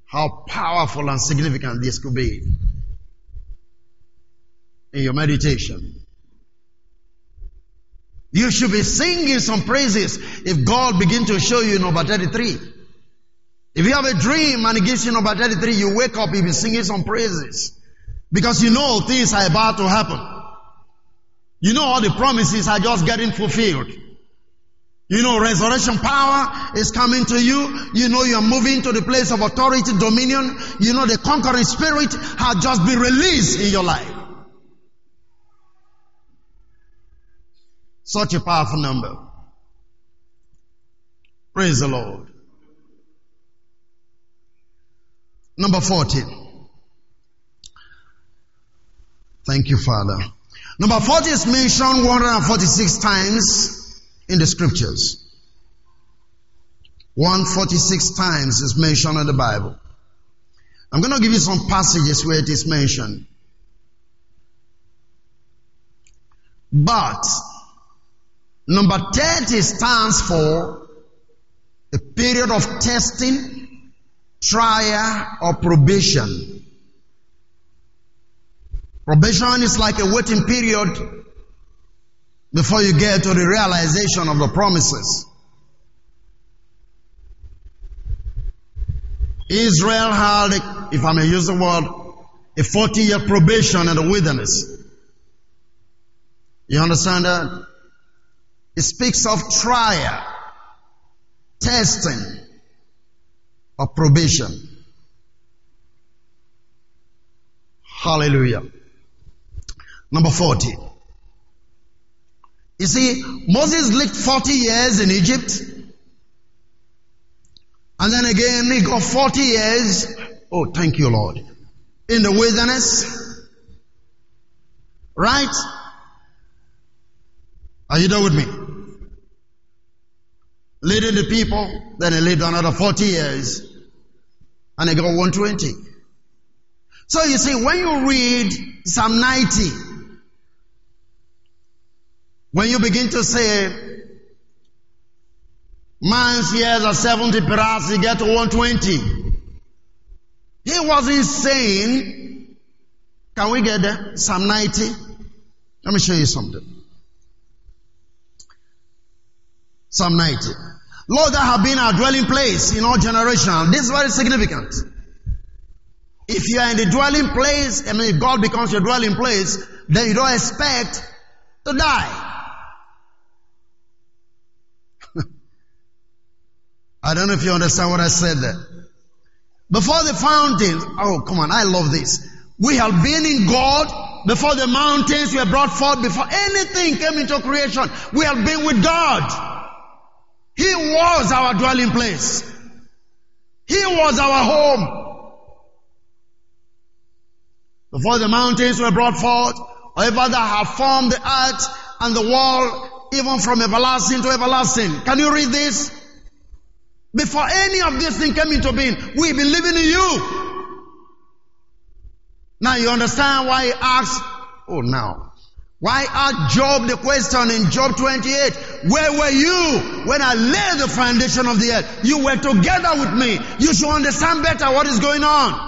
How 0.07 0.43
powerful 0.45 1.09
and 1.09 1.21
significant 1.21 1.81
this 1.81 1.99
could 1.99 2.15
be 2.15 2.41
in 4.91 5.03
your 5.03 5.13
meditation. 5.13 5.98
You 8.31 8.51
should 8.51 8.71
be 8.71 8.83
singing 8.83 9.39
some 9.39 9.63
praises 9.63 10.17
if 10.45 10.65
God 10.65 10.99
begin 10.99 11.25
to 11.25 11.39
show 11.39 11.61
you 11.61 11.77
in 11.77 11.81
number 11.81 12.03
33. 12.03 12.57
If 13.75 13.85
you 13.85 13.93
have 13.93 14.05
a 14.05 14.13
dream 14.13 14.65
and 14.65 14.77
He 14.77 14.85
gives 14.85 15.05
you 15.05 15.11
number 15.11 15.33
33, 15.33 15.73
you 15.73 15.95
wake 15.95 16.17
up, 16.17 16.29
you'll 16.33 16.43
be 16.43 16.51
singing 16.51 16.83
some 16.83 17.03
praises. 17.03 17.75
Because 18.31 18.61
you 18.61 18.69
know 18.69 19.01
things 19.01 19.33
are 19.33 19.47
about 19.47 19.77
to 19.77 19.87
happen. 19.87 20.19
You 21.61 21.73
know 21.73 21.83
all 21.83 22.01
the 22.01 22.11
promises 22.11 22.67
are 22.67 22.79
just 22.79 23.05
getting 23.05 23.31
fulfilled. 23.31 23.91
You 25.09 25.23
know 25.23 25.39
resurrection 25.41 25.97
power 25.97 26.77
is 26.77 26.91
coming 26.91 27.25
to 27.25 27.43
you. 27.43 27.89
You 27.95 28.09
know 28.09 28.23
you 28.23 28.35
are 28.35 28.43
moving 28.43 28.83
to 28.83 28.91
the 28.91 29.01
place 29.01 29.31
of 29.31 29.41
authority, 29.41 29.97
dominion. 29.97 30.55
You 30.79 30.93
know 30.93 31.07
the 31.07 31.17
conquering 31.17 31.63
spirit 31.63 32.13
has 32.13 32.63
just 32.63 32.85
been 32.85 32.99
released 32.99 33.59
in 33.59 33.71
your 33.71 33.83
life. 33.83 34.18
Such 38.09 38.33
a 38.33 38.39
powerful 38.39 38.79
number. 38.79 39.15
Praise 41.53 41.79
the 41.79 41.87
Lord. 41.87 42.25
Number 45.55 45.79
40. 45.79 46.21
Thank 49.45 49.69
you, 49.69 49.77
Father. 49.77 50.17
Number 50.79 50.99
40 50.99 51.29
is 51.29 51.45
mentioned 51.45 52.03
146 52.03 52.97
times 52.97 54.01
in 54.27 54.39
the 54.39 54.47
scriptures. 54.47 55.23
146 57.13 58.17
times 58.17 58.61
is 58.61 58.75
mentioned 58.75 59.19
in 59.19 59.27
the 59.27 59.33
Bible. 59.33 59.77
I'm 60.91 61.01
going 61.01 61.13
to 61.13 61.21
give 61.21 61.31
you 61.31 61.37
some 61.37 61.67
passages 61.67 62.25
where 62.25 62.39
it 62.39 62.49
is 62.49 62.65
mentioned. 62.65 63.27
But 66.73 67.23
Number 68.71 68.99
30 68.99 69.61
stands 69.63 70.21
for 70.21 70.87
a 71.91 71.97
period 71.97 72.51
of 72.51 72.79
testing, 72.79 73.91
trial, 74.39 75.27
or 75.41 75.55
probation. 75.55 76.63
Probation 79.05 79.63
is 79.63 79.79
like 79.79 79.97
a 79.97 80.13
waiting 80.13 80.43
period 80.43 81.25
before 82.53 82.83
you 82.83 82.93
get 82.93 83.23
to 83.23 83.29
the 83.29 83.47
realization 83.47 84.29
of 84.29 84.37
the 84.37 84.49
promises. 84.49 85.25
Israel 89.49 90.11
had, 90.11 90.53
if 90.91 91.03
I 91.03 91.13
may 91.13 91.25
use 91.25 91.47
the 91.47 91.55
word, 91.55 91.85
a 92.55 92.63
40 92.63 93.01
year 93.01 93.19
probation 93.25 93.87
in 93.87 93.95
the 93.95 94.07
wilderness. 94.07 94.77
You 96.67 96.81
understand 96.81 97.25
that? 97.25 97.68
It 98.79 98.83
speaks 98.83 99.25
of 99.25 99.51
trial, 99.51 100.25
testing, 101.59 102.45
or 103.77 103.87
probation. 103.87 104.57
Hallelujah. 107.83 108.63
Number 110.09 110.29
40. 110.29 110.77
You 112.77 112.87
see, 112.87 113.21
Moses 113.49 113.93
lived 113.93 114.15
40 114.15 114.53
years 114.53 115.01
in 115.01 115.11
Egypt. 115.11 115.61
And 117.99 118.13
then 118.13 118.23
again, 118.23 118.71
he 118.71 118.81
got 118.81 119.03
40 119.03 119.41
years. 119.41 120.15
Oh, 120.53 120.71
thank 120.71 120.97
you, 120.99 121.09
Lord. 121.09 121.39
In 122.07 122.23
the 122.23 122.31
wilderness. 122.31 123.43
Right? 125.17 125.53
Are 127.89 127.99
you 127.99 128.07
there 128.07 128.23
with 128.23 128.33
me? 128.33 128.58
Leading 130.81 131.15
the 131.15 131.25
people, 131.25 131.95
then 131.97 132.13
he 132.13 132.19
lived 132.19 132.41
another 132.41 132.71
40 132.71 133.03
years. 133.03 133.61
And 134.77 134.89
he 134.89 134.95
got 134.95 135.03
120. 135.03 135.73
So 137.07 137.23
you 137.23 137.37
see, 137.37 137.65
when 137.65 137.77
you 137.77 138.07
read 138.07 138.53
Psalm 138.85 139.19
90, 139.19 139.69
when 142.51 142.69
you 142.69 142.79
begin 142.79 143.09
to 143.09 143.23
say, 143.23 143.67
man's 146.01 146.53
years 146.53 146.83
are 146.83 146.93
70 146.93 147.41
perhaps 147.41 147.89
he 147.89 147.97
get 147.97 148.19
to 148.19 148.25
120. 148.25 148.97
He 150.63 150.79
wasn't 150.87 151.25
saying, 151.25 152.55
can 153.35 153.51
we 153.51 153.61
get 153.63 153.81
there? 153.81 154.15
Psalm 154.15 154.47
90? 154.47 154.89
Let 155.83 155.93
me 155.93 155.99
show 155.99 156.13
you 156.13 156.25
something. 156.25 156.61
Psalm 159.89 160.15
90. 160.15 160.68
Lord, 161.09 161.33
that 161.33 161.41
have 161.41 161.63
been 161.63 161.79
our 161.79 161.93
dwelling 161.93 162.25
place 162.25 162.77
in 162.77 162.85
all 162.85 162.99
generations. 162.99 163.71
This 163.71 163.85
is 163.85 163.89
very 163.89 164.09
significant. 164.09 164.75
If 166.27 166.47
you 166.47 166.59
are 166.59 166.69
in 166.69 166.77
the 166.77 166.85
dwelling 166.85 167.29
place, 167.29 167.89
I 167.89 167.93
mean, 167.93 168.13
if 168.15 168.21
God 168.21 168.41
becomes 168.41 168.71
your 168.71 168.81
dwelling 168.81 169.15
place, 169.15 169.57
then 169.87 170.07
you 170.07 170.13
don't 170.13 170.31
expect 170.31 171.03
to 171.65 171.73
die. 171.73 172.45
I 177.01 177.15
don't 177.15 177.27
know 177.27 177.33
if 177.33 177.43
you 177.43 177.53
understand 177.53 177.89
what 177.89 178.01
I 178.01 178.07
said 178.07 178.37
there. 178.37 178.59
Before 179.71 180.03
the 180.03 180.13
fountains, 180.13 180.83
oh 180.99 181.23
come 181.27 181.39
on, 181.39 181.51
I 181.51 181.63
love 181.63 181.91
this. 181.91 182.23
We 182.59 182.75
have 182.75 183.01
been 183.03 183.25
in 183.25 183.47
God 183.47 184.27
before 184.27 184.53
the 184.53 184.67
mountains 184.67 185.33
were 185.33 185.45
brought 185.45 185.71
forth, 185.71 186.03
before 186.03 186.27
anything 186.29 186.97
came 186.97 187.17
into 187.17 187.41
creation. 187.41 187.89
We 188.13 188.25
have 188.25 188.45
been 188.45 188.63
with 188.63 188.83
God. 188.83 189.55
He 190.59 190.75
was 190.75 191.31
our 191.31 191.53
dwelling 191.53 191.91
place. 191.91 192.43
He 193.65 193.81
was 193.85 194.19
our 194.19 194.43
home. 194.43 194.83
Before 197.91 198.19
the 198.19 198.27
mountains 198.27 198.77
were 198.77 198.91
brought 198.91 199.15
forth, 199.15 199.57
or 199.95 200.03
ever 200.03 200.15
that 200.15 200.35
have 200.57 200.75
formed 200.75 201.13
the 201.13 201.21
earth 201.25 201.65
and 202.01 202.13
the 202.13 202.23
world, 202.23 202.89
even 203.13 203.39
from 203.39 203.61
everlasting 203.61 204.21
to 204.21 204.29
everlasting. 204.31 204.91
Can 205.05 205.19
you 205.19 205.33
read 205.33 205.47
this? 205.47 205.91
Before 207.15 207.47
any 207.49 207.79
of 207.79 207.93
these 207.93 208.17
things 208.17 208.37
came 208.37 208.51
into 208.51 208.73
being, 208.73 208.97
we 209.15 209.31
believe 209.31 209.63
in 209.63 209.75
you. 209.75 210.57
Now 212.59 212.75
you 212.75 212.89
understand 212.89 213.47
why 213.47 213.67
he 213.67 213.71
asked, 213.79 214.21
oh 214.67 214.81
now, 214.81 215.28
why 215.79 216.05
asked 216.09 216.55
Job 216.55 216.87
the 216.87 216.97
question 216.97 217.51
in 217.51 217.71
Job 217.71 217.95
28, 217.95 218.89
where 218.89 219.11
were 219.13 219.29
you 219.29 220.05
when 220.05 220.21
I 220.21 220.33
laid 220.33 220.81
the 220.81 220.89
foundation 220.89 221.47
of 221.47 221.59
the 221.59 221.71
earth? 221.71 221.99
You 222.03 222.25
were 222.25 222.35
together 222.35 222.99
with 222.99 223.13
me. 223.13 223.39
You 223.59 223.73
should 223.73 223.89
understand 223.89 224.43
better 224.43 224.65
what 224.73 224.87
is 224.87 224.99
going 224.99 225.23
on. 225.23 225.67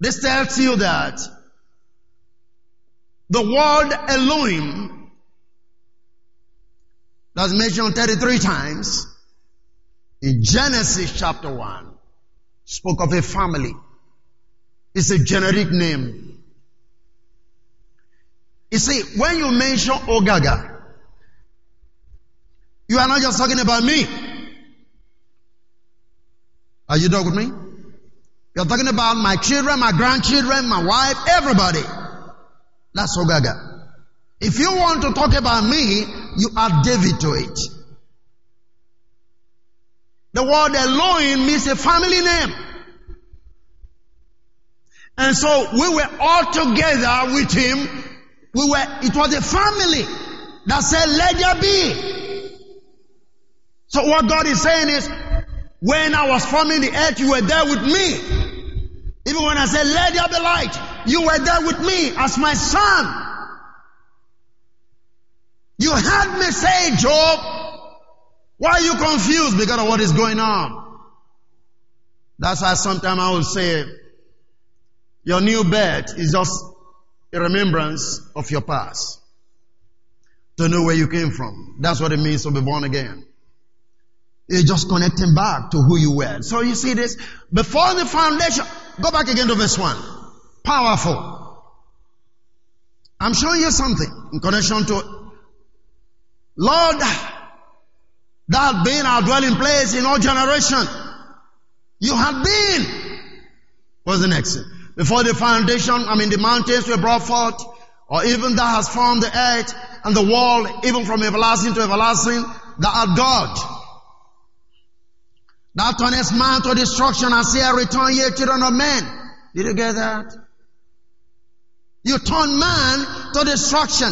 This 0.00 0.20
tells 0.20 0.58
you 0.58 0.76
that 0.76 1.20
the 3.30 3.42
word 3.42 3.92
Elohim 4.08 5.10
that's 7.34 7.54
mentioned 7.54 7.94
33 7.94 8.38
times. 8.38 9.06
In 10.22 10.42
Genesis 10.42 11.18
chapter 11.18 11.50
1, 11.50 11.94
spoke 12.66 13.00
of 13.00 13.12
a 13.14 13.22
family. 13.22 13.72
It's 14.94 15.10
a 15.10 15.18
generic 15.18 15.70
name. 15.70 16.42
You 18.70 18.78
see, 18.78 19.18
when 19.18 19.38
you 19.38 19.50
mention 19.50 19.94
Ogaga, 19.94 20.78
you 22.88 22.98
are 22.98 23.08
not 23.08 23.20
just 23.20 23.38
talking 23.38 23.60
about 23.60 23.82
me. 23.82 24.04
Are 26.88 26.96
you 26.96 27.08
done 27.08 27.24
with 27.24 27.34
me? 27.34 27.52
You're 28.56 28.64
talking 28.64 28.88
about 28.88 29.14
my 29.14 29.36
children, 29.36 29.78
my 29.78 29.92
grandchildren, 29.92 30.68
my 30.68 30.84
wife, 30.84 31.16
everybody. 31.28 31.82
That's 32.94 33.16
Ogaga. 33.16 33.68
If 34.40 34.58
you 34.58 34.74
want 34.74 35.02
to 35.02 35.12
talk 35.12 35.34
about 35.34 35.64
me, 35.64 36.00
you 36.36 36.50
add 36.56 36.82
David 36.82 37.20
to 37.20 37.34
it. 37.34 37.58
The 40.32 40.42
word 40.42 40.74
Elohim 40.74 41.46
means 41.46 41.66
a 41.66 41.76
family 41.76 42.20
name. 42.20 42.69
And 45.20 45.36
so 45.36 45.68
we 45.74 45.94
were 45.94 46.08
all 46.18 46.50
together 46.50 47.34
with 47.34 47.52
him. 47.52 47.76
We 48.54 48.70
were, 48.70 48.86
it 49.02 49.14
was 49.14 49.34
a 49.34 49.42
family 49.42 50.02
that 50.64 50.80
said, 50.80 51.06
let 51.10 51.36
there 51.36 51.60
be. 51.60 52.56
So 53.88 54.06
what 54.06 54.26
God 54.26 54.46
is 54.46 54.62
saying 54.62 54.88
is, 54.88 55.10
when 55.80 56.14
I 56.14 56.30
was 56.30 56.46
forming 56.46 56.80
the 56.80 56.90
earth, 56.96 57.20
you 57.20 57.32
were 57.32 57.42
there 57.42 57.66
with 57.66 57.82
me. 57.82 58.14
Even 59.26 59.42
when 59.42 59.58
I 59.58 59.66
said, 59.66 59.86
let 59.88 60.14
there 60.14 60.28
be 60.28 60.42
light, 60.42 60.74
you 61.04 61.20
were 61.26 61.38
there 61.38 61.66
with 61.66 61.80
me 61.80 62.16
as 62.16 62.38
my 62.38 62.54
son. 62.54 63.26
You 65.76 65.90
heard 65.90 66.38
me 66.38 66.44
say, 66.46 66.96
Job, 66.96 67.38
why 68.56 68.70
are 68.70 68.80
you 68.80 68.94
confused 68.94 69.58
because 69.58 69.78
of 69.80 69.86
what 69.86 70.00
is 70.00 70.12
going 70.12 70.38
on? 70.40 70.98
That's 72.38 72.62
why 72.62 72.72
sometimes 72.72 73.20
I 73.20 73.30
will 73.32 73.42
say, 73.42 73.84
your 75.30 75.40
new 75.40 75.62
birth 75.62 76.18
is 76.18 76.32
just 76.32 76.64
a 77.32 77.40
remembrance 77.40 78.20
of 78.34 78.50
your 78.50 78.62
past. 78.62 79.20
To 80.56 80.68
know 80.68 80.82
where 80.82 80.96
you 80.96 81.06
came 81.06 81.30
from. 81.30 81.76
That's 81.78 82.00
what 82.00 82.10
it 82.10 82.18
means 82.18 82.42
to 82.42 82.50
be 82.50 82.60
born 82.60 82.82
again. 82.82 83.24
It's 84.48 84.64
just 84.64 84.88
connecting 84.88 85.32
back 85.36 85.70
to 85.70 85.76
who 85.76 85.96
you 85.96 86.16
were. 86.16 86.42
So 86.42 86.62
you 86.62 86.74
see 86.74 86.94
this, 86.94 87.16
before 87.52 87.94
the 87.94 88.06
foundation, 88.06 88.64
go 89.00 89.12
back 89.12 89.28
again 89.28 89.46
to 89.46 89.54
verse 89.54 89.78
1. 89.78 89.96
Powerful. 90.64 91.62
I'm 93.20 93.32
showing 93.32 93.60
you 93.60 93.70
something 93.70 94.30
in 94.32 94.40
connection 94.40 94.84
to 94.86 95.30
Lord, 96.56 96.96
that 98.48 98.82
being 98.84 99.06
our 99.06 99.22
dwelling 99.22 99.54
place 99.54 99.94
in 99.94 100.04
all 100.04 100.18
generation. 100.18 100.84
You 102.00 102.16
have 102.16 102.44
been. 102.44 103.20
What's 104.02 104.22
the 104.22 104.26
next? 104.26 104.58
Before 104.96 105.22
the 105.22 105.34
foundation, 105.34 105.94
I 105.94 106.16
mean 106.16 106.30
the 106.30 106.38
mountains 106.38 106.88
were 106.88 106.98
brought 106.98 107.22
forth, 107.22 107.62
or 108.08 108.24
even 108.24 108.56
that 108.56 108.76
has 108.76 108.88
formed 108.88 109.22
the 109.22 109.30
earth 109.36 109.74
and 110.04 110.16
the 110.16 110.22
world, 110.22 110.84
even 110.84 111.04
from 111.04 111.22
everlasting 111.22 111.74
to 111.74 111.80
everlasting, 111.80 112.42
that 112.78 112.94
are 112.94 113.16
God. 113.16 113.58
That 115.76 115.98
turneth 115.98 116.32
man 116.36 116.62
to 116.62 116.74
destruction 116.74 117.32
and 117.32 117.46
say, 117.46 117.62
I 117.62 117.70
return 117.72 118.14
ye 118.14 118.30
children 118.36 118.62
of 118.62 118.72
men. 118.72 119.04
Did 119.54 119.66
you 119.66 119.74
get 119.74 119.94
that? 119.94 120.34
You 122.02 122.18
turn 122.18 122.58
man 122.58 123.06
to 123.34 123.44
destruction. 123.44 124.10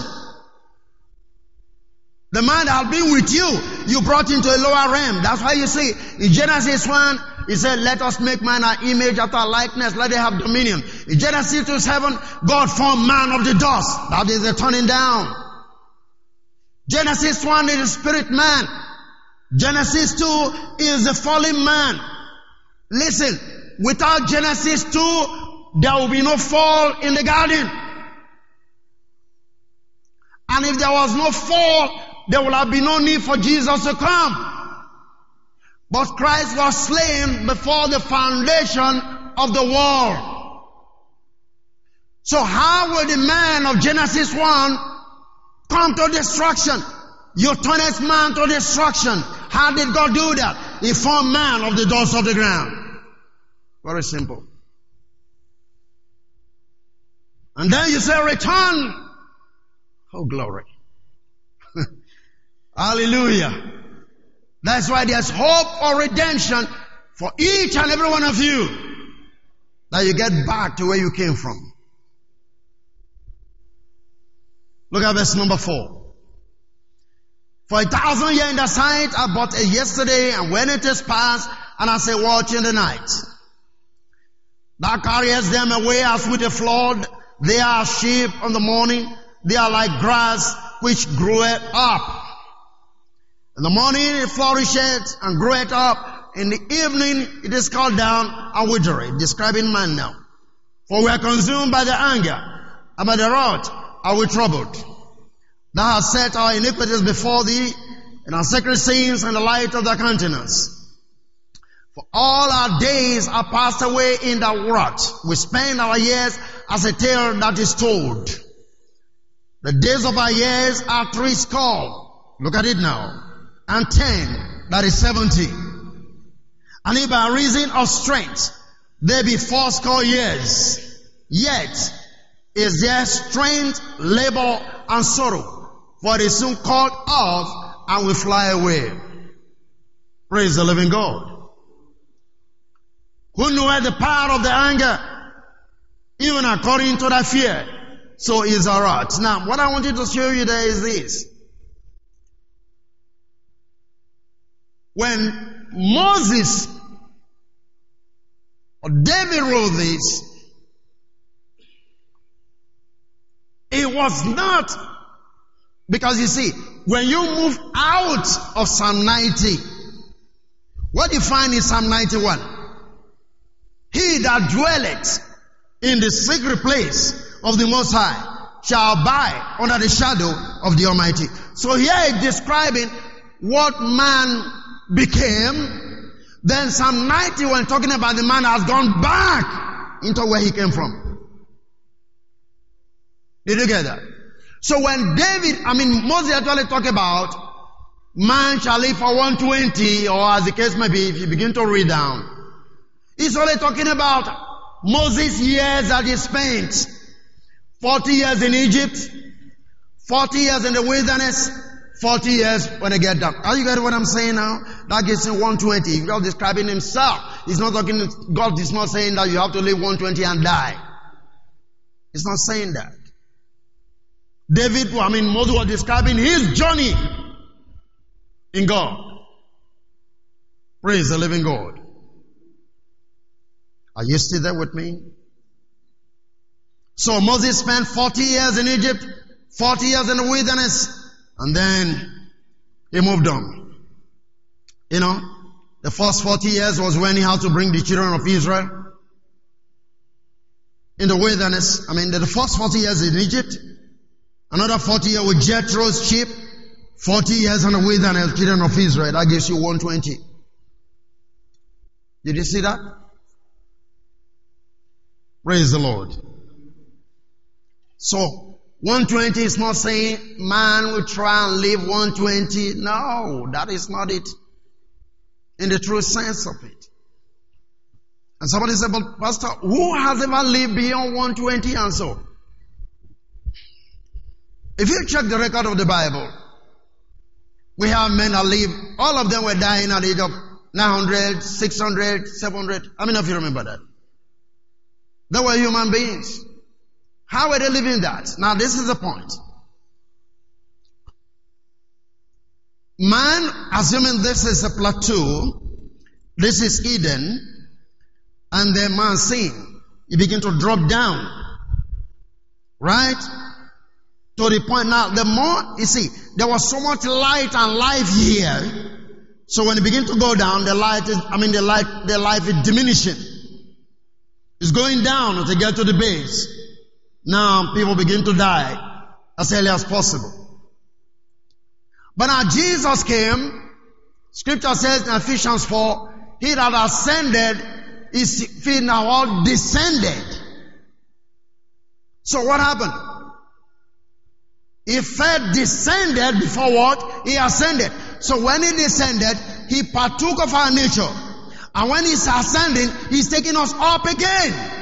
The 2.31 2.43
man 2.43 2.67
that 2.67 2.85
has 2.85 2.91
been 2.91 3.11
with 3.13 3.33
you, 3.33 3.49
you 3.87 4.03
brought 4.03 4.31
into 4.31 4.49
a 4.49 4.59
lower 4.59 4.93
realm. 4.93 5.23
That's 5.23 5.43
why 5.43 5.55
you 5.55 5.67
see 5.67 5.93
in 6.25 6.33
Genesis 6.33 6.87
1, 6.87 7.19
he 7.49 7.57
said, 7.57 7.79
let 7.79 8.03
us 8.03 8.21
make 8.21 8.43
man 8.43 8.63
our 8.63 8.77
image 8.85 9.19
after 9.19 9.39
our 9.39 9.49
likeness, 9.49 9.97
let 9.97 10.11
them 10.11 10.19
have 10.21 10.39
dominion. 10.39 10.83
In 11.09 11.19
Genesis 11.19 11.67
2 11.67 11.81
7, 11.81 12.19
God 12.47 12.67
formed 12.71 13.07
man 13.07 13.33
of 13.33 13.47
the 13.47 13.55
dust. 13.55 14.11
That 14.11 14.29
is 14.29 14.43
the 14.43 14.53
turning 14.53 14.85
down. 14.85 15.35
Genesis 16.91 17.43
1 17.43 17.69
is 17.71 17.79
the 17.79 17.87
spirit 17.87 18.31
man. 18.31 18.69
Genesis 19.57 20.15
2 20.17 20.53
is 20.79 21.07
the 21.07 21.15
fallen 21.15 21.65
man. 21.65 21.99
Listen, 22.91 23.39
without 23.83 24.29
Genesis 24.29 24.85
2, 24.93 25.81
there 25.81 25.95
will 25.95 26.09
be 26.09 26.21
no 26.21 26.37
fall 26.37 27.01
in 27.01 27.15
the 27.15 27.23
garden. 27.23 27.71
And 30.51 30.67
if 30.67 30.79
there 30.79 30.91
was 30.91 31.15
no 31.15 31.31
fall, 31.31 32.03
there 32.29 32.43
will 32.43 32.53
have 32.53 32.71
been 32.71 32.85
no 32.85 32.99
need 32.99 33.23
for 33.23 33.39
Jesus 33.39 33.85
to 33.85 33.95
come. 33.95 34.48
But 35.91 36.07
Christ 36.17 36.57
was 36.57 36.87
slain 36.87 37.47
before 37.47 37.89
the 37.89 38.01
foundation 38.01 39.01
of 39.37 39.55
the 39.55 39.65
world. 39.65 40.35
So 42.23 42.43
how 42.43 42.91
will 42.91 43.07
the 43.07 43.17
man 43.17 43.67
of 43.67 43.81
Genesis 43.81 44.35
1 44.35 44.79
come 45.71 45.95
to 45.95 46.09
destruction? 46.13 46.83
You 47.37 47.55
turnest 47.55 48.03
man 48.03 48.35
to 48.35 48.47
destruction. 48.47 49.19
How 49.49 49.75
did 49.75 49.95
God 49.95 50.13
do 50.13 50.35
that? 50.35 50.81
He 50.83 50.93
formed 50.93 51.33
man 51.33 51.63
of 51.63 51.77
the 51.77 51.87
dust 51.87 52.15
of 52.15 52.25
the 52.25 52.35
ground. 52.35 53.01
Very 53.83 54.03
simple. 54.03 54.45
And 57.57 57.73
then 57.73 57.91
you 57.91 58.01
say 58.01 58.23
return. 58.23 58.95
Oh 60.13 60.25
glory. 60.25 60.65
Hallelujah. 62.77 63.78
That's 64.69 64.91
why 64.91 65.07
there's 65.07 65.31
hope 65.31 65.79
for 65.79 65.99
redemption 65.99 66.67
for 67.15 67.33
each 67.39 67.75
and 67.75 67.91
every 67.91 68.11
one 68.11 68.23
of 68.23 68.37
you. 68.37 68.69
That 69.91 70.05
you 70.05 70.13
get 70.13 70.31
back 70.47 70.77
to 70.77 70.89
where 70.89 70.99
you 70.99 71.11
came 71.11 71.33
from. 71.37 71.73
Look 74.91 75.03
at 75.03 75.17
verse 75.17 75.35
number 75.37 75.57
four. 75.57 76.13
For 77.71 77.81
a 77.81 77.85
thousand 77.85 78.35
years 78.35 78.51
in 78.51 78.57
the 78.57 78.67
sight, 78.67 79.09
I 79.17 79.33
bought 79.35 79.59
it 79.59 79.69
yesterday, 79.69 80.33
and 80.33 80.53
when 80.53 80.69
it 80.69 80.85
is 80.85 81.01
past, 81.01 81.49
and 81.79 81.89
I 81.89 81.97
say, 81.97 82.23
watch 82.23 82.53
in 82.53 82.63
the 82.63 82.75
night. 82.75 83.09
Thou 84.81 84.99
carriest 85.01 85.51
them 85.51 85.73
away 85.73 86.03
as 86.03 86.29
with 86.29 86.43
a 86.43 86.51
flood. 86.51 87.07
They 87.41 87.59
are 87.59 87.87
sheep 87.87 88.31
on 88.43 88.53
the 88.53 88.61
morning. 88.61 89.11
They 89.47 89.57
are 89.57 89.71
like 89.71 89.99
grass 90.01 90.55
which 90.83 91.09
groweth 91.17 91.63
up. 91.73 92.28
In 93.59 93.65
the 93.65 93.71
morning 93.71 94.23
it 94.23 94.29
flourishes 94.29 95.17
and 95.21 95.37
groweth 95.37 95.73
up. 95.73 96.37
In 96.37 96.49
the 96.49 96.61
evening 96.71 97.43
it 97.43 97.53
is 97.53 97.69
cut 97.69 97.97
down 97.97 98.31
and 98.55 98.71
withereth. 98.71 99.19
Describing 99.19 99.73
man 99.73 99.97
now. 99.97 100.15
For 100.87 101.03
we 101.03 101.11
are 101.11 101.19
consumed 101.19 101.73
by 101.73 101.83
the 101.83 101.93
anger 101.93 102.39
and 102.97 103.05
by 103.05 103.17
the 103.17 103.29
wrath 103.29 103.69
are 104.05 104.17
we 104.17 104.27
troubled. 104.29 104.77
Thou 105.75 105.83
hast 105.83 106.13
set 106.13 106.37
our 106.37 106.55
iniquities 106.55 107.03
before 107.03 107.43
thee 107.43 107.73
and 108.27 108.35
our 108.37 108.45
sacred 108.45 108.77
sins 108.77 109.25
in 109.25 109.35
the 109.35 109.41
light 109.41 109.75
of 109.75 109.85
thy 109.85 109.97
countenance. 109.97 110.97
For 111.97 112.05
all 112.13 112.53
our 112.53 112.79
days 112.79 113.27
are 113.27 113.51
passed 113.51 113.83
away 113.83 114.19
in 114.23 114.39
the 114.39 114.71
wrath. 114.73 115.25
We 115.29 115.35
spend 115.35 115.81
our 115.81 115.99
years 115.99 116.39
as 116.71 116.85
a 116.85 116.93
tale 116.93 117.35
that 117.41 117.59
is 117.59 117.75
told. 117.75 118.31
The 119.63 119.73
days 119.73 120.05
of 120.05 120.17
our 120.17 120.31
years 120.31 120.81
are 120.89 121.13
three 121.13 121.35
score. 121.35 122.37
Look 122.39 122.55
at 122.55 122.65
it 122.65 122.77
now 122.77 123.25
and 123.69 123.91
ten, 123.91 124.67
that 124.71 124.85
is 124.85 124.99
seventy. 124.99 125.47
And 126.85 126.97
if 126.97 127.11
by 127.11 127.29
reason 127.29 127.71
of 127.71 127.89
strength 127.89 128.51
there 129.03 129.23
be 129.23 129.37
fourscore 129.37 130.03
years, 130.03 131.03
yet 131.29 131.93
is 132.55 132.81
there 132.81 133.05
strength, 133.07 133.81
labor, 133.99 134.59
and 134.89 135.05
sorrow, 135.05 135.83
for 136.01 136.15
it 136.17 136.23
is 136.23 136.37
soon 136.37 136.57
called 136.57 136.93
off 137.07 137.85
and 137.89 138.07
will 138.07 138.15
fly 138.15 138.47
away. 138.47 138.91
Praise 140.29 140.57
the 140.57 140.65
living 140.65 140.89
God. 140.89 141.51
Who 143.35 143.55
knoweth 143.55 143.85
the 143.85 143.93
power 143.93 144.33
of 144.33 144.43
the 144.43 144.53
anger, 144.53 144.99
even 146.19 146.45
according 146.45 146.97
to 146.99 147.09
that 147.09 147.27
fear, 147.27 147.67
so 148.17 148.43
is 148.43 148.67
our 148.67 148.83
art. 148.83 149.13
Now, 149.21 149.47
what 149.47 149.61
I 149.61 149.71
wanted 149.71 149.95
to 149.97 150.07
show 150.07 150.31
you 150.31 150.45
there 150.45 150.67
is 150.67 150.83
this. 150.83 151.27
When 154.99 155.69
Moses 155.71 156.67
or 158.83 158.91
David 158.91 159.43
wrote 159.43 159.77
this, 159.77 160.25
it 163.71 163.95
was 163.95 164.27
not 164.27 164.77
because 165.89 166.21
you 166.21 166.27
see, 166.27 166.51
when 166.87 167.07
you 167.07 167.23
move 167.23 167.57
out 167.77 168.27
of 168.57 168.67
Psalm 168.67 169.05
90, 169.05 169.55
what 170.91 171.13
you 171.13 171.21
find 171.21 171.55
in 171.55 171.61
Psalm 171.61 171.89
91? 171.89 172.41
He 173.93 174.19
that 174.25 174.51
dwelleth 174.51 175.25
in 175.81 176.01
the 176.01 176.11
secret 176.11 176.59
place 176.63 177.13
of 177.45 177.57
the 177.57 177.69
Most 177.69 177.93
High 177.93 178.49
shall 178.65 178.95
abide 178.95 179.59
under 179.61 179.79
the 179.79 179.89
shadow 179.89 180.33
of 180.65 180.77
the 180.77 180.87
Almighty. 180.87 181.27
So 181.55 181.77
here 181.77 181.95
it's 181.95 182.21
describing 182.21 182.89
what 183.41 183.81
man 183.81 184.59
became, 184.93 186.13
then 186.43 186.71
Psalm 186.71 187.09
90 187.09 187.45
when 187.47 187.67
talking 187.67 187.93
about 187.93 188.17
the 188.17 188.23
man 188.23 188.45
has 188.45 188.65
gone 188.65 189.01
back 189.01 190.03
into 190.03 190.25
where 190.27 190.41
he 190.41 190.51
came 190.51 190.71
from. 190.71 191.27
Did 193.47 193.59
you 193.59 193.67
get 193.67 193.85
that? 193.85 194.01
So 194.61 194.83
when 194.83 195.15
David, 195.15 195.65
I 195.65 195.75
mean 195.75 196.07
Moses 196.07 196.33
actually 196.33 196.65
talk 196.65 196.87
about 196.87 197.35
man 198.15 198.59
shall 198.61 198.81
live 198.81 198.97
for 198.97 199.15
120 199.15 200.09
or 200.09 200.31
as 200.33 200.45
the 200.45 200.53
case 200.53 200.77
may 200.77 200.89
be 200.89 201.09
if 201.09 201.19
you 201.19 201.27
begin 201.27 201.53
to 201.55 201.67
read 201.67 201.89
down. 201.89 202.29
He's 203.17 203.37
only 203.37 203.55
talking 203.55 203.89
about 203.89 204.29
Moses 204.85 205.41
years 205.41 205.89
that 205.89 206.05
he 206.05 206.17
spent. 206.17 206.87
40 207.81 208.13
years 208.13 208.43
in 208.43 208.55
Egypt, 208.55 209.11
40 210.09 210.39
years 210.39 210.65
in 210.65 210.75
the 210.75 210.83
wilderness, 210.83 211.49
40 212.01 212.31
years 212.31 212.69
when 212.79 212.93
they 212.93 212.99
get 212.99 213.19
done. 213.19 213.35
Are 213.45 213.57
you 213.57 213.65
getting 213.65 213.83
what 213.83 213.93
I'm 213.93 214.05
saying 214.05 214.37
now? 214.37 214.61
That 214.89 215.05
gives 215.05 215.27
him 215.27 215.41
120. 215.41 216.07
God 216.07 216.23
describing 216.23 216.69
himself. 216.69 217.21
He's 217.47 217.59
not 217.59 217.73
talking, 217.73 218.09
God 218.33 218.59
is 218.61 218.73
not 218.73 218.89
saying 218.89 219.17
that 219.17 219.29
you 219.29 219.39
have 219.39 219.53
to 219.53 219.61
live 219.61 219.75
120 219.75 220.23
and 220.25 220.45
die. 220.45 220.77
He's 222.13 222.25
not 222.25 222.39
saying 222.39 222.75
that. 222.75 222.93
David, 224.51 224.95
I 224.95 225.09
mean, 225.09 225.27
Moses 225.27 225.55
was 225.55 225.67
describing 225.67 226.17
his 226.17 226.59
journey 226.59 226.93
in 228.55 228.67
God. 228.67 228.97
Praise 230.83 231.11
the 231.11 231.19
living 231.19 231.43
God. 231.43 231.81
Are 233.95 234.05
you 234.05 234.17
still 234.19 234.41
there 234.41 234.59
with 234.59 234.73
me? 234.75 235.03
So 236.95 237.21
Moses 237.21 237.59
spent 237.59 237.87
40 237.87 238.23
years 238.23 238.59
in 238.59 238.69
Egypt, 238.69 239.07
40 239.57 239.87
years 239.87 240.09
in 240.09 240.17
the 240.17 240.23
wilderness, 240.23 240.98
and 241.39 241.55
then 241.55 242.31
he 242.91 243.01
moved 243.01 243.29
on. 243.29 243.75
You 244.91 245.01
know, 245.01 245.21
the 245.83 245.91
first 245.91 246.23
40 246.23 246.49
years 246.49 246.81
was 246.81 246.97
when 246.99 247.17
he 247.17 247.23
had 247.23 247.41
to 247.43 247.51
bring 247.51 247.73
the 247.73 247.83
children 247.83 248.15
of 248.15 248.27
Israel 248.27 248.95
in 250.99 251.09
the 251.09 251.17
wilderness. 251.17 251.89
I 251.89 251.95
mean, 251.95 252.11
the 252.11 252.27
first 252.27 252.57
40 252.57 252.79
years 252.79 253.03
in 253.03 253.17
Egypt, 253.19 253.57
another 254.51 254.79
40 254.79 255.11
years 255.11 255.27
with 255.27 255.43
Jethro's 255.43 256.09
sheep, 256.09 256.29
40 256.97 257.33
years 257.35 257.65
in 257.65 257.73
the 257.73 257.79
wilderness, 257.79 258.37
children 258.37 258.63
of 258.63 258.77
Israel. 258.77 259.13
That 259.13 259.29
gives 259.29 259.49
you 259.49 259.57
120. 259.57 260.17
Did 262.25 262.37
you 262.37 262.45
see 262.45 262.63
that? 262.63 262.79
Praise 265.45 265.71
the 265.71 265.79
Lord. 265.79 266.15
So, 267.97 268.48
120 268.81 269.43
is 269.43 269.59
not 269.59 269.75
saying 269.75 270.37
man 270.39 270.85
will 270.93 271.05
try 271.05 271.49
and 271.49 271.61
live 271.61 271.81
120. 271.81 272.75
No, 272.81 273.49
that 273.53 273.71
is 273.71 273.91
not 273.91 274.11
it. 274.11 274.29
In 275.59 275.69
the 275.69 275.79
true 275.81 276.01
sense 276.01 276.47
of 276.47 276.55
it. 276.63 276.87
And 278.41 278.49
somebody 278.49 278.75
said, 278.75 278.93
but 278.93 279.19
pastor, 279.19 279.49
who 279.49 279.95
has 279.97 280.23
ever 280.23 280.43
lived 280.45 280.77
beyond 280.77 281.17
120 281.17 281.75
and 281.75 281.93
so? 281.93 282.23
If 284.79 284.89
you 284.89 285.07
check 285.09 285.25
the 285.25 285.39
record 285.39 285.67
of 285.67 285.77
the 285.77 285.85
Bible, 285.85 286.33
we 287.77 287.89
have 287.89 288.13
men 288.13 288.31
that 288.31 288.47
live, 288.47 288.71
all 288.99 289.19
of 289.19 289.29
them 289.29 289.45
were 289.45 289.55
dying 289.55 289.91
at 289.91 290.03
the 290.03 290.11
age 290.11 290.21
of 290.21 290.31
900, 290.73 291.43
600, 291.43 292.29
700. 292.29 292.83
How 292.97 293.07
many 293.07 293.19
of 293.19 293.29
you 293.29 293.35
remember 293.35 293.65
that? 293.65 293.81
They 295.31 295.41
were 295.41 295.57
human 295.57 295.91
beings. 295.91 296.45
How 297.29 297.53
are 297.53 297.59
they 297.59 297.69
living 297.69 298.01
that? 298.01 298.31
Now 298.39 298.55
this 298.55 298.75
is 298.75 298.87
the 298.87 298.95
point. 298.95 299.33
Man, 302.99 303.51
assuming 303.73 304.23
this 304.23 304.45
is 304.45 304.65
a 304.65 304.71
plateau, 304.71 305.63
this 306.37 306.63
is 306.63 306.85
Eden, 306.85 307.39
and 308.51 308.75
then 308.75 308.97
man 308.97 309.17
sin. 309.19 309.53
he 310.09 310.17
began 310.17 310.41
to 310.41 310.59
drop 310.59 310.89
down. 310.89 311.25
Right? 312.81 313.23
To 314.39 314.49
the 314.49 314.65
point 314.67 314.89
now, 314.89 315.11
the 315.11 315.25
more, 315.25 315.79
you 315.79 315.85
see, 315.85 316.09
there 316.37 316.47
was 316.47 316.71
so 316.71 316.81
much 316.81 317.05
light 317.05 317.55
and 317.55 317.75
life 317.75 318.09
here. 318.09 319.05
So 319.49 319.65
when 319.67 319.77
it 319.77 319.85
begin 319.85 320.07
to 320.07 320.19
go 320.19 320.35
down, 320.35 320.65
the 320.65 320.75
light 320.75 321.09
is, 321.09 321.21
I 321.29 321.37
mean, 321.37 321.53
the 321.53 321.63
light, 321.63 322.07
the 322.07 322.19
life 322.19 322.49
is 322.49 322.63
diminishing. 322.63 323.17
It's 324.61 324.71
going 324.73 325.03
down 325.03 325.47
they 325.47 325.55
get 325.57 325.77
to 325.77 325.85
the 325.85 325.95
base. 325.95 326.68
Now 327.25 327.75
people 327.75 327.95
begin 327.95 328.25
to 328.25 328.33
die 328.33 329.07
as 329.39 329.53
early 329.53 329.69
as 329.69 329.85
possible. 329.85 330.33
But 332.17 332.27
now 332.27 332.49
Jesus 332.49 333.05
came, 333.05 333.71
scripture 334.33 334.75
says 334.75 335.07
in 335.07 335.15
Ephesians 335.15 335.65
4, 335.65 336.37
he 336.41 336.55
that 336.55 336.73
ascended 336.87 337.65
is 338.13 338.65
feet 338.65 338.83
now 338.83 339.07
all 339.07 339.45
descended. 339.45 340.25
So 342.23 342.45
what 342.45 342.61
happened? 342.61 342.93
He 344.85 345.01
fed 345.01 345.53
descended 345.53 346.41
before 346.41 346.73
what? 346.73 347.27
He 347.27 347.37
ascended. 347.37 347.93
So 348.21 348.43
when 348.43 348.63
he 348.63 348.71
descended, 348.73 349.37
he 349.69 349.83
partook 349.83 350.43
of 350.43 350.53
our 350.53 350.71
nature. 350.71 351.09
And 351.75 351.91
when 351.91 352.05
he's 352.05 352.27
ascending, 352.27 352.89
he's 353.11 353.29
taking 353.29 353.57
us 353.57 353.73
up 353.75 354.07
again 354.07 354.78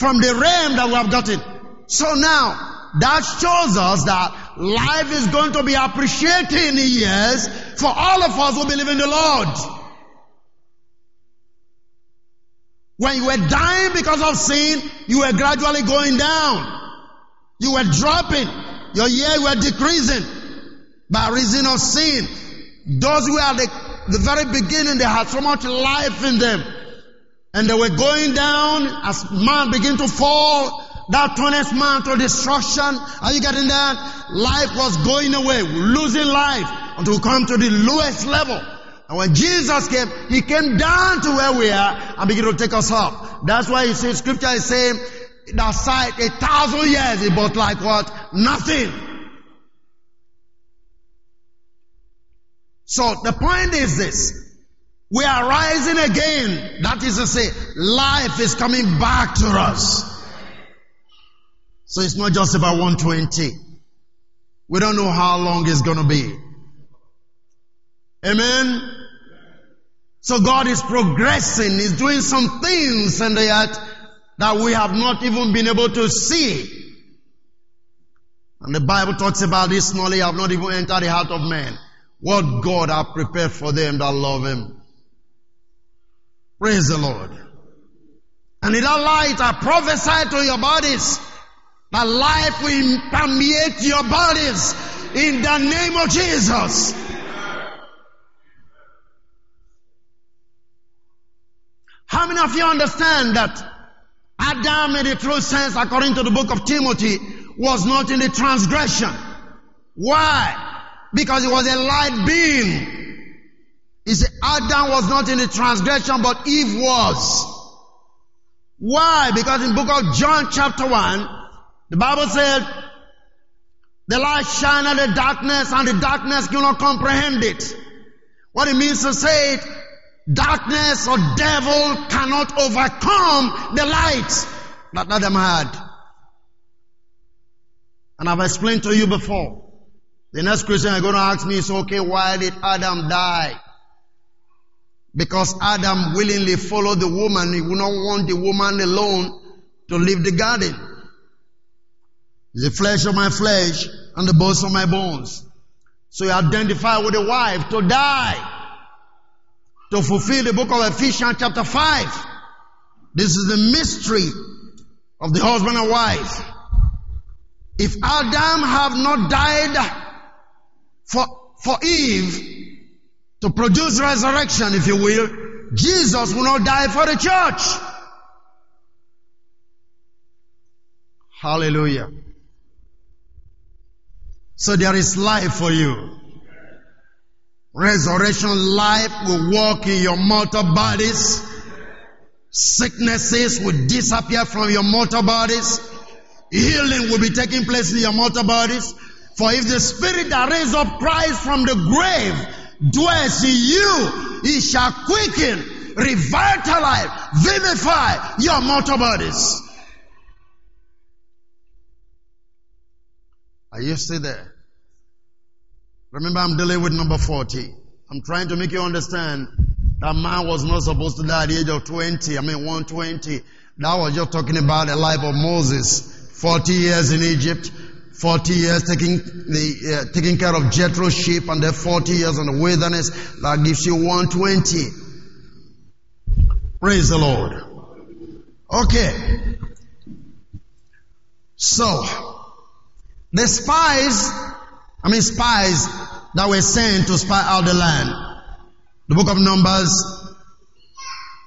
from 0.00 0.18
the 0.18 0.32
realm 0.32 0.76
that 0.76 0.86
we 0.86 0.94
have 0.94 1.10
gotten. 1.10 1.38
So 1.86 2.14
now, 2.14 2.56
that 3.00 3.20
shows 3.20 3.76
us 3.76 4.04
that 4.04 4.56
life 4.56 5.12
is 5.12 5.26
going 5.26 5.52
to 5.52 5.62
be 5.62 5.74
appreciated 5.74 6.52
in 6.52 6.76
years 6.78 7.46
for 7.78 7.92
all 7.94 8.22
of 8.24 8.32
us 8.32 8.56
who 8.56 8.64
believe 8.64 8.88
in 8.88 8.96
the 8.96 9.06
Lord. 9.06 9.48
When 12.96 13.16
you 13.16 13.26
were 13.26 13.36
dying 13.48 13.92
because 13.92 14.22
of 14.22 14.36
sin, 14.36 14.80
you 15.06 15.20
were 15.20 15.32
gradually 15.32 15.82
going 15.82 16.16
down. 16.16 16.64
You 17.58 17.72
were 17.72 17.84
dropping. 17.84 18.48
Your 18.94 19.08
years 19.08 19.38
were 19.38 19.60
decreasing 19.60 20.24
by 21.10 21.28
reason 21.28 21.66
of 21.66 21.78
sin. 21.78 22.26
Those 22.86 23.26
who 23.26 23.38
are 23.38 23.54
the, 23.54 23.68
the 24.08 24.18
very 24.18 24.46
beginning, 24.46 24.96
they 24.96 25.04
had 25.04 25.28
so 25.28 25.42
much 25.42 25.64
life 25.64 26.24
in 26.24 26.38
them. 26.38 26.79
And 27.52 27.68
they 27.68 27.74
were 27.74 27.88
going 27.88 28.34
down 28.34 28.86
as 29.04 29.30
man 29.30 29.70
began 29.70 29.96
to 29.98 30.08
fall. 30.08 30.86
That 31.10 31.34
twentieth 31.36 31.72
man 31.72 32.02
to 32.04 32.16
destruction. 32.16 32.96
Are 33.22 33.32
you 33.32 33.40
getting 33.40 33.66
that? 33.66 34.26
Life 34.30 34.76
was 34.76 34.96
going 34.98 35.34
away, 35.34 35.62
losing 35.62 36.26
life 36.26 36.68
until 36.98 37.14
we 37.14 37.20
come 37.20 37.46
to 37.46 37.56
the 37.56 37.70
lowest 37.70 38.26
level. 38.26 38.60
And 39.08 39.18
when 39.18 39.34
Jesus 39.34 39.88
came, 39.88 40.06
He 40.28 40.42
came 40.42 40.76
down 40.76 41.20
to 41.22 41.30
where 41.30 41.52
we 41.58 41.70
are 41.70 42.14
and 42.16 42.28
began 42.28 42.44
to 42.44 42.54
take 42.54 42.72
us 42.72 42.92
up. 42.92 43.44
That's 43.44 43.68
why 43.68 43.84
you 43.84 43.94
see 43.94 44.12
scripture 44.12 44.50
is 44.50 44.64
saying 44.64 45.00
that 45.54 45.72
sight 45.72 46.16
a 46.20 46.30
thousand 46.30 46.88
years 46.88 47.22
is 47.22 47.30
but 47.30 47.56
like 47.56 47.80
what? 47.80 48.12
Nothing. 48.32 48.92
So 52.84 53.16
the 53.24 53.32
point 53.32 53.74
is 53.74 53.96
this. 53.96 54.49
We 55.10 55.24
are 55.24 55.48
rising 55.48 55.98
again. 55.98 56.82
That 56.82 57.02
is 57.02 57.16
to 57.16 57.26
say, 57.26 57.48
life 57.76 58.38
is 58.38 58.54
coming 58.54 58.98
back 58.98 59.34
to 59.36 59.46
us. 59.46 60.04
So 61.86 62.02
it's 62.02 62.16
not 62.16 62.32
just 62.32 62.54
about 62.54 62.78
120. 62.78 63.50
We 64.68 64.78
don't 64.78 64.94
know 64.94 65.10
how 65.10 65.38
long 65.38 65.68
it's 65.68 65.82
gonna 65.82 66.06
be. 66.06 66.32
Amen? 68.24 68.80
So 70.20 70.40
God 70.40 70.68
is 70.68 70.80
progressing, 70.80 71.72
He's 71.72 71.98
doing 71.98 72.20
some 72.20 72.60
things 72.60 73.20
and 73.20 73.36
earth 73.36 73.80
that 74.38 74.56
we 74.56 74.72
have 74.72 74.92
not 74.92 75.24
even 75.24 75.52
been 75.52 75.66
able 75.66 75.88
to 75.88 76.08
see. 76.08 76.76
And 78.60 78.74
the 78.74 78.80
Bible 78.80 79.14
talks 79.14 79.42
about 79.42 79.70
this 79.70 79.92
knowledge 79.94 80.20
have 80.20 80.36
not 80.36 80.52
even 80.52 80.72
entered 80.72 81.00
the 81.00 81.10
heart 81.10 81.30
of 81.30 81.40
man. 81.40 81.76
What 82.20 82.62
God 82.62 82.90
have 82.90 83.14
prepared 83.14 83.50
for 83.50 83.72
them 83.72 83.98
that 83.98 84.12
love 84.12 84.44
Him. 84.44 84.79
Praise 86.60 86.88
the 86.88 86.98
Lord. 86.98 87.30
And 88.62 88.74
in 88.74 88.82
that 88.82 89.00
light, 89.00 89.40
I 89.40 89.52
prophesy 89.62 90.28
to 90.36 90.44
your 90.44 90.58
bodies 90.58 91.18
that 91.90 92.06
life 92.06 92.62
will 92.62 93.00
permeate 93.10 93.80
your 93.80 94.02
bodies 94.02 94.74
in 95.14 95.40
the 95.40 95.58
name 95.58 95.96
of 95.96 96.10
Jesus. 96.10 96.92
How 102.04 102.26
many 102.26 102.40
of 102.40 102.54
you 102.54 102.64
understand 102.64 103.36
that 103.36 103.64
Adam 104.38 104.96
in 104.96 105.06
the 105.06 105.14
true 105.14 105.40
sense, 105.40 105.76
according 105.76 106.14
to 106.16 106.22
the 106.22 106.30
book 106.30 106.52
of 106.52 106.66
Timothy, 106.66 107.16
was 107.56 107.86
not 107.86 108.10
in 108.10 108.20
the 108.20 108.28
transgression? 108.28 109.10
Why? 109.94 110.82
Because 111.14 111.42
he 111.42 111.48
was 111.50 111.66
a 111.66 111.76
light 111.76 112.26
being. 112.26 113.09
He 114.10 114.16
said 114.16 114.32
Adam 114.42 114.90
was 114.90 115.08
not 115.08 115.28
in 115.28 115.38
the 115.38 115.46
transgression, 115.46 116.20
but 116.20 116.44
Eve 116.44 116.82
was. 116.82 117.46
Why? 118.78 119.30
Because 119.32 119.62
in 119.62 119.76
book 119.76 119.88
of 119.88 120.16
John 120.16 120.48
chapter 120.50 120.88
1, 120.88 121.28
the 121.90 121.96
Bible 121.96 122.26
said, 122.26 122.66
the 124.08 124.18
light 124.18 124.46
shine 124.46 124.86
in 124.88 124.96
the 124.96 125.14
darkness 125.14 125.72
and 125.72 125.86
the 125.86 126.00
darkness 126.00 126.48
cannot 126.48 126.80
comprehend 126.80 127.44
it. 127.44 127.76
What 128.50 128.66
it 128.66 128.74
means 128.74 129.04
to 129.04 129.14
say 129.14 129.54
it, 129.54 129.60
darkness 130.32 131.06
or 131.06 131.16
devil 131.36 132.06
cannot 132.08 132.58
overcome 132.58 133.76
the 133.76 133.86
light 133.86 134.46
that 134.92 135.06
Adam 135.08 135.34
had. 135.34 135.70
And 138.18 138.28
I've 138.28 138.40
explained 138.40 138.82
to 138.82 138.96
you 138.96 139.06
before. 139.06 139.70
The 140.32 140.42
next 140.42 140.64
question 140.64 140.92
I'm 140.92 141.00
going 141.00 141.14
to 141.14 141.20
ask 141.20 141.46
me 141.46 141.58
is, 141.58 141.70
okay, 141.70 142.00
why 142.00 142.38
did 142.38 142.54
Adam 142.60 143.08
die? 143.08 143.60
Because 145.14 145.54
Adam 145.60 146.14
willingly 146.14 146.56
followed 146.56 147.00
the 147.00 147.08
woman, 147.08 147.52
he 147.52 147.60
would 147.60 147.78
not 147.78 147.90
want 147.90 148.28
the 148.28 148.36
woman 148.36 148.80
alone 148.80 149.40
to 149.88 149.96
leave 149.96 150.22
the 150.22 150.32
garden. 150.32 150.74
The 152.54 152.70
flesh 152.70 153.06
of 153.06 153.14
my 153.14 153.28
flesh 153.28 153.86
and 154.16 154.28
the 154.28 154.34
bones 154.34 154.62
of 154.62 154.72
my 154.72 154.86
bones. 154.86 155.44
So 156.10 156.24
he 156.24 156.30
identified 156.30 157.04
with 157.04 157.14
the 157.14 157.24
wife 157.24 157.68
to 157.70 157.82
die. 157.82 158.56
To 159.92 160.02
fulfill 160.02 160.44
the 160.44 160.52
book 160.52 160.70
of 160.70 160.92
Ephesians 160.92 161.36
chapter 161.38 161.64
5. 161.64 162.26
This 163.14 163.36
is 163.36 163.48
the 163.48 163.56
mystery 163.56 164.28
of 165.20 165.32
the 165.32 165.40
husband 165.40 165.76
and 165.76 165.90
wife. 165.90 166.44
If 167.78 167.96
Adam 168.02 168.62
have 168.62 168.92
not 168.96 169.30
died 169.30 169.76
for, 171.04 171.26
for 171.62 171.78
Eve, 171.82 172.69
to 173.40 173.50
produce 173.50 174.00
resurrection, 174.00 174.74
if 174.74 174.86
you 174.86 174.96
will, 174.96 175.28
Jesus 175.74 176.34
will 176.34 176.44
not 176.44 176.64
die 176.64 176.88
for 176.88 177.06
the 177.06 177.16
church. 177.16 177.62
Hallelujah. 181.40 182.10
So 184.56 184.76
there 184.76 184.94
is 184.94 185.16
life 185.16 185.54
for 185.54 185.70
you. 185.70 186.16
Resurrection 187.72 188.50
life 188.76 189.12
will 189.26 189.50
walk 189.52 189.86
in 189.86 190.02
your 190.02 190.16
mortal 190.16 190.74
bodies. 190.74 191.46
Sicknesses 192.50 193.60
will 193.60 193.86
disappear 193.86 194.44
from 194.44 194.70
your 194.70 194.82
mortal 194.82 195.22
bodies. 195.22 195.80
Healing 196.50 197.10
will 197.10 197.20
be 197.20 197.30
taking 197.30 197.64
place 197.64 197.92
in 197.92 198.00
your 198.00 198.12
mortal 198.12 198.44
bodies. 198.44 198.92
For 199.36 199.50
if 199.52 199.66
the 199.66 199.80
spirit 199.80 200.28
that 200.28 200.50
raised 200.50 200.74
up 200.74 200.98
Christ 200.98 201.40
from 201.40 201.62
the 201.62 201.74
grave 201.74 202.56
dwells 202.80 203.44
in 203.44 203.54
you, 203.54 204.40
he 204.42 204.60
shall 204.60 204.92
quicken, 204.92 205.58
revitalize, 205.96 207.08
vivify 207.42 208.36
your 208.38 208.60
mortal 208.62 208.98
bodies. 208.98 209.62
Are 213.72 213.80
you 213.80 213.96
still 213.96 214.20
there? 214.20 214.54
Remember, 216.10 216.40
I'm 216.40 216.56
dealing 216.56 216.82
with 216.82 216.92
number 216.92 217.18
40. 217.18 217.72
I'm 218.10 218.22
trying 218.22 218.48
to 218.48 218.56
make 218.56 218.72
you 218.72 218.80
understand 218.80 219.46
that 220.00 220.14
man 220.14 220.48
was 220.48 220.64
not 220.64 220.82
supposed 220.82 221.18
to 221.18 221.22
die 221.22 221.44
at 221.44 221.48
the 221.50 221.58
age 221.58 221.68
of 221.68 221.84
20. 221.84 222.36
I 222.36 222.40
mean, 222.40 222.64
120. 222.66 223.40
That 223.78 223.94
was 223.96 224.14
just 224.14 224.32
talking 224.32 224.56
about 224.56 224.88
the 224.88 224.96
life 224.96 225.22
of 225.22 225.34
Moses. 225.34 226.18
40 226.40 226.72
years 226.72 227.12
in 227.12 227.22
Egypt, 227.22 227.70
40 228.20 228.52
years 228.52 228.82
taking 228.84 229.16
the, 229.16 230.06
uh, 230.08 230.12
taking 230.12 230.36
care 230.36 230.54
of 230.54 230.70
Jethro's 230.70 231.14
sheep 231.14 231.48
and 231.48 231.62
then 231.62 231.72
40 231.72 232.12
years 232.12 232.38
in 232.38 232.46
the 232.46 232.60
wilderness. 232.60 233.10
That 233.40 233.62
gives 233.64 233.86
you 233.86 233.94
120. 233.94 234.88
Praise 236.80 237.08
the 237.08 237.18
Lord. 237.18 237.64
Okay. 238.70 239.56
So, 241.56 242.04
the 243.32 243.46
spies, 243.48 244.30
I 245.02 245.08
mean 245.08 245.22
spies 245.22 245.86
that 246.34 246.48
were 246.48 246.60
sent 246.60 247.06
to 247.06 247.16
spy 247.16 247.42
out 247.44 247.64
the 247.64 247.74
land. 247.74 248.10
The 249.08 249.14
book 249.14 249.30
of 249.30 249.38
Numbers 249.38 249.92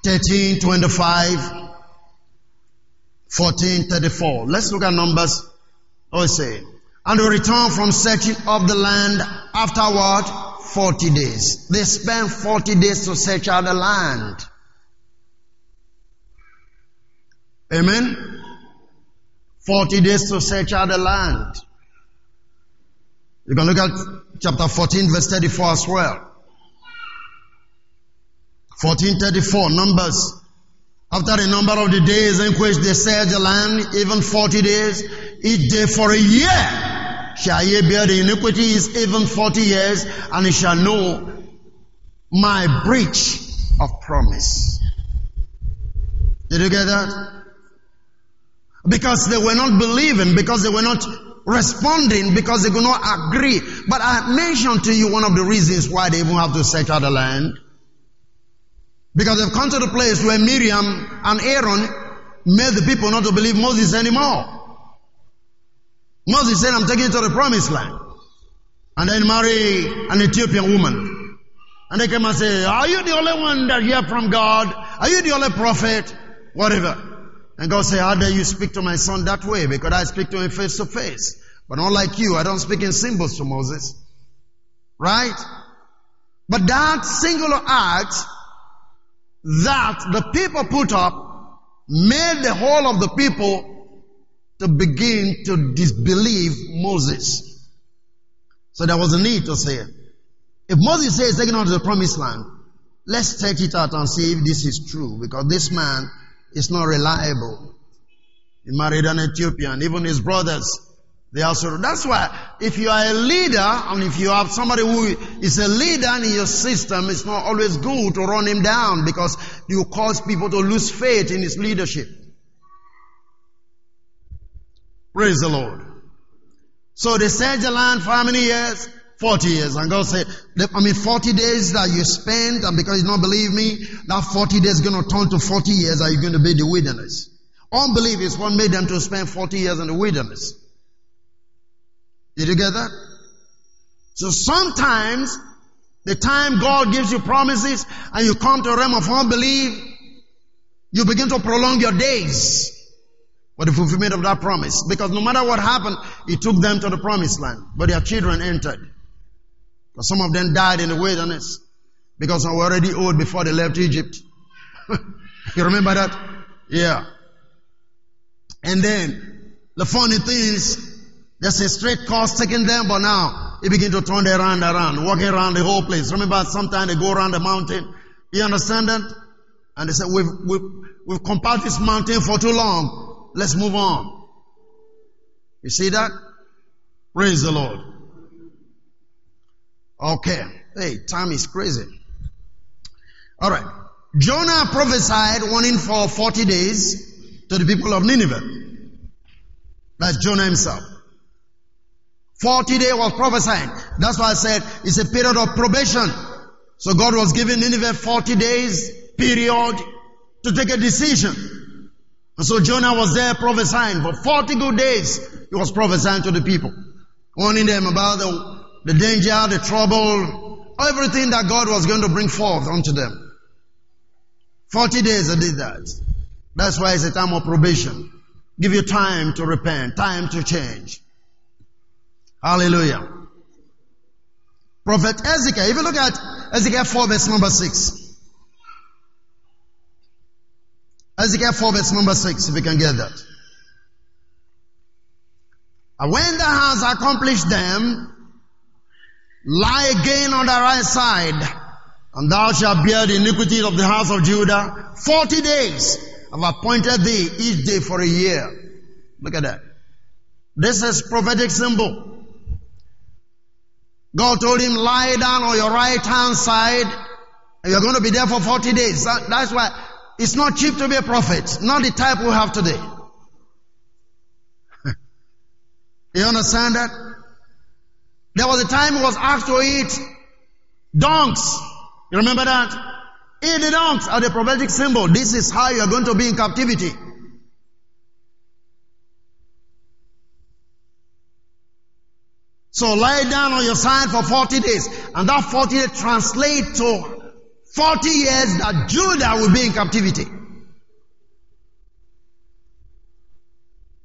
13, 0.04 0.60
25. 0.60 1.64
1434. 3.36 4.46
Let's 4.48 4.72
look 4.72 4.84
at 4.84 4.94
Numbers. 4.94 5.50
Oh, 6.16 6.28
say, 6.28 6.62
and 7.06 7.20
they 7.20 7.28
return 7.28 7.72
from 7.72 7.92
searching 7.92 8.36
of 8.48 8.68
the 8.68 8.76
land 8.76 9.22
afterward 9.54 10.26
40 10.62 11.10
days. 11.10 11.68
They 11.70 11.84
spent 11.84 12.30
40 12.30 12.76
days 12.76 13.06
to 13.06 13.16
search 13.16 13.48
out 13.48 13.66
the 13.66 13.74
land. 13.74 14.46
Amen. 17.74 18.44
40 19.66 20.02
days 20.02 20.30
to 20.30 20.40
search 20.40 20.72
out 20.72 20.90
the 20.90 21.00
land. 21.00 21.56
You 23.48 23.56
can 23.56 23.66
look 23.66 23.78
at 23.78 23.92
chapter 24.40 24.68
14 24.68 25.12
verse 25.12 25.28
34 25.28 25.66
as 25.72 25.88
well. 25.88 26.32
1434 28.82 29.70
Numbers. 29.72 30.40
After 31.12 31.44
a 31.44 31.48
number 31.48 31.74
of 31.74 31.92
the 31.92 32.02
days 32.02 32.40
in 32.40 32.54
which 32.54 32.78
they 32.78 32.94
searched 32.94 33.32
the 33.32 33.40
land, 33.40 33.96
even 33.96 34.22
40 34.22 34.62
days, 34.64 35.04
each 35.44 35.70
day 35.70 35.86
for 35.86 36.12
a 36.12 36.18
year 36.18 37.34
shall 37.36 37.64
ye 37.64 37.82
bear 37.82 38.08
the 38.08 38.22
iniquity 38.22 38.62
is 38.62 38.96
even 38.96 39.28
40 39.28 39.62
years, 39.62 40.06
and 40.32 40.46
ye 40.46 40.52
shall 40.52 40.76
know 40.76 41.44
my 42.32 42.84
breach 42.86 43.40
of 43.80 44.02
promise. 44.02 44.80
Did 46.50 46.62
you 46.62 46.70
get 46.70 46.86
that? 46.86 47.44
Because 48.88 49.28
they 49.28 49.38
were 49.38 49.56
not 49.56 49.80
believing, 49.80 50.36
because 50.36 50.64
they 50.64 50.70
were 50.70 50.82
not 50.82 51.06
responding, 51.46 52.36
because 52.36 52.64
they 52.64 52.70
could 52.70 52.84
not 52.84 53.02
agree. 53.04 53.60
But 53.88 54.02
I 54.02 54.34
mentioned 54.36 54.86
to 54.86 54.96
you 54.96 55.12
one 55.12 55.24
of 55.24 55.36
the 55.36 55.44
reasons 55.44 55.90
why 55.90 56.10
they 56.10 56.20
even 56.20 56.36
have 56.36 56.54
to 56.54 56.64
search 56.64 56.90
out 56.90 57.02
the 57.02 57.10
land. 57.10 57.58
Because 59.16 59.44
they've 59.44 59.54
come 59.54 59.70
to 59.70 59.80
the 59.80 59.88
place 59.88 60.24
where 60.24 60.40
Miriam 60.40 60.86
and 61.24 61.42
Aaron 61.42 61.80
made 62.46 62.74
the 62.74 62.84
people 62.86 63.12
not 63.12 63.24
to 63.26 63.32
believe 63.32 63.56
Moses 63.56 63.94
anymore. 63.94 64.53
Moses 66.28 66.62
said, 66.62 66.74
I'm 66.74 66.88
taking 66.88 67.06
you 67.06 67.12
to 67.12 67.22
the 67.22 67.30
promised 67.30 67.72
land. 67.72 68.00
And 68.96 69.10
then 69.10 69.28
marry 69.28 69.86
an 70.10 70.22
Ethiopian 70.22 70.72
woman. 70.72 71.40
And 71.90 72.02
they 72.02 72.08
came 72.08 72.26
and 72.26 72.36
say, 72.36 72.64
are 72.64 72.88
you 72.88 73.04
the 73.04 73.12
only 73.12 73.34
one 73.34 73.68
that 73.68 73.84
hear 73.84 74.02
from 74.04 74.30
God? 74.30 74.74
Are 75.00 75.10
you 75.10 75.22
the 75.22 75.32
only 75.32 75.50
prophet? 75.50 76.16
Whatever. 76.54 76.98
And 77.58 77.70
God 77.70 77.84
said, 77.84 78.00
how 78.00 78.16
dare 78.16 78.32
you 78.32 78.44
speak 78.44 78.74
to 78.74 78.82
my 78.82 78.96
son 78.96 79.26
that 79.26 79.46
way? 79.46 79.68
Because 79.68 79.92
I 79.94 80.04
speak 80.04 80.30
to 80.30 80.42
him 80.42 80.50
face 80.50 80.78
to 80.78 80.86
face. 80.86 81.42
But 81.68 81.78
not 81.78 81.92
like 81.92 82.18
you, 82.20 82.36
I 82.36 82.44
don't 82.44 82.60
speak 82.60 82.82
in 82.82 82.92
symbols 82.92 83.38
to 83.38 83.46
Moses. 83.46 84.00
Right? 85.00 85.40
But 86.50 86.68
that 86.68 87.06
singular 87.06 87.62
act 87.66 88.14
that 89.44 90.00
the 90.12 90.22
people 90.34 90.64
put 90.66 90.94
up 90.94 91.62
made 91.88 92.44
the 92.44 92.54
whole 92.54 92.88
of 92.88 93.00
the 93.00 93.10
people 93.10 93.73
to 94.64 94.70
begin 94.70 95.44
to 95.46 95.74
disbelieve 95.74 96.54
Moses. 96.70 97.68
So 98.72 98.86
there 98.86 98.98
was 98.98 99.14
a 99.14 99.22
need 99.22 99.46
to 99.46 99.56
say, 99.58 99.78
if 100.70 100.78
Moses 100.80 101.18
says 101.18 101.38
taking 101.38 101.54
on 101.54 101.66
to 101.66 101.72
the 101.72 101.82
promised 101.82 102.18
land, 102.18 102.46
let's 103.06 103.42
take 103.42 103.60
it 103.60 103.76
out 103.76 103.94
and 103.94 104.10
see 104.10 104.32
if 104.32 104.40
this 104.40 104.66
is 104.66 104.90
true 104.90 105.20
because 105.22 105.48
this 105.50 105.70
man 105.70 106.10
is 106.54 106.72
not 106.72 106.86
reliable. 106.86 107.76
He 108.64 108.72
married 108.72 109.04
an 109.04 109.20
Ethiopian, 109.20 109.84
even 109.84 110.06
his 110.06 110.22
brothers, 110.22 110.66
they 111.34 111.42
also, 111.42 111.78
that's 111.78 112.06
why 112.06 112.30
if 112.62 112.78
you 112.78 112.90
are 112.90 113.06
a 113.06 113.14
leader 113.14 113.58
and 113.58 114.04
if 114.04 114.20
you 114.20 114.30
have 114.30 114.52
somebody 114.52 114.84
who 114.84 115.06
is 115.42 115.58
a 115.58 115.68
leader 115.68 116.24
in 116.24 116.32
your 116.32 116.46
system, 116.46 117.10
it's 117.10 117.26
not 117.26 117.46
always 117.46 117.76
good 117.78 118.14
to 118.14 118.22
run 118.22 118.48
him 118.48 118.62
down 118.62 119.04
because 119.04 119.36
you 119.68 119.84
cause 119.86 120.22
people 120.22 120.52
to 120.52 120.58
lose 120.58 120.92
faith 120.92 121.32
in 121.32 121.42
his 121.42 121.58
leadership. 121.58 122.08
Praise 125.14 125.40
the 125.40 125.50
Lord. 125.50 125.82
So 126.96 127.18
they 127.18 127.28
searched 127.28 127.62
the 127.62 127.72
land 127.72 128.02
for 128.02 128.12
how 128.12 128.24
many 128.24 128.42
years? 128.42 128.90
40 129.20 129.48
years. 129.48 129.76
And 129.76 129.90
God 129.90 130.06
said, 130.06 130.28
I 130.74 130.82
mean, 130.82 130.94
40 130.94 131.34
days 131.34 131.74
that 131.74 131.90
you 131.90 132.04
spent, 132.04 132.64
and 132.64 132.76
because 132.76 133.02
you 133.02 133.08
don't 133.08 133.22
believe 133.22 133.54
me, 133.54 133.78
that 134.08 134.24
40 134.24 134.60
days 134.60 134.80
is 134.80 134.82
going 134.82 135.02
to 135.02 135.08
turn 135.08 135.30
to 135.30 135.40
40 135.40 135.72
years 135.72 136.02
Are 136.02 136.12
you 136.12 136.20
going 136.20 136.34
to 136.34 136.40
be 136.40 136.54
the 136.54 136.66
wilderness. 136.66 137.30
Unbelief 137.72 138.20
is 138.20 138.38
what 138.38 138.52
made 138.54 138.72
them 138.72 138.88
to 138.88 139.00
spend 139.00 139.30
40 139.30 139.58
years 139.58 139.80
in 139.80 139.88
the 139.88 139.94
wilderness. 139.94 140.54
Did 142.36 142.48
you 142.48 142.56
get 142.56 142.74
that? 142.74 142.90
So 144.16 144.30
sometimes 144.30 145.38
the 146.06 146.16
time 146.16 146.60
God 146.60 146.92
gives 146.92 147.12
you 147.12 147.20
promises 147.20 147.86
and 148.14 148.26
you 148.26 148.36
come 148.36 148.62
to 148.64 148.70
a 148.70 148.78
realm 148.78 148.94
of 148.94 149.10
unbelief, 149.10 149.82
you 150.92 151.06
begin 151.06 151.30
to 151.30 151.40
prolong 151.40 151.80
your 151.80 151.94
days 151.94 152.83
for 153.56 153.66
the 153.66 153.72
fulfillment 153.72 154.14
of 154.14 154.24
that 154.24 154.42
promise. 154.42 154.84
Because 154.88 155.12
no 155.12 155.22
matter 155.22 155.44
what 155.46 155.60
happened, 155.60 155.98
He 156.28 156.38
took 156.38 156.60
them 156.62 156.80
to 156.80 156.90
the 156.90 156.98
promised 156.98 157.40
land, 157.40 157.64
but 157.76 157.90
their 157.90 158.02
children 158.02 158.42
entered. 158.42 158.90
But 159.96 160.04
some 160.04 160.22
of 160.22 160.34
them 160.34 160.54
died 160.54 160.80
in 160.80 160.90
the 160.90 160.96
wilderness 160.96 161.60
because 162.18 162.44
they 162.44 162.50
were 162.50 162.64
already 162.64 162.94
old 162.94 163.18
before 163.18 163.44
they 163.44 163.52
left 163.52 163.78
Egypt. 163.78 164.18
you 164.90 165.64
remember 165.64 165.94
that? 165.94 166.18
Yeah. 166.70 167.06
And 168.64 168.82
then 168.82 169.56
the 169.76 169.86
funny 169.86 170.18
thing 170.18 170.36
is, 170.36 171.02
there's 171.40 171.60
a 171.60 171.70
straight 171.70 172.08
course 172.08 172.40
taking 172.40 172.66
them, 172.66 172.88
but 172.88 173.00
now 173.00 173.60
he 173.62 173.70
begin 173.70 173.92
to 173.92 174.02
turn 174.02 174.26
around 174.28 174.64
around, 174.64 175.04
walking 175.06 175.28
around 175.28 175.56
the 175.56 175.64
whole 175.64 175.84
place. 175.84 176.12
Remember, 176.12 176.44
sometimes 176.46 176.94
they 176.94 177.00
go 177.00 177.12
around 177.12 177.32
the 177.32 177.40
mountain. 177.40 177.94
You 178.32 178.44
understand 178.44 178.90
that? 178.90 179.02
And 179.76 179.90
they 179.90 179.94
said, 179.94 180.08
we've, 180.14 180.26
we've, 180.46 180.62
we've 181.06 181.24
compiled 181.24 181.62
this 181.64 181.80
mountain 181.80 182.22
for 182.22 182.38
too 182.38 182.52
long. 182.52 183.13
Let's 183.34 183.56
move 183.56 183.76
on. 183.76 184.24
You 185.62 185.70
see 185.70 185.90
that? 185.90 186.12
Praise 187.16 187.42
the 187.42 187.52
Lord. 187.52 187.80
Okay. 190.00 190.44
Hey, 190.76 190.98
time 191.10 191.32
is 191.32 191.48
crazy. 191.48 191.86
Alright. 193.42 193.66
Jonah 194.18 194.66
prophesied 194.72 195.42
warning 195.50 195.78
for 195.78 196.08
40 196.08 196.46
days 196.46 197.46
to 197.50 197.58
the 197.58 197.66
people 197.66 197.94
of 197.94 198.04
Nineveh. 198.04 198.42
That's 200.00 200.18
Jonah 200.18 200.46
himself. 200.46 200.84
40 202.42 202.78
days 202.78 202.94
was 202.94 203.14
prophesying. 203.14 203.70
That's 204.00 204.20
why 204.20 204.32
I 204.32 204.34
said 204.34 204.62
it's 204.84 204.98
a 204.98 205.06
period 205.06 205.38
of 205.38 205.56
probation. 205.56 206.08
So 206.78 206.94
God 206.94 207.16
was 207.16 207.32
giving 207.32 207.60
Nineveh 207.60 207.94
40 207.94 208.36
days 208.36 208.92
period 209.18 209.78
to 210.44 210.52
take 210.52 210.70
a 210.70 210.78
decision. 210.78 211.63
And 212.38 212.46
so 212.46 212.60
Jonah 212.60 212.96
was 212.96 213.14
there 213.14 213.36
prophesying 213.36 214.02
for 214.02 214.14
40 214.14 214.56
good 214.56 214.78
days. 214.78 215.48
He 215.50 215.56
was 215.56 215.72
prophesying 215.72 216.24
to 216.24 216.32
the 216.32 216.42
people, 216.42 216.74
warning 217.36 217.68
them 217.68 217.86
about 217.86 218.20
the 218.20 218.64
the 218.86 218.94
danger, 218.94 219.48
the 219.48 219.64
trouble, 219.64 220.76
everything 220.80 221.30
that 221.30 221.48
God 221.48 221.68
was 221.70 221.86
going 221.86 222.02
to 222.02 222.10
bring 222.10 222.28
forth 222.28 222.68
unto 222.68 222.92
them. 222.92 223.20
40 224.72 225.02
days 225.02 225.30
I 225.30 225.40
did 225.40 225.58
that. 225.58 226.02
That's 226.56 226.80
why 226.80 226.94
it's 226.94 227.06
a 227.06 227.12
time 227.12 227.34
of 227.34 227.44
probation. 227.44 228.12
Give 228.60 228.74
you 228.74 228.82
time 228.82 229.34
to 229.36 229.46
repent, 229.46 229.96
time 229.96 230.30
to 230.30 230.44
change. 230.44 231.02
Hallelujah. 232.44 233.10
Prophet 234.86 235.26
Ezekiel, 235.26 235.70
if 235.70 235.76
you 235.76 235.84
look 235.84 235.96
at 235.96 236.20
Ezekiel 236.54 236.84
4 236.84 237.08
verse 237.08 237.28
number 237.28 237.50
6. 237.50 238.03
Ezekiel 241.18 241.54
4 241.54 241.72
verse 241.72 241.92
number 241.92 242.16
6, 242.16 242.50
if 242.50 242.56
you 242.56 242.62
can 242.62 242.78
get 242.78 242.98
that. 242.98 243.24
And 246.00 246.12
when 246.12 246.38
thou 246.38 246.46
hast 246.46 246.98
accomplished 246.98 247.50
them, 247.50 248.14
Lie 249.46 249.94
again 250.00 250.34
on 250.34 250.46
the 250.46 250.52
right 250.52 250.84
side, 250.84 251.58
and 252.16 252.32
thou 252.32 252.54
shalt 252.54 252.86
bear 252.88 253.06
the 253.06 253.18
iniquity 253.18 253.62
of 253.62 253.76
the 253.76 253.86
house 253.86 254.10
of 254.10 254.24
Judah. 254.24 254.94
Forty 254.96 255.42
days 255.42 255.98
I 256.32 256.40
have 256.40 256.56
appointed 256.56 257.04
thee 257.04 257.28
each 257.40 257.66
day 257.66 257.80
for 257.80 258.00
a 258.00 258.06
year. 258.06 258.80
Look 259.20 259.36
at 259.36 259.44
that. 259.44 259.60
This 260.56 260.82
is 260.82 261.02
prophetic 261.02 261.52
symbol. 261.52 262.24
God 264.16 264.40
told 264.40 264.62
him, 264.62 264.76
lie 264.76 265.16
down 265.20 265.44
on 265.44 265.58
your 265.58 265.72
right 265.72 266.06
hand 266.06 266.38
side, 266.38 266.86
and 267.64 267.72
you're 267.72 267.82
going 267.82 267.96
to 267.96 268.02
be 268.02 268.12
there 268.12 268.28
for 268.28 268.40
40 268.40 268.72
days. 268.74 269.04
that's 269.04 269.52
why 269.52 269.72
it's 270.20 270.36
not 270.36 270.56
cheap 270.58 270.78
to 270.78 270.88
be 270.88 270.96
a 270.96 271.02
prophet. 271.02 271.58
Not 271.62 271.82
the 271.84 271.92
type 271.92 272.20
we 272.20 272.26
have 272.26 272.52
today. 272.52 272.80
you 276.14 276.24
understand 276.24 276.76
that? 276.76 276.90
There 278.36 278.48
was 278.48 278.64
a 278.64 278.68
time 278.68 278.96
he 278.96 279.02
was 279.02 279.16
asked 279.18 279.48
to 279.48 279.60
eat 279.62 280.00
donks. 280.96 281.60
You 282.12 282.20
remember 282.20 282.46
that? 282.46 282.72
Eat 283.44 283.62
the 283.62 283.72
donks 283.72 284.08
are 284.08 284.22
the 284.22 284.30
prophetic 284.30 284.70
symbol. 284.70 285.08
This 285.08 285.34
is 285.34 285.52
how 285.52 285.70
you 285.70 285.82
are 285.82 285.88
going 285.88 286.06
to 286.06 286.16
be 286.16 286.30
in 286.30 286.36
captivity. 286.36 286.92
So 292.72 292.96
lie 292.96 293.24
down 293.30 293.54
on 293.54 293.64
your 293.64 293.76
side 293.76 294.10
for 294.10 294.24
40 294.24 294.60
days. 294.60 294.90
And 295.14 295.30
that 295.30 295.44
40 295.44 295.76
days 295.76 296.00
translate 296.00 296.74
to 296.76 297.13
40 297.74 298.10
years 298.10 298.58
that 298.60 298.86
Judah 298.88 299.32
will 299.36 299.52
be 299.52 299.66
in 299.66 299.74
captivity. 299.74 300.26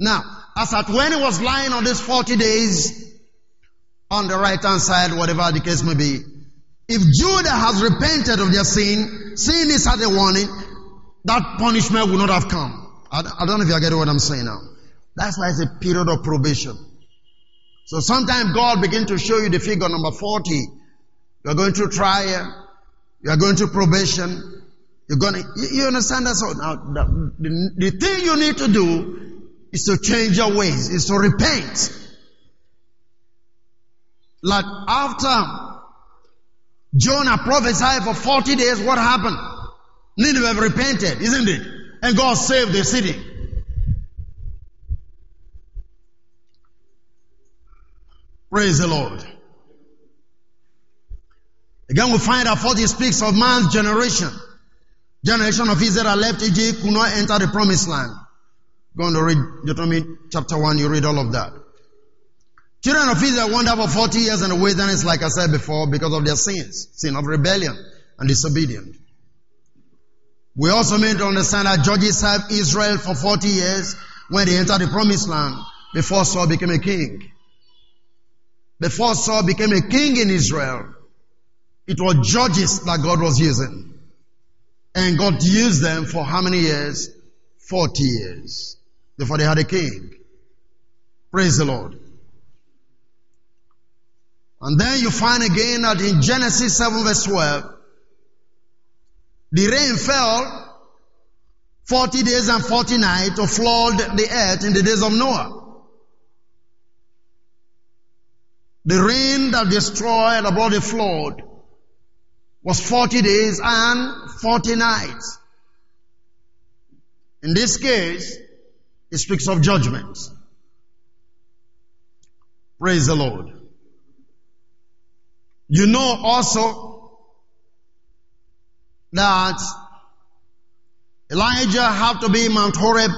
Now, 0.00 0.22
as 0.56 0.72
at 0.72 0.88
when 0.88 1.12
he 1.12 1.20
was 1.20 1.40
lying 1.40 1.72
on 1.72 1.84
these 1.84 2.00
40 2.00 2.36
days 2.36 3.14
on 4.10 4.28
the 4.28 4.38
right 4.38 4.62
hand 4.62 4.80
side, 4.80 5.12
whatever 5.12 5.52
the 5.52 5.60
case 5.60 5.82
may 5.82 5.94
be, 5.94 6.20
if 6.88 7.02
Judah 7.12 7.50
has 7.50 7.82
repented 7.82 8.40
of 8.40 8.52
their 8.52 8.64
sin, 8.64 9.36
sin 9.36 9.68
is 9.68 9.86
at 9.86 10.00
a 10.00 10.08
warning, 10.08 10.48
that 11.24 11.58
punishment 11.58 12.08
will 12.10 12.18
not 12.18 12.30
have 12.30 12.48
come. 12.48 13.04
I, 13.10 13.18
I 13.18 13.44
don't 13.44 13.58
know 13.58 13.64
if 13.64 13.68
you 13.68 13.74
are 13.74 13.80
getting 13.80 13.98
what 13.98 14.08
I'm 14.08 14.18
saying 14.18 14.46
now. 14.46 14.60
That's 15.14 15.38
why 15.38 15.50
it's 15.50 15.60
a 15.60 15.78
period 15.78 16.08
of 16.08 16.22
probation. 16.22 16.78
So 17.84 18.00
sometimes 18.00 18.54
God 18.54 18.80
begin 18.80 19.06
to 19.06 19.18
show 19.18 19.36
you 19.38 19.50
the 19.50 19.60
figure 19.60 19.88
number 19.88 20.12
40. 20.12 20.62
You're 21.44 21.54
going 21.54 21.72
through 21.72 21.90
trial. 21.90 22.67
You're 23.20 23.36
going 23.36 23.56
to 23.56 23.66
probation. 23.68 24.62
You're 25.08 25.18
going 25.18 25.34
to, 25.34 25.44
you, 25.56 25.68
you 25.72 25.86
understand 25.86 26.26
that? 26.26 26.34
So 26.36 26.52
now, 26.52 26.74
the, 26.74 27.32
the, 27.38 27.90
the 27.90 27.98
thing 27.98 28.24
you 28.24 28.36
need 28.36 28.58
to 28.58 28.68
do 28.68 29.44
is 29.72 29.84
to 29.84 29.98
change 29.98 30.36
your 30.36 30.56
ways, 30.56 30.88
is 30.90 31.06
to 31.06 31.14
repent. 31.14 31.94
Like 34.42 34.64
after 34.88 35.78
Jonah 36.96 37.38
prophesied 37.38 38.04
for 38.04 38.14
40 38.14 38.56
days, 38.56 38.80
what 38.80 38.98
happened? 38.98 39.36
Nineveh 40.16 40.60
repented, 40.60 41.20
isn't 41.20 41.48
it? 41.48 41.66
And 42.02 42.16
God 42.16 42.34
saved 42.34 42.72
the 42.72 42.84
city. 42.84 43.14
Praise 48.50 48.78
the 48.78 48.86
Lord. 48.86 49.24
Again, 51.90 52.12
we 52.12 52.18
find 52.18 52.46
that 52.46 52.58
40 52.58 52.86
speaks 52.86 53.22
of 53.22 53.36
man's 53.36 53.72
generation. 53.72 54.28
Generation 55.24 55.68
of 55.68 55.82
Israel 55.82 56.16
left 56.16 56.42
Egypt, 56.42 56.82
could 56.82 56.92
not 56.92 57.12
enter 57.12 57.38
the 57.38 57.48
promised 57.48 57.88
land. 57.88 58.12
Go 58.96 59.04
on 59.04 59.12
to 59.14 59.22
read 59.22 59.38
Deuteronomy 59.64 60.04
chapter 60.30 60.58
1, 60.58 60.78
you 60.78 60.88
read 60.88 61.04
all 61.04 61.18
of 61.18 61.32
that. 61.32 61.52
Children 62.84 63.08
of 63.08 63.22
Israel 63.22 63.50
wandered 63.50 63.76
for 63.76 63.88
40 63.88 64.18
years 64.18 64.42
in 64.42 64.50
the 64.50 64.56
wilderness, 64.56 65.04
like 65.04 65.22
I 65.22 65.28
said 65.28 65.50
before, 65.50 65.88
because 65.90 66.12
of 66.12 66.24
their 66.24 66.36
sins, 66.36 66.88
sin 66.92 67.16
of 67.16 67.24
rebellion 67.24 67.76
and 68.18 68.28
disobedience. 68.28 68.96
We 70.56 70.70
also 70.70 70.96
need 70.96 71.18
to 71.18 71.26
understand 71.26 71.66
that 71.66 71.84
judges 71.84 72.18
served 72.18 72.50
Israel 72.52 72.98
for 72.98 73.14
40 73.14 73.48
years 73.48 73.96
when 74.28 74.46
they 74.46 74.58
entered 74.58 74.80
the 74.80 74.88
promised 74.88 75.28
land 75.28 75.54
before 75.94 76.24
Saul 76.24 76.48
became 76.48 76.70
a 76.70 76.78
king. 76.78 77.30
Before 78.80 79.14
Saul 79.14 79.44
became 79.44 79.72
a 79.72 79.80
king 79.80 80.16
in 80.16 80.30
Israel, 80.30 80.94
it 81.88 81.98
was 81.98 82.28
judges 82.28 82.80
that 82.80 83.00
God 83.02 83.20
was 83.20 83.40
using. 83.40 83.94
And 84.94 85.18
God 85.18 85.42
used 85.42 85.82
them 85.82 86.04
for 86.04 86.22
how 86.22 86.42
many 86.42 86.58
years? 86.58 87.08
40 87.68 88.02
years 88.02 88.76
before 89.16 89.38
they 89.38 89.44
had 89.44 89.58
a 89.58 89.64
king. 89.64 90.14
Praise 91.30 91.56
the 91.56 91.64
Lord. 91.64 91.98
And 94.60 94.78
then 94.78 95.00
you 95.00 95.10
find 95.10 95.42
again 95.42 95.82
that 95.82 96.00
in 96.00 96.20
Genesis 96.20 96.76
7 96.76 97.04
verse 97.04 97.24
12, 97.24 97.74
the 99.52 99.66
rain 99.68 99.96
fell 99.96 100.86
40 101.84 102.22
days 102.22 102.48
and 102.48 102.64
40 102.64 102.98
nights 102.98 103.36
to 103.36 103.46
flood 103.46 103.98
the 103.98 104.28
earth 104.30 104.64
in 104.64 104.74
the 104.74 104.82
days 104.82 105.02
of 105.02 105.12
Noah. 105.12 105.54
The 108.84 109.02
rain 109.02 109.52
that 109.52 109.70
destroyed 109.70 110.44
and 110.44 110.54
brought 110.54 110.72
the 110.72 110.80
flood 110.82 111.47
was 112.62 112.80
40 112.80 113.22
days 113.22 113.60
and 113.62 114.30
40 114.30 114.76
nights. 114.76 115.38
In 117.42 117.54
this 117.54 117.76
case, 117.76 118.36
it 119.10 119.18
speaks 119.18 119.48
of 119.48 119.62
judgment. 119.62 120.18
Praise 122.80 123.06
the 123.06 123.14
Lord. 123.14 123.46
You 125.68 125.86
know 125.86 126.18
also 126.22 127.18
that 129.12 129.60
Elijah 131.30 131.86
had 131.86 132.20
to 132.20 132.28
be 132.30 132.46
in 132.46 132.52
Mount 132.52 132.76
Horeb 132.76 133.10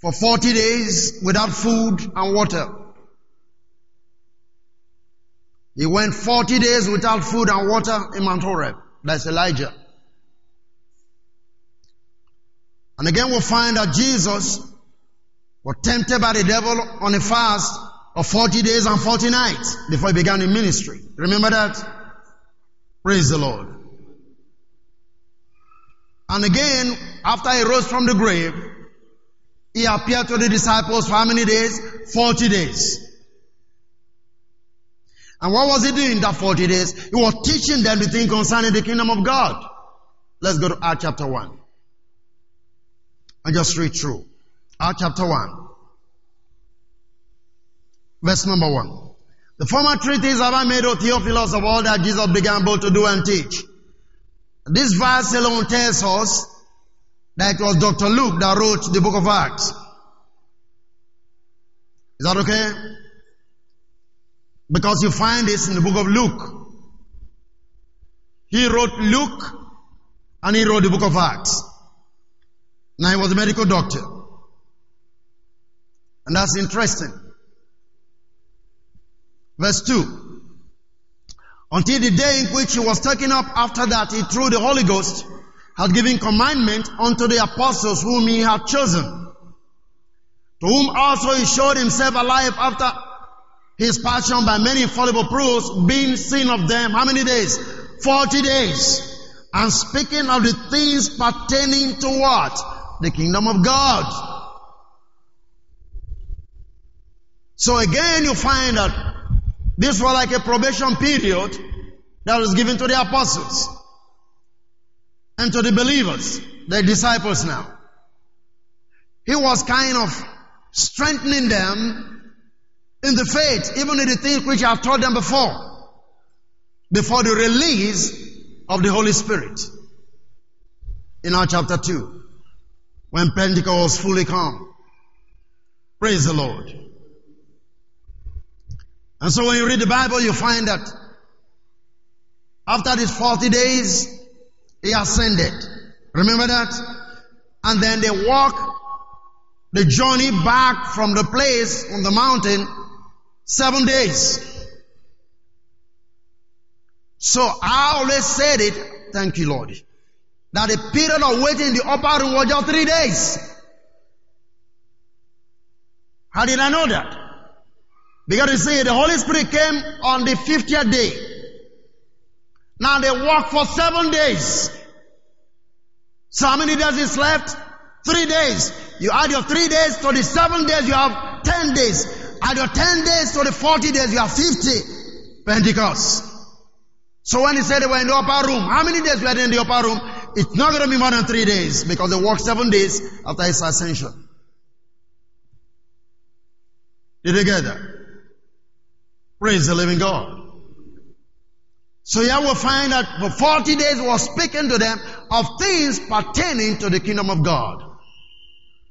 for 0.00 0.12
40 0.12 0.52
days 0.52 1.20
without 1.22 1.50
food 1.50 2.00
and 2.14 2.34
water. 2.34 2.81
He 5.74 5.86
went 5.86 6.14
40 6.14 6.58
days 6.58 6.88
without 6.88 7.24
food 7.24 7.48
and 7.48 7.68
water 7.68 7.98
in 8.16 8.24
Mount 8.24 8.42
Horeb. 8.42 8.76
That's 9.02 9.26
Elijah. 9.26 9.72
And 12.98 13.08
again 13.08 13.30
we'll 13.30 13.40
find 13.40 13.76
that 13.76 13.94
Jesus 13.94 14.60
was 15.64 15.76
tempted 15.82 16.20
by 16.20 16.34
the 16.34 16.44
devil 16.44 16.80
on 17.00 17.14
a 17.14 17.20
fast 17.20 17.78
of 18.14 18.26
40 18.26 18.62
days 18.62 18.86
and 18.86 19.00
40 19.00 19.30
nights 19.30 19.76
before 19.88 20.10
he 20.10 20.14
began 20.14 20.42
in 20.42 20.52
ministry. 20.52 21.00
Remember 21.16 21.50
that? 21.50 21.82
Praise 23.02 23.30
the 23.30 23.38
Lord. 23.38 23.68
And 26.28 26.44
again, 26.44 26.96
after 27.24 27.50
he 27.50 27.62
rose 27.62 27.86
from 27.86 28.06
the 28.06 28.14
grave, 28.14 28.54
he 29.74 29.86
appeared 29.86 30.28
to 30.28 30.38
the 30.38 30.48
disciples 30.48 31.06
for 31.06 31.14
how 31.14 31.24
many 31.24 31.44
days? 31.44 32.12
40 32.12 32.48
days. 32.48 33.11
And 35.42 35.52
what 35.52 35.66
was 35.66 35.84
he 35.84 35.90
doing 35.90 36.20
that 36.20 36.36
40 36.36 36.68
days? 36.68 36.92
He 36.92 37.16
was 37.16 37.34
teaching 37.44 37.82
them 37.82 37.98
the 37.98 38.08
thing 38.08 38.28
concerning 38.28 38.72
the 38.72 38.80
kingdom 38.80 39.10
of 39.10 39.24
God. 39.24 39.68
Let's 40.40 40.58
go 40.58 40.68
to 40.68 40.78
Acts 40.80 41.02
chapter 41.02 41.26
1. 41.26 41.58
And 43.44 43.54
just 43.54 43.76
read 43.76 43.92
through. 43.92 44.24
Acts 44.80 45.02
chapter 45.02 45.26
1. 45.26 45.68
Verse 48.22 48.46
number 48.46 48.72
1. 48.72 49.10
The 49.58 49.66
former 49.66 49.96
treatise 49.96 50.38
have 50.38 50.54
I 50.54 50.62
made, 50.64 50.84
O 50.84 50.94
Theophilus, 50.94 51.54
of 51.54 51.64
all 51.64 51.82
that 51.82 52.02
Jesus 52.02 52.26
began 52.28 52.64
both 52.64 52.82
to 52.82 52.90
do 52.90 53.04
and 53.06 53.24
teach. 53.24 53.62
This 54.66 54.92
verse 54.92 55.34
alone 55.34 55.66
tells 55.66 56.04
us 56.04 56.46
that 57.36 57.56
it 57.56 57.60
was 57.60 57.76
Dr. 57.76 58.08
Luke 58.08 58.38
that 58.38 58.56
wrote 58.56 58.92
the 58.92 59.00
book 59.00 59.16
of 59.16 59.26
Acts. 59.26 59.70
Is 62.20 62.26
that 62.26 62.36
okay? 62.36 62.72
Because 64.72 65.02
you 65.02 65.10
find 65.10 65.46
this 65.46 65.68
in 65.68 65.74
the 65.74 65.82
book 65.82 65.96
of 65.96 66.06
Luke. 66.06 66.40
He 68.48 68.66
wrote 68.68 68.94
Luke 68.98 69.42
and 70.42 70.56
he 70.56 70.64
wrote 70.64 70.82
the 70.82 70.90
book 70.90 71.02
of 71.02 71.14
Acts. 71.14 71.62
Now 72.98 73.10
he 73.10 73.16
was 73.16 73.32
a 73.32 73.34
medical 73.34 73.66
doctor. 73.66 74.00
And 76.26 76.34
that's 76.34 76.56
interesting. 76.56 77.12
Verse 79.58 79.82
2. 79.82 80.40
Until 81.70 82.00
the 82.00 82.10
day 82.10 82.40
in 82.40 82.54
which 82.54 82.74
he 82.74 82.80
was 82.80 83.00
taken 83.00 83.30
up 83.30 83.46
after 83.54 83.84
that 83.86 84.12
he 84.12 84.22
through 84.22 84.50
the 84.50 84.60
Holy 84.60 84.84
Ghost 84.84 85.26
had 85.76 85.92
given 85.92 86.18
commandment 86.18 86.88
unto 86.98 87.28
the 87.28 87.42
apostles 87.42 88.02
whom 88.02 88.26
he 88.26 88.40
had 88.40 88.66
chosen. 88.66 89.04
To 90.60 90.66
whom 90.66 90.90
also 90.96 91.32
he 91.34 91.44
showed 91.44 91.76
himself 91.76 92.14
alive 92.14 92.54
after 92.56 92.90
his 93.78 93.98
passion 93.98 94.44
by 94.44 94.58
many 94.58 94.82
infallible 94.82 95.24
proofs, 95.24 95.70
being 95.86 96.16
seen 96.16 96.48
of 96.48 96.68
them, 96.68 96.92
how 96.92 97.04
many 97.04 97.24
days? 97.24 97.58
40 98.02 98.42
days. 98.42 99.08
And 99.54 99.72
speaking 99.72 100.28
of 100.28 100.42
the 100.42 100.52
things 100.70 101.08
pertaining 101.10 101.98
to 102.00 102.20
what? 102.20 102.58
The 103.00 103.10
kingdom 103.10 103.46
of 103.48 103.64
God. 103.64 104.28
So 107.56 107.78
again, 107.78 108.24
you 108.24 108.34
find 108.34 108.76
that 108.76 109.14
this 109.76 110.00
was 110.00 110.12
like 110.12 110.32
a 110.32 110.40
probation 110.40 110.96
period 110.96 111.56
that 112.24 112.38
was 112.38 112.54
given 112.54 112.76
to 112.78 112.86
the 112.86 113.00
apostles 113.00 113.68
and 115.38 115.52
to 115.52 115.62
the 115.62 115.72
believers, 115.72 116.40
the 116.68 116.82
disciples 116.82 117.44
now. 117.44 117.78
He 119.24 119.36
was 119.36 119.62
kind 119.62 119.96
of 119.96 120.24
strengthening 120.72 121.48
them 121.48 122.21
in 123.02 123.14
the 123.16 123.24
faith, 123.24 123.78
even 123.78 123.98
in 123.98 124.08
the 124.08 124.16
things 124.16 124.44
which 124.44 124.62
I 124.62 124.70
have 124.70 124.82
taught 124.82 125.00
them 125.00 125.14
before, 125.14 125.90
before 126.92 127.22
the 127.22 127.34
release 127.34 128.38
of 128.68 128.82
the 128.82 128.92
Holy 128.92 129.12
Spirit. 129.12 129.60
In 131.24 131.34
our 131.34 131.46
chapter 131.46 131.76
2, 131.76 132.22
when 133.10 133.30
Pentecost 133.36 134.00
fully 134.00 134.24
come. 134.24 134.74
Praise 136.00 136.24
the 136.24 136.32
Lord. 136.32 136.68
And 139.20 139.30
so 139.30 139.46
when 139.46 139.56
you 139.56 139.66
read 139.66 139.78
the 139.78 139.86
Bible, 139.86 140.20
you 140.20 140.32
find 140.32 140.66
that 140.66 140.80
after 142.66 142.96
these 142.96 143.16
40 143.16 143.48
days, 143.50 144.20
he 144.82 144.92
ascended. 144.92 145.52
Remember 146.12 146.46
that? 146.46 146.72
And 147.62 147.80
then 147.80 148.00
they 148.00 148.26
walk 148.26 148.80
the 149.72 149.84
journey 149.84 150.30
back 150.44 150.86
from 150.94 151.14
the 151.14 151.24
place 151.24 151.92
on 151.92 152.02
the 152.02 152.10
mountain 152.10 152.66
Seven 153.52 153.84
days. 153.84 154.40
So 157.18 157.42
I 157.42 157.96
always 157.96 158.24
said 158.24 158.62
it, 158.62 158.72
thank 159.12 159.36
you 159.36 159.50
Lord, 159.50 159.78
that 160.54 160.70
the 160.70 160.78
period 160.90 161.22
of 161.22 161.42
waiting 161.42 161.66
in 161.66 161.74
the 161.74 161.82
upper 161.86 162.24
room 162.24 162.32
was 162.32 162.46
just 162.48 162.66
three 162.66 162.86
days. 162.86 163.54
How 166.30 166.46
did 166.46 166.60
I 166.60 166.70
know 166.70 166.86
that? 166.86 167.14
Because 168.26 168.52
you 168.52 168.56
see, 168.56 168.82
the 168.84 168.94
Holy 168.94 169.18
Spirit 169.18 169.50
came 169.50 169.74
on 170.02 170.24
the 170.24 170.32
50th 170.32 170.90
day. 170.90 171.12
Now 172.80 173.00
they 173.00 173.10
walked 173.10 173.50
for 173.50 173.66
seven 173.66 174.10
days. 174.10 174.70
So 176.30 176.46
how 176.46 176.56
many 176.56 176.74
days 176.74 176.96
is 176.96 177.18
left? 177.18 177.54
Three 178.06 178.24
days. 178.24 178.72
You 178.98 179.10
add 179.12 179.30
your 179.30 179.42
three 179.42 179.68
days 179.68 179.98
to 179.98 180.10
the 180.10 180.22
seven 180.22 180.66
days, 180.66 180.88
you 180.88 180.94
have 180.94 181.42
ten 181.42 181.74
days. 181.74 182.21
Add 182.42 182.56
your 182.56 182.66
ten 182.68 183.04
days 183.04 183.32
to 183.32 183.44
the 183.44 183.52
forty 183.52 183.92
days, 183.92 184.12
you 184.12 184.18
have 184.18 184.32
fifty. 184.32 185.02
Pentecost. 185.44 186.24
So 187.22 187.42
when 187.42 187.56
he 187.56 187.62
said 187.62 187.80
they 187.80 187.86
were 187.86 188.00
in 188.00 188.06
the 188.08 188.14
upper 188.16 188.46
room, 188.46 188.62
how 188.62 188.84
many 188.84 189.00
days 189.00 189.22
were 189.22 189.34
they 189.34 189.44
in 189.44 189.50
the 189.50 189.60
upper 189.60 189.86
room? 189.86 190.00
It's 190.34 190.54
not 190.56 190.72
going 190.72 190.84
to 190.84 190.90
be 190.90 190.98
more 190.98 191.10
than 191.10 191.24
three 191.24 191.44
days 191.44 191.84
because 191.84 192.10
they 192.10 192.20
walked 192.20 192.40
seven 192.40 192.70
days 192.70 193.00
after 193.26 193.42
his 193.44 193.60
ascension. 193.62 194.28
Did 197.24 197.36
they 197.36 197.44
get 197.44 197.64
that? 197.64 197.78
Praise 199.40 199.66
the 199.66 199.74
living 199.74 199.98
God. 199.98 200.40
So 202.04 202.20
here 202.22 202.40
we 202.40 202.54
find 202.54 202.90
that 202.92 203.20
for 203.20 203.30
40 203.30 203.76
days 203.76 204.00
was 204.00 204.22
speaking 204.22 204.68
to 204.68 204.78
them 204.78 204.98
of 205.30 205.46
things 205.60 206.00
pertaining 206.00 206.78
to 206.78 206.90
the 206.90 206.98
kingdom 206.98 207.30
of 207.30 207.44
God. 207.44 207.84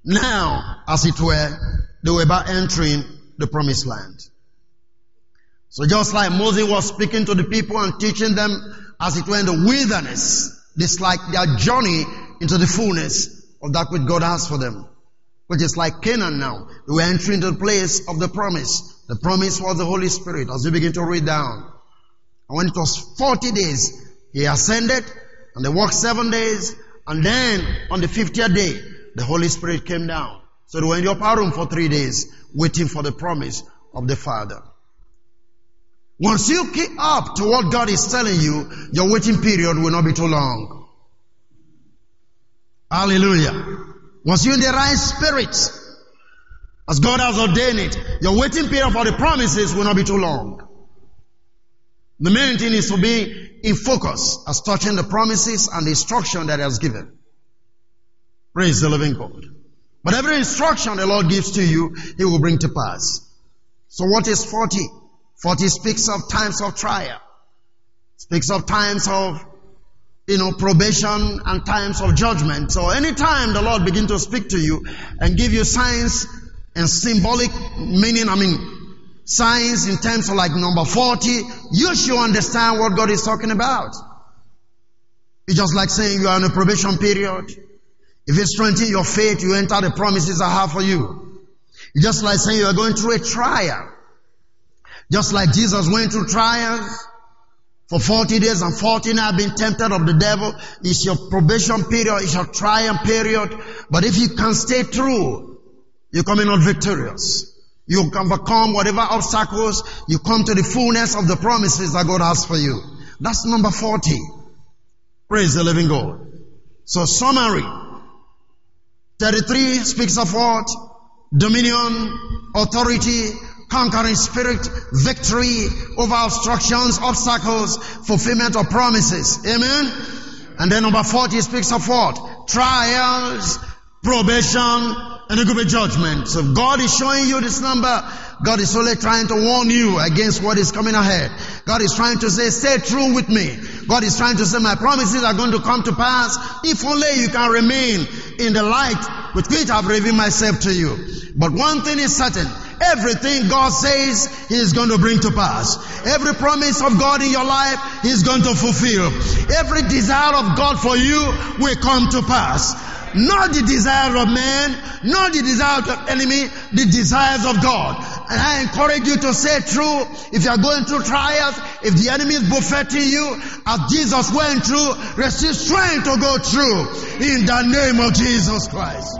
Now, 0.05 0.83
as 0.87 1.05
it 1.05 1.19
were, 1.19 1.57
they 2.03 2.11
were 2.11 2.23
about 2.23 2.49
entering 2.49 3.03
the 3.41 3.47
promised 3.47 3.85
land. 3.85 4.27
So 5.69 5.85
just 5.87 6.13
like 6.13 6.31
Moses 6.31 6.69
was 6.69 6.87
speaking 6.87 7.25
to 7.25 7.33
the 7.33 7.45
people 7.45 7.77
and 7.77 7.99
teaching 7.99 8.35
them 8.35 8.51
as 8.99 9.17
it 9.17 9.25
were 9.27 9.39
in 9.39 9.45
the 9.45 9.53
wilderness, 9.53 10.71
this 10.75 10.99
like 10.99 11.19
their 11.31 11.55
journey 11.55 12.03
into 12.41 12.57
the 12.57 12.67
fullness 12.67 13.45
of 13.63 13.73
that 13.73 13.87
which 13.89 14.05
God 14.05 14.21
has 14.21 14.47
for 14.47 14.57
them. 14.57 14.87
Which 15.47 15.61
is 15.61 15.77
like 15.77 16.01
Canaan 16.01 16.39
now. 16.39 16.67
They 16.87 16.93
were 16.93 17.01
entering 17.01 17.39
the 17.39 17.53
place 17.53 18.07
of 18.07 18.19
the 18.19 18.27
promise. 18.27 19.03
The 19.07 19.15
promise 19.15 19.61
was 19.61 19.77
the 19.77 19.85
Holy 19.85 20.07
Spirit 20.07 20.49
as 20.53 20.65
we 20.65 20.71
begin 20.71 20.93
to 20.93 21.03
read 21.03 21.25
down. 21.25 21.71
And 22.49 22.57
when 22.57 22.67
it 22.67 22.75
was 22.75 22.97
40 23.17 23.51
days, 23.51 24.11
he 24.33 24.45
ascended 24.45 25.03
and 25.55 25.63
they 25.63 25.69
walked 25.69 25.93
seven 25.93 26.31
days. 26.31 26.75
And 27.07 27.25
then 27.25 27.65
on 27.89 28.01
the 28.01 28.07
50th 28.07 28.53
day, 28.53 28.81
the 29.15 29.23
Holy 29.23 29.47
Spirit 29.47 29.85
came 29.85 30.07
down. 30.07 30.40
So 30.71 30.79
they 30.79 30.87
were 30.87 30.97
in 30.97 31.03
the 31.03 31.11
upper 31.11 31.41
room 31.41 31.51
for 31.51 31.65
three 31.65 31.89
days, 31.89 32.33
waiting 32.55 32.87
for 32.87 33.03
the 33.03 33.11
promise 33.11 33.61
of 33.93 34.07
the 34.07 34.15
Father. 34.15 34.63
Once 36.17 36.47
you 36.47 36.71
keep 36.71 36.91
up 36.97 37.35
to 37.35 37.43
what 37.43 37.69
God 37.73 37.89
is 37.89 38.09
telling 38.09 38.39
you, 38.39 38.71
your 38.93 39.11
waiting 39.11 39.41
period 39.41 39.75
will 39.75 39.91
not 39.91 40.05
be 40.05 40.13
too 40.13 40.27
long. 40.27 40.87
Hallelujah. 42.89 43.51
Once 44.23 44.45
you're 44.45 44.53
in 44.53 44.61
the 44.61 44.69
right 44.69 44.95
spirit, 44.95 45.49
as 46.87 46.99
God 47.01 47.19
has 47.19 47.37
ordained 47.37 47.79
it, 47.79 47.97
your 48.21 48.39
waiting 48.39 48.69
period 48.69 48.93
for 48.93 49.03
the 49.03 49.11
promises 49.11 49.75
will 49.75 49.83
not 49.83 49.97
be 49.97 50.05
too 50.05 50.19
long. 50.19 50.65
The 52.21 52.31
main 52.31 52.57
thing 52.59 52.71
is 52.71 52.87
to 52.91 52.97
be 52.97 53.59
in 53.61 53.75
focus 53.75 54.41
as 54.47 54.61
touching 54.61 54.95
the 54.95 55.03
promises 55.03 55.67
and 55.67 55.85
the 55.85 55.89
instruction 55.89 56.47
that 56.47 56.59
He 56.59 56.63
has 56.63 56.79
given. 56.79 57.19
Praise 58.53 58.79
the 58.79 58.87
living 58.87 59.15
God. 59.15 59.60
But 60.03 60.15
every 60.15 60.37
instruction 60.37 60.97
the 60.97 61.05
Lord 61.05 61.29
gives 61.29 61.51
to 61.51 61.63
you, 61.63 61.95
He 62.17 62.25
will 62.25 62.39
bring 62.39 62.57
to 62.59 62.69
pass. 62.69 63.27
So 63.87 64.05
what 64.05 64.27
is 64.27 64.43
40? 64.43 64.79
40 65.41 65.67
speaks 65.67 66.07
of 66.09 66.29
times 66.29 66.61
of 66.61 66.75
trial. 66.75 67.19
Speaks 68.17 68.49
of 68.49 68.65
times 68.65 69.07
of, 69.07 69.43
you 70.27 70.37
know, 70.37 70.51
probation 70.51 71.39
and 71.45 71.65
times 71.65 72.01
of 72.01 72.15
judgment. 72.15 72.71
So 72.71 72.89
anytime 72.89 73.53
the 73.53 73.61
Lord 73.61 73.83
begin 73.85 74.07
to 74.07 74.19
speak 74.19 74.49
to 74.49 74.59
you 74.59 74.85
and 75.19 75.37
give 75.37 75.51
you 75.53 75.63
signs 75.63 76.25
and 76.75 76.89
symbolic 76.89 77.51
meaning, 77.77 78.29
I 78.29 78.35
mean, 78.35 78.57
signs 79.25 79.87
in 79.87 79.97
terms 79.97 80.29
of 80.29 80.35
like 80.35 80.51
number 80.51 80.85
40, 80.85 81.29
you 81.71 81.95
should 81.95 82.17
understand 82.17 82.79
what 82.79 82.95
God 82.95 83.09
is 83.09 83.23
talking 83.23 83.51
about. 83.51 83.95
It's 85.47 85.57
just 85.57 85.75
like 85.75 85.89
saying 85.89 86.21
you 86.21 86.27
are 86.27 86.37
in 86.37 86.43
a 86.43 86.49
probation 86.49 86.97
period. 86.97 87.51
If 88.27 88.37
you 88.37 88.45
strengthen 88.45 88.87
your 88.87 89.03
faith, 89.03 89.41
you 89.41 89.55
enter 89.55 89.81
the 89.81 89.91
promises 89.91 90.41
I 90.41 90.49
have 90.49 90.71
for 90.71 90.81
you. 90.81 91.41
It's 91.93 92.03
just 92.03 92.23
like 92.23 92.37
saying 92.37 92.59
you 92.59 92.65
are 92.65 92.73
going 92.73 92.93
through 92.93 93.15
a 93.15 93.19
trial. 93.19 93.89
Just 95.11 95.33
like 95.33 95.51
Jesus 95.51 95.89
went 95.91 96.11
through 96.11 96.27
trials 96.27 97.07
for 97.87 97.99
40 97.99 98.39
days 98.39 98.61
and 98.61 98.73
40 98.73 99.13
nights 99.13 99.37
being 99.37 99.55
tempted 99.55 99.91
of 99.91 100.05
the 100.05 100.13
devil. 100.13 100.53
It's 100.83 101.03
your 101.03 101.17
probation 101.29 101.83
period, 101.83 102.23
it's 102.23 102.33
your 102.33 102.45
trial 102.45 102.97
period. 103.03 103.57
But 103.89 104.05
if 104.05 104.17
you 104.17 104.29
can 104.29 104.53
stay 104.53 104.83
true, 104.83 105.59
you're 106.11 106.23
coming 106.23 106.47
out 106.47 106.59
victorious. 106.59 107.47
You 107.87 108.09
overcome 108.15 108.73
whatever 108.73 109.01
obstacles, 109.01 109.83
you 110.07 110.19
come 110.19 110.45
to 110.45 110.53
the 110.53 110.63
fullness 110.63 111.15
of 111.15 111.27
the 111.27 111.35
promises 111.35 111.91
that 111.91 112.07
God 112.07 112.21
has 112.21 112.45
for 112.45 112.55
you. 112.55 112.79
That's 113.19 113.45
number 113.45 113.71
40. 113.71 114.11
Praise 115.27 115.55
the 115.55 115.63
living 115.63 115.89
God. 115.89 116.27
So 116.85 117.03
summary. 117.05 117.63
33 119.21 119.75
speaks 119.85 120.17
of 120.17 120.33
what? 120.33 120.67
Dominion, 121.31 122.49
authority, 122.55 123.29
conquering 123.69 124.15
spirit, 124.15 124.67
victory 124.91 125.67
over 125.95 126.15
obstructions, 126.25 126.97
obstacles, 126.97 127.77
fulfillment 128.07 128.55
of 128.55 128.67
promises. 128.71 129.45
Amen? 129.45 129.91
And 130.57 130.71
then 130.71 130.81
number 130.81 131.03
40 131.03 131.39
speaks 131.41 131.71
of 131.71 131.87
what? 131.87 132.47
Trials, 132.47 133.59
probation, 134.01 134.95
and 135.29 135.39
a 135.39 135.45
good 135.45 135.67
judgment. 135.67 136.27
So 136.27 136.53
God 136.55 136.81
is 136.81 136.91
showing 136.97 137.25
you 137.29 137.39
this 137.41 137.61
number. 137.61 138.03
God 138.43 138.59
is 138.59 138.75
only 138.75 138.95
trying 138.95 139.27
to 139.27 139.35
warn 139.35 139.69
you 139.69 139.99
against 139.99 140.41
what 140.43 140.57
is 140.57 140.71
coming 140.71 140.95
ahead. 140.95 141.29
God 141.65 141.83
is 141.83 141.93
trying 141.93 142.17
to 142.19 142.29
say, 142.31 142.49
stay 142.49 142.77
true 142.83 143.13
with 143.13 143.29
me. 143.29 143.55
God 143.87 144.03
is 144.03 144.17
trying 144.17 144.37
to 144.37 144.45
say, 144.47 144.57
my 144.57 144.73
promises 144.75 145.23
are 145.23 145.35
going 145.35 145.51
to 145.51 145.59
come 145.59 145.83
to 145.83 145.93
pass 145.93 146.37
if 146.65 146.83
only 146.83 147.21
you 147.21 147.29
can 147.29 147.51
remain 147.51 148.07
in 148.41 148.53
the 148.53 148.63
light 148.63 149.33
with 149.35 149.49
which 149.49 149.69
I've 149.69 149.87
revealed 149.87 150.17
myself 150.17 150.61
to 150.61 150.73
you. 150.73 150.97
But 151.35 151.51
one 151.51 151.81
thing 151.81 151.99
is 151.99 152.15
certain. 152.15 152.47
Everything 152.81 153.47
God 153.47 153.69
says, 153.69 154.27
He 154.49 154.55
is 154.55 154.73
going 154.73 154.89
to 154.89 154.97
bring 154.97 155.19
to 155.19 155.31
pass. 155.31 155.77
Every 156.05 156.33
promise 156.33 156.81
of 156.81 156.99
God 156.99 157.21
in 157.21 157.29
your 157.29 157.45
life, 157.45 157.79
is 158.03 158.23
going 158.23 158.41
to 158.41 158.55
fulfill. 158.55 159.05
Every 159.53 159.83
desire 159.83 160.35
of 160.35 160.57
God 160.57 160.79
for 160.79 160.97
you 160.97 161.19
will 161.59 161.75
come 161.75 162.09
to 162.09 162.21
pass. 162.23 162.73
Not 163.13 163.53
the 163.53 163.61
desire 163.61 164.15
of 164.17 164.27
man, 164.27 164.77
not 165.03 165.33
the 165.33 165.41
desire 165.41 165.79
of 165.79 166.09
enemy, 166.09 166.47
the 166.71 166.85
desires 166.85 167.45
of 167.45 167.61
God. 167.61 167.99
And 168.31 168.39
I 168.39 168.61
encourage 168.61 169.05
you 169.07 169.17
to 169.17 169.33
say 169.33 169.59
true. 169.59 170.07
If 170.31 170.45
you 170.45 170.51
are 170.51 170.57
going 170.57 170.85
through 170.85 171.03
trials, 171.03 171.59
if 171.83 171.95
the 171.95 172.11
enemy 172.13 172.35
is 172.35 172.49
buffeting 172.49 173.03
you, 173.03 173.35
as 173.67 173.91
Jesus 173.91 174.33
went 174.33 174.63
through, 174.63 174.93
receive 175.21 175.53
strength 175.53 176.05
to 176.05 176.15
go 176.17 176.37
through. 176.37 176.79
In 177.27 177.45
the 177.45 177.61
name 177.67 177.99
of 177.99 178.13
Jesus 178.13 178.69
Christ. 178.69 179.19